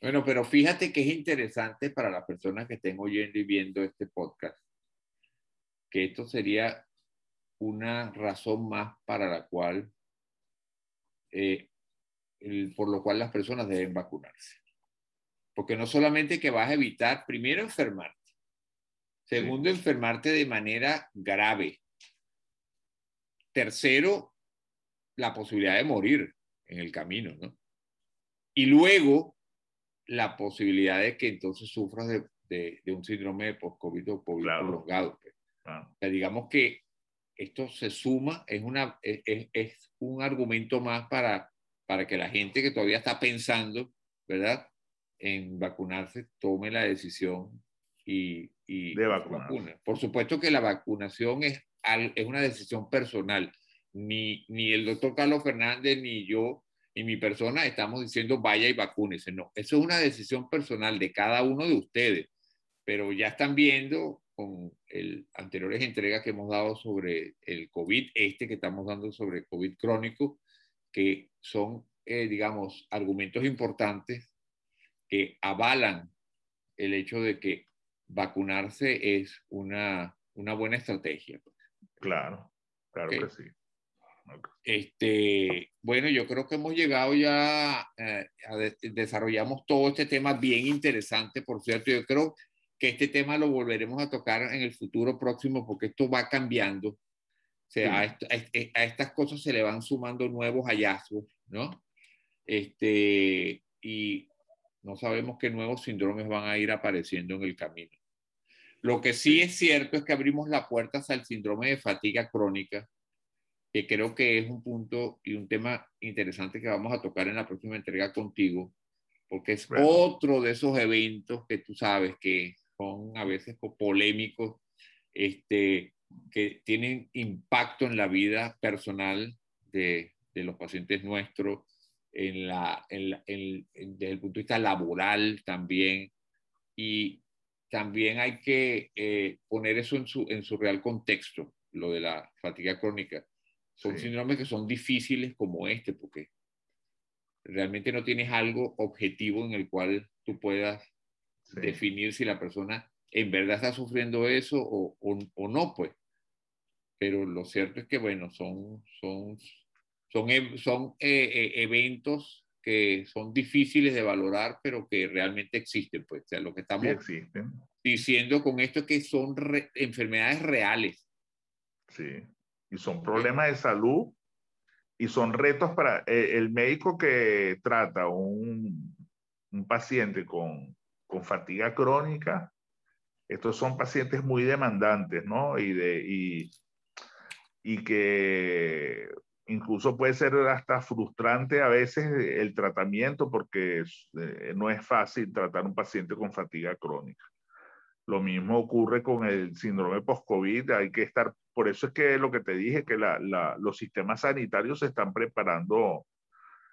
Bueno, 0.01 0.23
pero 0.25 0.45
fíjate 0.45 0.93
que 0.93 1.01
es 1.01 1.07
interesante 1.07 1.91
para 1.91 2.11
las 2.11 2.25
personas 2.25 2.69
que 2.69 2.75
estén 2.75 2.97
oyendo 2.99 3.39
y 3.39 3.45
viendo 3.45 3.83
este 3.83 4.07
podcast, 4.07 4.59
que 5.91 6.05
esto 6.05 6.27
sería 6.27 6.87
una 7.59 8.13
razón 8.13 8.69
más 8.69 8.95
para 9.05 9.29
la 9.29 9.47
cual, 9.47 9.91
eh, 11.33 11.71
por 12.75 12.89
lo 12.89 13.03
cual 13.03 13.19
las 13.19 13.31
personas 13.31 13.69
deben 13.69 13.95
vacunarse. 13.95 14.57
Porque 15.55 15.77
no 15.77 15.87
solamente 15.87 16.39
que 16.39 16.51
vas 16.51 16.71
a 16.71 16.75
evitar, 16.75 17.25
primero, 17.27 17.63
enfermarte. 17.63 18.33
Segundo, 19.25 19.69
enfermarte 19.69 20.31
de 20.31 20.47
manera 20.47 21.11
grave. 21.15 21.81
Tercero, 23.53 24.35
la 25.17 25.33
posibilidad 25.35 25.77
de 25.77 25.85
morir 25.85 26.35
en 26.67 26.79
el 26.79 26.93
camino, 26.93 27.35
¿no? 27.41 27.57
Y 28.55 28.67
luego, 28.67 29.37
la 30.07 30.37
posibilidad 30.37 31.01
de 31.01 31.17
que 31.17 31.29
entonces 31.29 31.69
sufras 31.69 32.09
de, 32.09 32.25
de, 32.49 32.93
un 32.93 33.05
síndrome 33.05 33.47
de 33.47 33.55
post-COVID 33.55 34.13
o 34.13 34.25
COVID 34.25 34.45
prolongado. 34.45 35.21
Pues. 35.21 36.13
digamos 36.13 36.49
que 36.49 36.83
esto 37.35 37.69
se 37.69 37.91
suma, 37.91 38.45
es, 38.47 38.63
una, 38.63 38.99
es, 39.03 39.49
es, 39.53 39.93
un 39.99 40.23
argumento 40.23 40.81
más 40.81 41.09
para, 41.09 41.53
para 41.87 42.07
que 42.07 42.17
la 42.17 42.29
gente 42.29 42.63
que 42.63 42.71
todavía 42.71 42.99
está 42.99 43.19
pensando, 43.19 43.93
¿verdad?, 44.29 44.67
en 45.19 45.59
vacunarse, 45.59 46.27
tome 46.39 46.71
la 46.71 46.83
decisión 46.83 47.63
y, 48.05 48.51
y 48.67 48.95
de. 48.95 49.79
Por 49.85 49.99
supuesto 49.99 50.39
que 50.39 50.51
la 50.51 50.61
vacunación 50.61 51.43
es, 51.43 51.63
es 52.15 52.27
una 52.27 52.41
decisión 52.41 52.91
personal. 52.91 53.53
Ni, 53.95 54.45
ni 54.49 54.73
el 54.73 54.85
doctor 54.85 55.15
Carlos 55.15 55.43
Fernández 55.43 56.03
ni 56.03 56.27
yo 56.27 56.67
y 56.97 57.05
mi 57.05 57.17
persona 57.17 57.67
estamos 57.67 58.03
diciendo 58.03 58.41
vaya 58.41 58.69
y 58.69 58.73
vacúnese. 58.73 59.33
No, 59.33 59.53
eso 59.55 59.77
es 59.77 59.85
una 59.85 59.99
decisión 59.99 60.49
personal 60.51 60.99
de 60.99 61.13
cada 61.13 61.43
uno 61.43 61.67
de 61.67 61.75
ustedes, 61.75 62.29
pero 62.85 63.13
ya 63.13 63.29
están 63.29 63.55
viendo 63.55 64.23
con 64.35 64.71
el 64.89 65.27
anteriores 65.35 65.83
entregas 65.83 66.23
que 66.23 66.31
hemos 66.31 66.51
dado 66.51 66.77
sobre 66.77 67.37
el 67.43 67.71
COVID, 67.71 68.11
este 68.15 68.47
que 68.47 68.55
estamos 68.55 68.87
dando 68.87 69.11
sobre 69.13 69.39
el 69.39 69.47
COVID 69.47 69.77
crónico, 69.79 70.41
que 70.97 71.29
son, 71.41 71.87
eh, 72.07 72.27
digamos, 72.27 72.89
argumentos 72.91 73.45
importantes 73.45 74.33
que 75.07 75.37
avalan 75.43 76.11
el 76.79 76.95
hecho 76.95 77.21
de 77.21 77.39
que 77.39 77.67
vacunarse 78.09 79.19
es 79.19 79.43
una, 79.51 80.17
una 80.33 80.55
buena 80.55 80.79
estrategia. 80.79 81.39
Claro, 81.97 82.51
claro 82.93 83.11
que 83.11 83.29
sí. 83.29 83.43
Este, 84.65 85.71
bueno, 85.83 86.09
yo 86.09 86.27
creo 86.27 86.49
que 86.49 86.55
hemos 86.55 86.75
llegado 86.75 87.13
ya, 87.13 87.87
eh, 87.99 88.31
desarrollamos 88.81 89.67
todo 89.67 89.89
este 89.89 90.07
tema 90.07 90.33
bien 90.33 90.67
interesante, 90.67 91.43
por 91.43 91.61
cierto. 91.61 91.91
Yo 91.91 92.07
creo 92.07 92.35
que 92.79 92.89
este 92.89 93.09
tema 93.09 93.37
lo 93.37 93.51
volveremos 93.51 94.03
a 94.03 94.09
tocar 94.09 94.55
en 94.55 94.63
el 94.63 94.73
futuro 94.73 95.19
próximo 95.19 95.67
porque 95.67 95.87
esto 95.89 96.09
va 96.09 96.27
cambiando. 96.31 96.99
O 97.67 97.71
sea, 97.71 98.01
a, 98.01 98.05
a, 98.05 98.85
estas 98.85 99.13
cosas 99.13 99.43
se 99.43 99.53
le 99.53 99.63
van 99.63 99.83
sumando 99.83 100.29
nuevos 100.29 100.67
hallazgos, 100.67 101.25
¿no? 101.49 101.83
Este, 102.47 103.65
y 103.83 104.29
no 104.83 104.97
sabemos 104.97 105.37
qué 105.39 105.51
nuevos 105.51 105.83
síndromes 105.83 106.29
van 106.29 106.49
a 106.49 106.59
ir 106.59 106.71
apareciendo 106.71 107.35
en 107.35 107.43
el 107.43 107.57
camino. 107.57 107.91
Lo 108.83 109.01
que 109.01 109.15
sí 109.15 109.41
es 109.41 109.57
cierto 109.57 109.97
es 109.97 110.05
que 110.05 110.13
abrimos 110.13 110.49
la 110.49 110.69
puerta 110.69 111.03
el 111.09 111.25
síndrome 111.25 111.71
de 111.71 111.77
fatiga 111.77 112.31
crónica, 112.31 112.89
que 113.73 113.85
creo 113.85 114.15
que 114.15 114.39
es 114.39 114.49
un 114.49 114.63
punto 114.63 115.21
y 115.25 115.35
un 115.35 115.49
tema 115.49 115.85
interesante 116.01 116.61
que 116.61 116.69
vamos 116.69 116.93
a 116.93 117.03
tocar 117.03 117.27
en 117.27 117.35
la 117.35 117.49
próxima 117.49 117.75
entrega 117.75 118.13
contigo, 118.13 118.73
porque 119.29 119.55
es 119.55 119.69
otro 119.77 120.41
de 120.41 120.53
esos 120.53 120.79
eventos 120.79 121.45
que 121.49 121.59
tú 121.59 121.75
sabes 121.75 122.15
que 122.21 122.55
son 122.77 123.17
a 123.17 123.25
veces 123.25 123.57
polémicos, 123.77 124.61
este, 125.13 125.96
que 126.31 126.63
tienen 126.65 127.09
impacto 127.13 127.87
en 127.87 127.97
la 127.97 128.07
vida 128.07 128.59
personal 128.61 129.37
de, 129.73 130.13
de 130.35 130.45
los 130.45 130.57
pacientes 130.57 131.05
nuestros, 131.05 131.65
en 132.13 132.47
la, 132.47 132.85
en 132.89 133.67
desde 133.75 134.11
el 134.13 134.21
punto 134.21 134.39
de 134.39 134.43
vista 134.43 134.59
laboral 134.59 135.43
también, 135.45 136.11
y 136.75 137.23
también 137.71 138.21
hay 138.21 138.41
que 138.41 138.91
eh, 138.95 139.39
poner 139.49 139.79
eso 139.79 139.97
en 139.97 140.07
su, 140.07 140.27
en 140.29 140.43
su 140.43 140.57
real 140.57 140.81
contexto, 140.81 141.55
lo 141.73 141.93
de 141.93 142.01
la 142.01 142.31
fatiga 142.41 142.79
crónica. 142.79 143.27
Son 143.75 143.99
síndromes 143.99 144.39
que 144.39 144.45
son 144.45 144.67
difíciles 144.67 145.35
como 145.37 145.69
este, 145.69 145.93
porque 145.93 146.31
realmente 147.45 147.93
no 147.93 148.05
tienes 148.05 148.31
algo 148.31 148.75
objetivo 148.79 149.45
en 149.45 149.53
el 149.53 149.69
cual 149.69 150.09
tú 150.25 150.39
puedas 150.39 150.83
definir 151.53 152.13
si 152.13 152.25
la 152.25 152.39
persona 152.39 152.91
en 153.11 153.31
verdad 153.31 153.57
está 153.57 153.73
sufriendo 153.73 154.29
eso 154.29 154.57
o, 154.59 154.97
o, 155.01 155.49
no, 155.49 155.75
pues. 155.75 155.93
Pero 156.99 157.25
lo 157.25 157.45
cierto 157.45 157.81
es 157.81 157.87
que, 157.87 157.99
bueno, 157.99 158.31
son, 158.31 158.83
son, 159.01 159.39
son, 160.09 160.59
son 160.59 160.95
eh, 160.99 161.31
eh, 161.33 161.63
eventos 161.63 162.47
que 162.63 163.05
son 163.07 163.33
difíciles 163.33 163.95
de 163.95 164.03
valorar, 164.03 164.59
pero 164.63 164.89
que 164.89 165.07
realmente 165.07 165.59
existen, 165.59 166.05
pues. 166.05 166.25
O 166.25 166.29
sea, 166.29 166.41
lo 166.41 166.53
que 166.53 166.63
estamos 166.63 166.87
diciendo 167.85 168.43
con 168.43 168.59
esto 168.59 168.81
es 168.81 168.87
que 168.87 169.01
son 169.01 169.37
enfermedades 169.75 170.43
reales. 170.43 171.07
Sí, 171.89 172.25
y 172.71 172.79
son 172.79 173.03
problemas 173.03 173.49
de 173.49 173.57
salud 173.57 174.13
y 174.99 175.09
son 175.09 175.33
retos 175.33 175.73
para 175.73 176.03
eh, 176.07 176.37
el 176.37 176.51
médico 176.51 176.99
que 176.99 177.61
trata 177.63 178.09
un, 178.09 178.97
un 179.53 179.67
paciente 179.67 180.25
con, 180.25 180.77
con, 181.07 181.23
fatiga 181.23 181.75
crónica. 181.75 182.53
Estos 183.29 183.57
son 183.57 183.77
pacientes 183.77 184.25
muy 184.25 184.43
demandantes, 184.43 185.25
¿no? 185.25 185.59
Y, 185.59 185.73
de, 185.73 186.03
y, 186.05 186.51
y 187.69 187.83
que 187.83 189.09
incluso 189.47 189.97
puede 189.97 190.15
ser 190.15 190.35
hasta 190.35 190.81
frustrante 190.83 191.63
a 191.63 191.69
veces 191.69 192.07
el 192.07 192.55
tratamiento 192.55 193.29
porque 193.29 193.81
eh, 193.81 194.53
no 194.55 194.71
es 194.71 194.87
fácil 194.87 195.33
tratar 195.33 195.65
un 195.65 195.75
paciente 195.75 196.15
con 196.15 196.33
fatiga 196.33 196.77
crónica. 196.77 197.25
Lo 198.07 198.23
mismo 198.23 198.57
ocurre 198.57 199.03
con 199.03 199.27
el 199.27 199.57
síndrome 199.57 200.01
post-COVID, 200.01 200.71
hay 200.71 200.93
que 200.93 201.03
estar, 201.03 201.33
por 201.53 201.67
eso 201.67 201.89
es 201.89 201.93
que 201.93 202.19
lo 202.19 202.31
que 202.31 202.39
te 202.39 202.55
dije, 202.55 202.85
que 202.85 202.97
la, 202.97 203.19
los 203.59 203.77
sistemas 203.77 204.21
sanitarios 204.21 204.79
se 204.79 204.87
están 204.87 205.13
preparando 205.13 206.07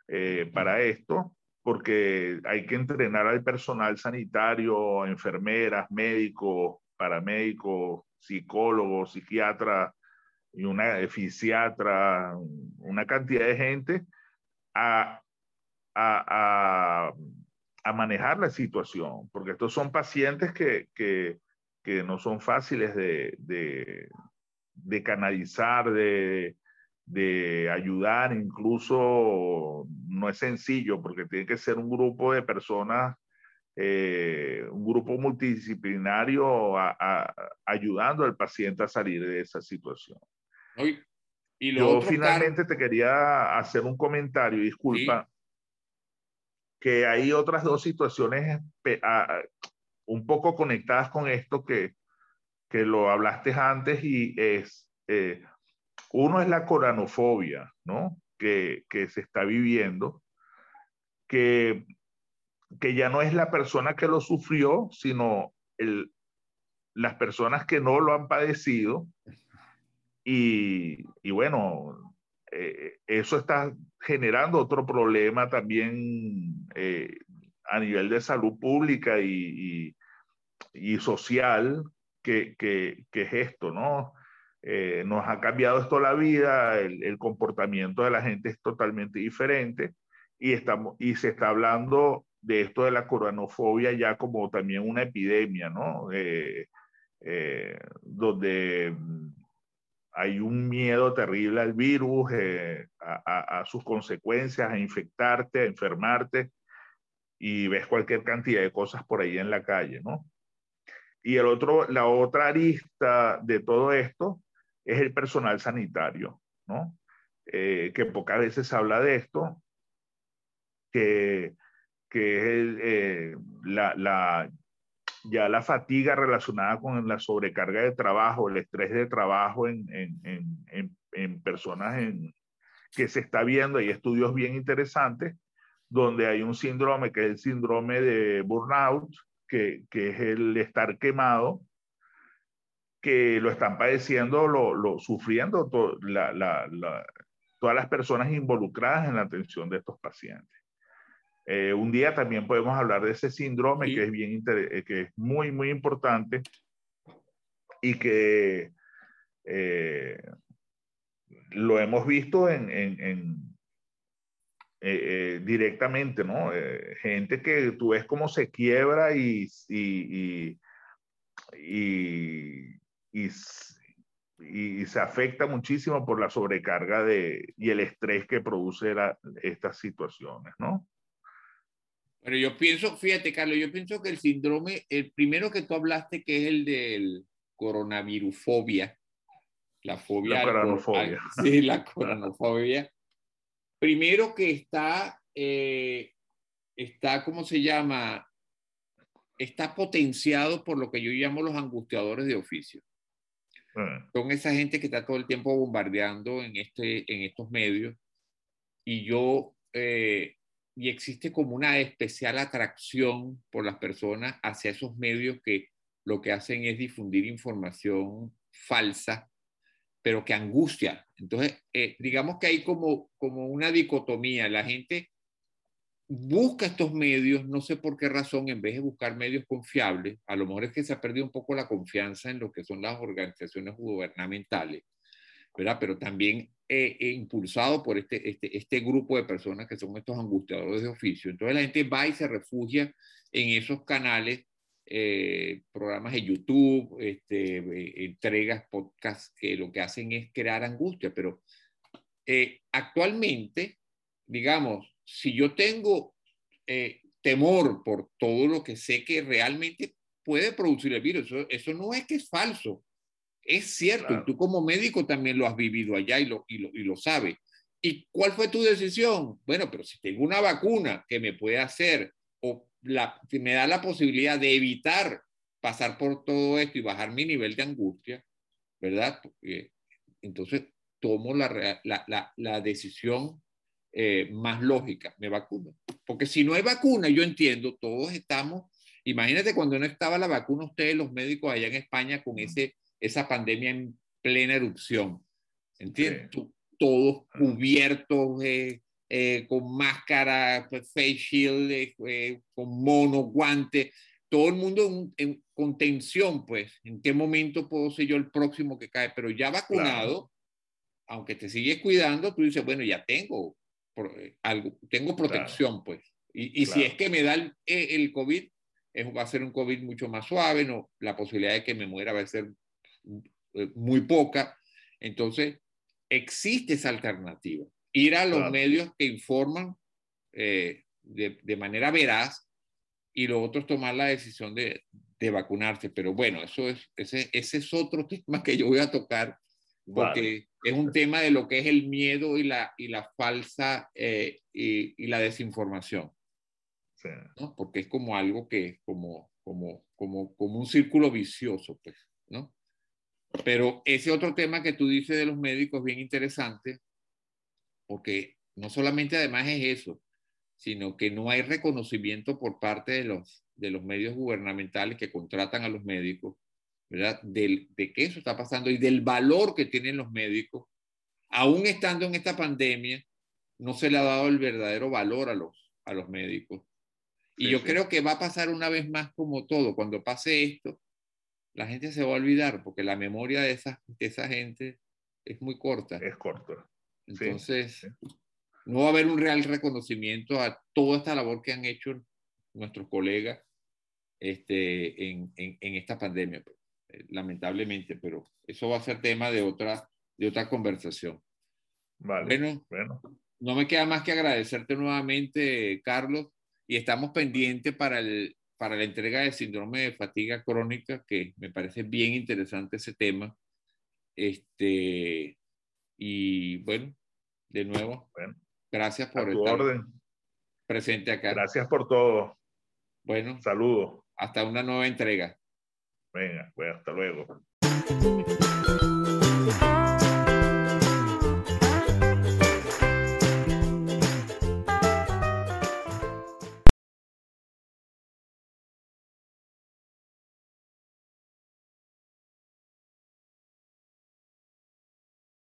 eh, 0.07 0.51
para 0.53 0.81
esto, 0.81 1.33
porque 1.63 2.39
hay 2.45 2.67
que 2.67 2.75
entrenar 2.75 3.25
al 3.25 3.43
personal 3.43 3.97
sanitario, 3.97 5.07
enfermeras, 5.07 5.89
médicos, 5.89 6.83
paramédicos, 6.97 8.03
psicólogos, 8.19 9.13
psiquiatras 9.13 9.91
y 10.53 10.65
una 10.65 11.07
fisiatra, 11.07 12.35
una 12.77 13.05
cantidad 13.05 13.45
de 13.45 13.57
gente 13.57 14.05
a, 14.73 15.21
a, 15.95 17.13
a 17.83 17.93
manejar 17.93 18.39
la 18.39 18.49
situación, 18.49 19.29
porque 19.31 19.51
estos 19.51 19.73
son 19.73 19.91
pacientes 19.91 20.53
que, 20.53 20.87
que, 20.95 21.39
que 21.83 22.03
no 22.03 22.17
son 22.17 22.39
fáciles 22.39 22.95
de, 22.95 23.35
de, 23.39 24.07
de 24.73 25.03
canalizar, 25.03 25.91
de, 25.91 26.55
de, 27.05 27.69
ayudar, 27.69 28.31
incluso 28.33 29.85
no 30.07 30.29
es 30.29 30.37
sencillo, 30.37 31.01
porque 31.01 31.25
tiene 31.25 31.45
que 31.45 31.57
ser 31.57 31.77
un 31.77 31.89
grupo 31.89 32.33
de 32.33 32.41
personas, 32.41 33.17
eh, 33.75 34.65
un 34.71 34.85
grupo 34.85 35.17
multidisciplinario 35.17 36.75
ayudando 37.65 38.23
al 38.23 38.37
paciente 38.37 38.83
a 38.83 38.87
salir 38.87 39.25
de 39.25 39.41
esa 39.41 39.61
situación. 39.61 40.19
Y 41.59 41.75
Yo 41.75 42.01
finalmente 42.01 42.65
te 42.65 42.77
quería 42.77 43.57
hacer 43.57 43.81
un 43.81 43.95
comentario, 43.95 44.59
disculpa 44.59 45.29
que 46.83 47.05
hay 47.07 47.31
otras 47.31 47.63
dos 47.63 47.81
situaciones 47.81 48.59
un 50.05 50.25
poco 50.25 50.53
conectadas 50.53 51.09
con 51.09 51.29
esto 51.29 51.63
que, 51.63 51.95
que 52.69 52.83
lo 52.83 53.09
hablaste 53.09 53.53
antes 53.53 54.03
y 54.03 54.35
es, 54.37 54.85
eh, 55.07 55.41
uno 56.11 56.41
es 56.41 56.49
la 56.49 56.65
coranofobia, 56.65 57.71
¿no? 57.85 58.17
Que, 58.37 58.83
que, 58.89 59.07
se 59.07 59.21
está 59.21 59.45
viviendo, 59.45 60.21
que, 61.29 61.85
que 62.81 62.95
ya 62.95 63.07
no 63.07 63.21
es 63.21 63.33
la 63.33 63.49
persona 63.49 63.95
que 63.95 64.09
lo 64.09 64.19
sufrió, 64.19 64.89
sino 64.91 65.53
el, 65.77 66.11
las 66.93 67.15
personas 67.15 67.65
que 67.65 67.79
no 67.79 68.01
lo 68.01 68.13
han 68.13 68.27
padecido. 68.27 69.07
Y, 70.23 71.03
y 71.21 71.31
bueno, 71.31 72.13
eh, 72.55 72.99
eso 73.07 73.37
está 73.37 73.73
generando 73.99 74.59
otro 74.59 74.85
problema 74.85 75.49
también 75.49 76.67
eh, 76.75 77.17
a 77.65 77.79
nivel 77.79 78.09
de 78.09 78.21
salud 78.21 78.59
pública 78.59 79.19
y, 79.19 79.95
y, 80.73 80.97
social, 80.97 81.83
que, 82.21 82.55
que, 82.57 83.05
que, 83.11 83.23
es 83.23 83.33
esto, 83.33 83.71
¿no? 83.71 84.13
Eh, 84.61 85.03
nos 85.05 85.27
ha 85.27 85.39
cambiado 85.39 85.79
esto 85.79 85.99
la 85.99 86.13
vida, 86.13 86.79
el, 86.79 87.03
el, 87.03 87.17
comportamiento 87.17 88.03
de 88.03 88.11
la 88.11 88.21
gente 88.21 88.49
es 88.49 88.61
totalmente 88.61 89.19
diferente 89.19 89.95
y, 90.37 90.53
estamos, 90.53 90.95
y 90.99 91.15
se 91.15 91.29
está 91.29 91.49
hablando 91.49 92.25
de 92.41 92.61
esto 92.61 92.83
de 92.83 92.91
la 92.91 93.07
coronofobia 93.07 93.93
ya 93.93 94.17
como 94.17 94.49
también 94.49 94.87
una 94.87 95.03
epidemia, 95.03 95.69
¿no? 95.69 96.09
donde 98.01 98.95
hay 100.13 100.39
un 100.39 100.69
miedo 100.69 101.13
terrible 101.13 101.61
al 101.61 101.73
virus, 101.73 102.31
eh, 102.33 102.87
a, 102.99 103.63
sus 103.65 103.83
consecuencias, 103.83 104.69
a 104.69 104.77
infectarte, 104.77 105.61
a 105.61 105.65
enfermarte, 105.65 106.51
y 107.39 107.67
ves 107.67 107.87
cualquier 107.87 108.23
cantidad 108.23 108.61
de 108.61 108.71
cosas 108.71 109.03
por 109.05 109.21
ahí 109.21 109.37
en 109.37 109.49
la 109.49 109.63
calle, 109.63 110.01
¿no? 110.03 110.25
Y 111.23 111.37
el 111.37 111.47
otro, 111.47 111.87
la 111.89 112.05
otra 112.05 112.47
arista 112.47 113.39
de 113.41 113.59
todo 113.59 113.91
esto 113.91 114.41
es 114.85 114.99
el 114.99 115.13
personal 115.13 115.59
sanitario, 115.59 116.41
¿no? 116.67 116.97
Eh, 117.45 117.91
que 117.93 118.05
pocas 118.05 118.39
veces 118.39 118.67
se 118.67 118.75
habla 118.75 119.01
de 119.01 119.15
esto, 119.15 119.61
que, 120.91 121.55
que 122.09 122.37
es 122.37 122.77
eh, 122.81 123.35
la, 123.63 123.95
la, 123.95 124.49
ya 125.23 125.49
la 125.49 125.61
fatiga 125.61 126.15
relacionada 126.15 126.79
con 126.79 127.07
la 127.07 127.19
sobrecarga 127.19 127.81
de 127.81 127.91
trabajo, 127.91 128.49
el 128.49 128.57
estrés 128.57 128.91
de 128.91 129.05
trabajo 129.05 129.67
en, 129.67 129.87
en, 129.93 130.65
en, 130.67 130.97
en 131.13 131.41
personas 131.41 132.01
que 132.91 133.07
se 133.07 133.21
está 133.21 133.43
viendo, 133.43 133.79
hay 133.79 133.89
estudios 133.89 134.33
bien 134.33 134.55
interesantes, 134.55 135.37
donde 135.89 136.27
hay 136.27 136.41
un 136.41 136.55
síndrome 136.55 137.11
que 137.11 137.21
es 137.21 137.25
el 137.27 137.37
síndrome 137.37 138.01
de 138.01 138.41
burnout, 138.41 139.09
que, 139.47 139.83
que 139.89 140.09
es 140.09 140.19
el 140.19 140.57
estar 140.57 140.97
quemado, 140.97 141.61
que 143.01 143.39
lo 143.41 143.51
están 143.51 143.77
padeciendo, 143.77 144.47
lo, 144.47 144.73
lo 144.73 144.97
sufriendo 144.97 145.69
todas 145.69 147.75
las 147.75 147.89
personas 147.89 148.31
involucradas 148.31 149.09
en 149.09 149.15
la 149.15 149.23
atención 149.23 149.69
de 149.69 149.77
estos 149.77 149.99
pacientes. 149.99 150.62
Eh, 151.45 151.73
un 151.73 151.91
día 151.91 152.13
también 152.15 152.47
podemos 152.47 152.77
hablar 152.77 153.03
de 153.03 153.11
ese 153.11 153.29
síndrome 153.29 153.93
que 153.93 154.03
es 154.03 154.11
bien 154.11 154.41
eh, 154.47 154.83
que 154.85 155.01
es 155.01 155.11
muy 155.17 155.51
muy 155.51 155.69
importante 155.69 156.41
y 157.81 157.95
que 157.95 158.71
eh, 159.43 160.17
lo 161.51 161.79
hemos 161.79 162.07
visto 162.07 162.49
en, 162.49 162.69
en, 162.69 163.53
directamente, 165.45 166.25
¿no? 166.25 166.51
gente 167.01 167.41
que 167.41 167.71
tú 167.71 167.89
ves 167.89 168.03
cómo 168.03 168.27
se 168.27 168.49
quiebra 168.49 169.15
y, 169.15 169.47
y, 169.69 170.59
y, 171.55 172.79
y 173.13 174.85
se 174.85 174.99
afecta 174.99 175.47
muchísimo 175.47 176.05
por 176.05 176.19
la 176.19 176.29
sobrecarga 176.29 177.03
de, 177.03 177.53
y 177.55 177.69
el 177.69 177.79
estrés 177.79 178.27
que 178.27 178.41
produce 178.41 178.93
estas 179.41 179.79
situaciones, 179.79 180.53
¿no? 180.59 180.85
Pero 182.23 182.37
yo 182.37 182.57
pienso, 182.57 182.95
fíjate, 182.95 183.33
Carlos, 183.33 183.57
yo 183.57 183.71
pienso 183.71 184.01
que 184.01 184.09
el 184.09 184.17
síndrome, 184.17 184.85
el 184.89 185.11
primero 185.11 185.51
que 185.51 185.63
tú 185.63 185.73
hablaste, 185.73 186.23
que 186.23 186.37
es 186.37 186.47
el 186.47 186.65
del 186.65 187.25
coronavirufobia, 187.55 188.97
la 189.83 189.97
fobia. 189.97 190.35
La 190.35 190.43
coronofobia. 190.43 191.19
sí, 191.43 191.61
la 191.61 191.83
coronofobia. 191.93 192.89
Primero 193.79 194.33
que 194.33 194.51
está, 194.51 195.21
eh, 195.35 196.13
está, 196.77 197.25
¿cómo 197.25 197.43
se 197.43 197.61
llama? 197.61 198.25
Está 199.37 199.75
potenciado 199.75 200.63
por 200.63 200.77
lo 200.77 200.89
que 200.89 201.01
yo 201.01 201.11
llamo 201.11 201.41
los 201.41 201.55
angustiadores 201.55 202.25
de 202.25 202.35
oficio. 202.35 202.81
Ah. 203.75 204.07
Son 204.13 204.31
esa 204.31 204.53
gente 204.53 204.79
que 204.79 204.85
está 204.85 205.05
todo 205.05 205.17
el 205.17 205.27
tiempo 205.27 205.57
bombardeando 205.57 206.41
en, 206.41 206.55
este, 206.55 207.11
en 207.13 207.23
estos 207.23 207.51
medios. 207.51 207.95
Y 208.85 209.03
yo, 209.03 209.55
eh, 209.73 210.37
y 210.75 210.89
existe 210.89 211.31
como 211.31 211.55
una 211.55 211.79
especial 211.79 212.37
atracción 212.39 213.43
por 213.51 213.65
las 213.65 213.77
personas 213.77 214.35
hacia 214.41 214.71
esos 214.71 214.97
medios 214.97 215.37
que 215.43 215.69
lo 216.05 216.21
que 216.21 216.31
hacen 216.31 216.65
es 216.65 216.77
difundir 216.77 217.25
información 217.25 218.35
falsa, 218.51 219.29
pero 220.01 220.25
que 220.25 220.33
angustia. 220.33 221.07
Entonces, 221.17 221.63
eh, 221.71 221.95
digamos 221.99 222.37
que 222.39 222.47
hay 222.47 222.63
como, 222.63 223.11
como 223.17 223.47
una 223.47 223.71
dicotomía. 223.71 224.49
La 224.49 224.63
gente 224.63 225.11
busca 226.07 226.65
estos 226.65 226.93
medios, 226.93 227.47
no 227.47 227.61
sé 227.61 227.77
por 227.77 227.97
qué 227.97 228.09
razón, 228.09 228.49
en 228.49 228.61
vez 228.61 228.75
de 228.75 228.81
buscar 228.81 229.15
medios 229.15 229.45
confiables, 229.47 230.19
a 230.27 230.35
lo 230.35 230.45
mejor 230.45 230.65
es 230.65 230.71
que 230.73 230.83
se 230.83 230.93
ha 230.93 231.01
perdido 231.01 231.25
un 231.25 231.31
poco 231.31 231.55
la 231.55 231.67
confianza 231.67 232.29
en 232.29 232.39
lo 232.39 232.51
que 232.51 232.63
son 232.63 232.81
las 232.81 232.99
organizaciones 232.99 233.75
gubernamentales, 233.75 234.83
¿verdad? 235.55 235.77
Pero 235.79 235.97
también 235.97 236.49
eh, 236.67 236.97
eh, 236.99 237.09
impulsado 237.11 237.83
por 237.83 237.97
este, 237.97 238.29
este, 238.29 238.57
este 238.57 238.79
grupo 238.79 239.17
de 239.17 239.25
personas 239.25 239.67
que 239.67 239.77
son 239.77 239.95
estos 239.97 240.17
angustiadores 240.17 240.81
de 240.81 240.87
oficio. 240.87 241.29
Entonces 241.29 241.55
la 241.55 241.61
gente 241.61 241.83
va 241.83 242.07
y 242.07 242.13
se 242.13 242.27
refugia 242.27 242.93
en 243.31 243.49
esos 243.49 243.83
canales, 243.83 244.45
eh, 244.85 245.61
programas 245.71 246.13
de 246.13 246.21
YouTube, 246.23 246.97
este, 246.99 248.05
entregas, 248.05 248.65
podcasts, 248.71 249.33
que 249.37 249.55
lo 249.55 249.71
que 249.71 249.81
hacen 249.81 250.11
es 250.13 250.31
crear 250.33 250.63
angustia. 250.63 251.13
Pero 251.13 251.41
actualmente, 252.71 253.79
digamos, 254.25 254.95
si 255.05 255.35
yo 255.35 255.53
tengo 255.53 256.15
temor 257.21 257.83
por 257.83 258.09
todo 258.17 258.47
lo 258.47 258.63
que 258.63 258.77
sé 258.77 259.03
que 259.03 259.21
realmente 259.21 259.95
puede 260.23 260.53
producir 260.53 260.93
el 260.93 261.01
virus, 261.01 261.25
eso, 261.25 261.47
eso 261.49 261.73
no 261.73 261.93
es 261.93 262.05
que 262.05 262.15
es 262.15 262.29
falso, 262.29 262.83
es 263.45 263.75
cierto, 263.75 264.13
y 264.13 264.25
tú 264.25 264.37
como 264.37 264.61
médico 264.61 265.05
también 265.05 265.37
lo 265.37 265.47
has 265.47 265.55
vivido 265.55 265.95
allá 265.95 266.19
y 266.19 266.25
lo, 266.25 266.45
y 266.47 266.59
lo, 266.59 266.69
y 266.73 266.83
lo 266.83 266.95
sabes. 266.95 267.35
¿Y 267.81 268.07
cuál 268.11 268.31
fue 268.31 268.47
tu 268.47 268.61
decisión? 268.61 269.39
Bueno, 269.45 269.69
pero 269.69 269.83
si 269.83 269.99
tengo 269.99 270.23
una 270.23 270.39
vacuna 270.39 271.05
que 271.07 271.19
me 271.19 271.33
puede 271.33 271.59
hacer 271.59 272.13
o 272.41 272.67
la, 272.81 273.19
que 273.29 273.39
me 273.39 273.53
da 273.53 273.67
la 273.67 273.81
posibilidad 273.81 274.39
de 274.39 274.55
evitar 274.55 275.21
pasar 275.59 275.97
por 275.97 276.23
todo 276.23 276.59
esto 276.59 276.77
y 276.77 276.81
bajar 276.81 277.11
mi 277.11 277.25
nivel 277.25 277.55
de 277.55 277.63
angustia, 277.63 278.23
¿verdad? 278.79 279.19
entonces 280.21 280.63
tomo 280.99 281.33
la, 281.33 281.81
la, 281.83 282.33
la, 282.37 282.61
decisión 282.61 283.41
eh, 283.91 284.29
más 284.31 284.61
lógica, 284.61 285.13
me 285.17 285.29
vacuno. 285.29 285.75
Porque 286.05 286.25
si 286.25 286.43
no 286.43 286.53
hay 286.53 286.61
vacuna, 286.61 287.09
yo 287.09 287.23
entiendo, 287.23 287.77
todos 287.79 288.13
estamos, 288.13 288.63
imagínate 289.03 289.53
cuando 289.53 289.77
no 289.77 289.85
estaba 289.85 290.17
la 290.17 290.27
vacuna, 290.27 290.65
ustedes 290.65 290.95
los 290.95 291.11
médicos 291.11 291.51
allá 291.51 291.67
en 291.67 291.75
España 291.75 292.23
con 292.23 292.39
ese 292.39 292.75
esa 293.03 293.27
pandemia 293.27 293.69
en 293.71 293.99
plena 294.21 294.55
erupción. 294.55 295.21
¿Entiendes? 295.77 296.29
Todos 296.79 297.25
cubiertos, 297.37 298.41
eh, 298.43 298.81
eh, 299.09 299.45
con 299.47 299.75
máscara, 299.75 300.65
pues, 300.69 300.87
face 300.93 301.15
shield, 301.15 301.71
eh, 301.71 302.41
con 302.55 302.81
mono, 302.81 303.23
guantes, 303.23 303.93
todo 304.29 304.47
el 304.47 304.55
mundo 304.55 305.11
en, 305.17 305.43
con 305.53 305.77
tensión, 305.77 306.45
pues, 306.45 306.79
¿en 306.83 307.01
qué 307.01 307.13
momento 307.13 307.67
puedo 307.67 307.91
ser 307.91 308.07
yo 308.07 308.15
el 308.15 308.31
próximo 308.31 308.79
que 308.79 308.89
cae? 308.89 309.11
Pero 309.13 309.29
ya 309.29 309.51
vacunado, 309.51 310.31
aunque 311.07 311.35
te 311.35 311.49
sigues 311.49 311.81
cuidando, 311.81 312.33
tú 312.33 312.43
dices, 312.43 312.63
bueno, 312.63 312.83
ya 312.83 313.03
tengo 313.03 313.55
algo, 314.41 314.79
tengo 314.89 315.15
protección, 315.15 315.83
pues. 315.83 316.01
Y, 316.33 316.63
y 316.63 316.65
si 316.65 316.83
es 316.83 316.95
que 316.95 317.09
me 317.09 317.21
da 317.21 317.35
el, 317.35 317.53
el 317.65 318.11
COVID, 318.11 318.47
va 319.15 319.21
a 319.21 319.27
ser 319.27 319.43
un 319.43 319.51
COVID 319.51 319.83
mucho 319.83 320.07
más 320.07 320.25
suave, 320.25 320.63
no, 320.63 320.89
la 320.99 321.15
posibilidad 321.15 321.53
de 321.53 321.63
que 321.63 321.75
me 321.75 321.85
muera 321.85 322.13
va 322.13 322.21
a 322.21 322.27
ser 322.27 322.45
eh, 322.45 322.53
muy 323.75 324.01
poca. 324.01 324.57
Entonces, 324.99 325.59
existe 326.09 326.73
esa 326.73 326.89
alternativa. 326.89 327.65
Ir 327.91 328.15
a 328.15 328.25
los 328.25 328.49
medios 328.49 328.89
que 328.97 329.05
informan 329.05 329.75
eh, 330.31 330.83
de, 331.03 331.37
de, 331.43 331.57
manera 331.57 331.91
veraz 331.91 332.49
y 333.13 333.27
los 333.27 333.43
otros 333.43 333.67
tomar 333.67 333.93
la 333.93 334.05
decisión 334.05 334.55
de, 334.55 334.83
de, 335.19 335.29
vacunarse. 335.29 335.89
Pero 335.89 336.13
bueno, 336.13 336.41
eso 336.41 336.69
es, 336.69 336.89
ese, 336.95 337.29
ese 337.33 337.57
es 337.57 337.73
otro 337.73 338.07
tema 338.07 338.41
que 338.41 338.57
yo 338.57 338.67
voy 338.67 338.79
a 338.79 338.91
tocar 338.91 339.37
porque 339.85 340.47
es 340.63 340.73
un 340.73 340.93
tema 340.93 341.19
de 341.19 341.31
lo 341.31 341.47
que 341.47 341.59
es 341.59 341.65
el 341.65 341.87
miedo 341.87 342.37
y 342.37 342.43
la, 342.43 342.73
y 342.77 342.87
la 342.87 343.11
falsa 343.17 343.91
eh, 343.93 344.39
y, 344.53 345.03
y, 345.03 345.07
la 345.07 345.19
desinformación. 345.19 346.11
¿no? 347.37 347.53
Porque 347.55 347.81
es 347.81 347.87
como 347.87 348.15
algo 348.15 348.47
que 348.47 348.65
es 348.65 348.79
como, 348.85 349.29
como, 349.43 349.85
como, 349.95 350.33
como 350.35 350.59
un 350.59 350.65
círculo 350.65 351.11
vicioso, 351.11 351.79
pues, 351.83 351.97
¿no? 352.29 352.53
Pero 353.43 353.81
ese 353.85 354.11
otro 354.11 354.35
tema 354.35 354.61
que 354.61 354.73
tú 354.73 354.87
dices 354.87 355.17
de 355.17 355.25
los 355.25 355.37
médicos 355.37 355.79
es 355.79 355.85
bien 355.85 355.99
interesante, 355.99 356.79
porque 357.87 358.37
no 358.55 358.69
solamente 358.69 359.17
además 359.17 359.47
es 359.47 359.79
eso, 359.79 360.01
sino 360.55 360.95
que 360.95 361.11
no 361.11 361.29
hay 361.29 361.41
reconocimiento 361.41 362.39
por 362.39 362.59
parte 362.59 362.93
de 362.93 363.03
los, 363.05 363.43
de 363.55 363.71
los 363.71 363.83
medios 363.83 364.15
gubernamentales 364.15 364.97
que 364.97 365.11
contratan 365.11 365.63
a 365.63 365.69
los 365.69 365.83
médicos, 365.83 366.35
¿verdad? 366.89 367.19
Del, 367.23 367.67
de 367.75 367.91
qué 367.91 368.05
eso 368.05 368.19
está 368.19 368.37
pasando 368.37 368.69
y 368.69 368.77
del 368.77 369.01
valor 369.01 369.55
que 369.55 369.65
tienen 369.65 369.97
los 369.97 370.11
médicos. 370.11 370.67
Aún 371.29 371.65
estando 371.65 372.05
en 372.05 372.15
esta 372.15 372.37
pandemia, 372.37 373.03
no 373.59 373.73
se 373.73 373.89
le 373.89 373.97
ha 373.97 374.03
dado 374.03 374.27
el 374.27 374.37
verdadero 374.37 374.89
valor 374.89 375.29
a 375.29 375.35
los, 375.35 375.71
a 375.85 375.93
los 375.93 376.07
médicos. 376.07 376.61
Y 377.35 377.49
yo 377.49 377.63
creo 377.63 377.89
que 377.89 378.01
va 378.01 378.11
a 378.11 378.19
pasar 378.19 378.49
una 378.49 378.69
vez 378.69 378.87
más 378.87 379.11
como 379.13 379.47
todo. 379.47 379.75
Cuando 379.75 380.03
pase 380.03 380.43
esto, 380.43 380.79
la 381.53 381.67
gente 381.67 381.91
se 381.91 382.03
va 382.03 382.13
a 382.13 382.17
olvidar 382.17 382.63
porque 382.63 382.83
la 382.83 382.95
memoria 382.95 383.41
de 383.41 383.51
esa, 383.51 383.81
de 383.87 384.05
esa 384.05 384.27
gente 384.27 384.79
es 385.25 385.41
muy 385.41 385.57
corta. 385.57 385.97
Es 385.97 386.17
corta. 386.17 386.53
Entonces, 387.07 387.85
no 388.65 388.81
va 388.81 388.87
a 388.87 388.89
haber 388.89 389.07
un 389.07 389.19
real 389.19 389.43
reconocimiento 389.43 390.39
a 390.39 390.59
toda 390.73 390.97
esta 390.97 391.15
labor 391.15 391.41
que 391.41 391.53
han 391.53 391.65
hecho 391.65 392.01
nuestros 392.53 392.87
colegas 392.87 393.41
este, 394.19 395.09
en, 395.09 395.31
en, 395.35 395.57
en 395.59 395.75
esta 395.75 395.97
pandemia, 395.97 396.41
pues, 396.43 396.57
eh, 396.89 397.05
lamentablemente, 397.09 397.97
pero 397.97 398.25
eso 398.47 398.69
va 398.69 398.77
a 398.77 398.81
ser 398.81 399.01
tema 399.01 399.31
de 399.31 399.41
otra, 399.41 399.89
de 400.17 400.27
otra 400.27 400.49
conversación. 400.49 401.21
Vale. 401.99 402.25
Bueno, 402.25 402.65
bueno, 402.69 403.01
no 403.39 403.55
me 403.55 403.67
queda 403.67 403.85
más 403.85 404.03
que 404.03 404.13
agradecerte 404.13 404.75
nuevamente, 404.75 405.81
Carlos, 405.83 406.27
y 406.67 406.77
estamos 406.77 407.11
pendientes 407.11 407.75
para 407.75 407.99
el, 407.99 408.35
para 408.63 408.77
la 408.77 408.85
entrega 408.85 409.19
de 409.19 409.33
síndrome 409.33 409.81
de 409.81 409.91
fatiga 409.91 410.41
crónica, 410.41 411.03
que 411.05 411.33
me 411.35 411.51
parece 411.51 411.83
bien 411.83 412.13
interesante 412.13 412.77
ese 412.77 412.93
tema. 412.93 413.35
Este, 414.15 415.37
y 415.97 416.63
bueno, 416.63 416.95
de 417.49 417.65
nuevo, 417.65 418.09
gracias 418.71 419.11
por 419.11 419.29
estar 419.29 419.59
presente 420.65 421.11
acá. 421.11 421.33
Gracias 421.33 421.67
por 421.67 421.89
todo. 421.89 422.37
Bueno, 423.03 423.37
saludos. 423.41 424.05
Hasta 424.15 424.45
una 424.45 424.63
nueva 424.63 424.87
entrega. 424.87 425.37
Venga, 426.13 426.49
pues 426.55 426.73
hasta 426.73 426.93
luego. 426.93 427.43